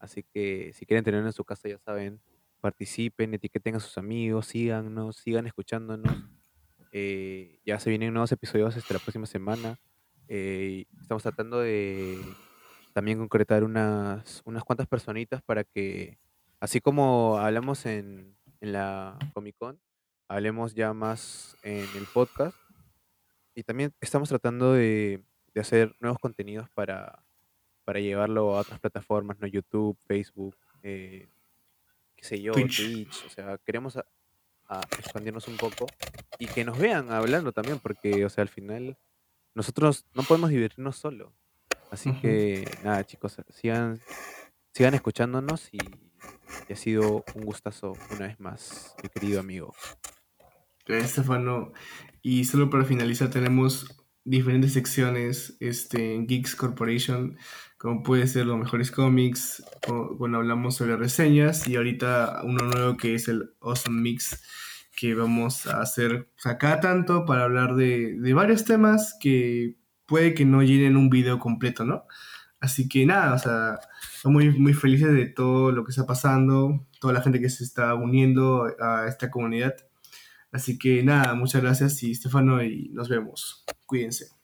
Así 0.00 0.24
que 0.24 0.72
si 0.74 0.84
quieren 0.84 1.04
tenerlo 1.04 1.28
en 1.28 1.32
su 1.32 1.44
casa, 1.44 1.68
ya 1.68 1.78
saben, 1.78 2.20
participen, 2.60 3.34
etiqueten 3.34 3.76
a 3.76 3.80
sus 3.80 3.96
amigos, 3.96 4.46
síganos, 4.46 5.16
sigan 5.16 5.46
escuchándonos. 5.46 6.12
Eh, 6.92 7.60
ya 7.64 7.78
se 7.78 7.88
vienen 7.88 8.12
nuevos 8.12 8.32
episodios 8.32 8.76
hasta 8.76 8.94
la 8.94 9.00
próxima 9.00 9.26
semana. 9.26 9.78
Eh, 10.26 10.86
estamos 11.00 11.22
tratando 11.22 11.60
de 11.60 12.18
también 12.92 13.18
concretar 13.18 13.62
unas, 13.62 14.42
unas 14.44 14.64
cuantas 14.64 14.88
personitas 14.88 15.40
para 15.40 15.62
que, 15.62 16.18
así 16.58 16.80
como 16.80 17.38
hablamos 17.38 17.86
en, 17.86 18.36
en 18.60 18.72
la 18.72 19.16
Comic 19.32 19.56
Con, 19.56 19.78
hablemos 20.30 20.74
ya 20.74 20.92
más 20.92 21.56
en 21.62 21.86
el 21.96 22.06
podcast. 22.12 22.56
Y 23.54 23.64
también 23.64 23.92
estamos 24.00 24.28
tratando 24.28 24.72
de, 24.72 25.22
de 25.54 25.60
hacer 25.60 25.94
nuevos 26.00 26.18
contenidos 26.20 26.70
para, 26.70 27.22
para 27.84 28.00
llevarlo 28.00 28.56
a 28.56 28.60
otras 28.60 28.78
plataformas, 28.80 29.38
¿no? 29.40 29.46
YouTube, 29.48 29.98
Facebook, 30.06 30.56
eh, 30.82 31.28
qué 32.16 32.24
sé 32.24 32.40
yo, 32.40 32.52
Twitch. 32.52 32.76
Twitch. 32.76 33.26
O 33.26 33.28
sea, 33.30 33.58
queremos 33.58 33.96
a- 33.96 34.06
a 34.68 34.80
expandirnos 34.98 35.48
un 35.48 35.56
poco 35.56 35.86
y 36.38 36.46
que 36.46 36.64
nos 36.64 36.78
vean 36.78 37.10
hablando 37.10 37.50
también, 37.52 37.80
porque, 37.80 38.24
o 38.24 38.28
sea, 38.30 38.42
al 38.42 38.48
final 38.48 38.96
nosotros 39.52 40.06
no 40.14 40.22
podemos 40.22 40.50
divertirnos 40.50 40.96
solo. 40.96 41.32
Así 41.90 42.12
que, 42.20 42.70
nada, 42.84 43.04
chicos, 43.04 43.36
sigan, 43.48 44.00
sigan 44.72 44.94
escuchándonos 44.94 45.68
y, 45.74 45.78
y 46.68 46.72
ha 46.72 46.76
sido 46.76 47.24
un 47.34 47.42
gustazo 47.42 47.94
una 48.12 48.28
vez 48.28 48.38
más, 48.38 48.94
mi 49.02 49.08
querido 49.08 49.40
amigo. 49.40 49.74
Estefano. 50.98 51.72
Y 52.22 52.44
solo 52.44 52.70
para 52.70 52.84
finalizar, 52.84 53.30
tenemos 53.30 53.86
diferentes 54.24 54.74
secciones 54.74 55.56
este, 55.60 56.14
en 56.14 56.26
Geeks 56.26 56.54
Corporation, 56.54 57.36
como 57.78 58.02
puede 58.02 58.26
ser 58.26 58.46
los 58.46 58.58
mejores 58.58 58.90
cómics, 58.90 59.62
cuando 60.18 60.38
hablamos 60.38 60.76
sobre 60.76 60.96
reseñas, 60.96 61.66
y 61.66 61.76
ahorita 61.76 62.42
uno 62.44 62.64
nuevo 62.66 62.96
que 62.96 63.14
es 63.14 63.28
el 63.28 63.54
Awesome 63.60 64.00
Mix, 64.02 64.42
que 64.94 65.14
vamos 65.14 65.66
a 65.66 65.80
hacer 65.80 66.28
sea, 66.36 66.58
cada 66.58 66.80
tanto 66.80 67.24
para 67.24 67.44
hablar 67.44 67.74
de, 67.74 68.16
de 68.18 68.34
varios 68.34 68.64
temas 68.64 69.16
que 69.18 69.76
puede 70.06 70.34
que 70.34 70.44
no 70.44 70.62
llenen 70.62 70.96
un 70.96 71.08
video 71.08 71.38
completo, 71.38 71.84
¿no? 71.84 72.04
Así 72.60 72.88
que 72.88 73.06
nada, 73.06 73.34
o 73.34 73.38
sea, 73.38 73.78
estamos 74.14 74.44
muy, 74.44 74.58
muy 74.58 74.74
felices 74.74 75.12
de 75.14 75.26
todo 75.26 75.72
lo 75.72 75.84
que 75.84 75.90
está 75.90 76.04
pasando, 76.04 76.86
toda 77.00 77.14
la 77.14 77.22
gente 77.22 77.40
que 77.40 77.48
se 77.48 77.64
está 77.64 77.94
uniendo 77.94 78.66
a 78.78 79.06
esta 79.08 79.30
comunidad. 79.30 79.74
Así 80.52 80.78
que 80.78 81.02
nada, 81.02 81.34
muchas 81.34 81.62
gracias 81.62 82.02
y 82.02 82.14
Stefano 82.14 82.62
y 82.62 82.90
nos 82.92 83.08
vemos. 83.08 83.64
Cuídense. 83.86 84.39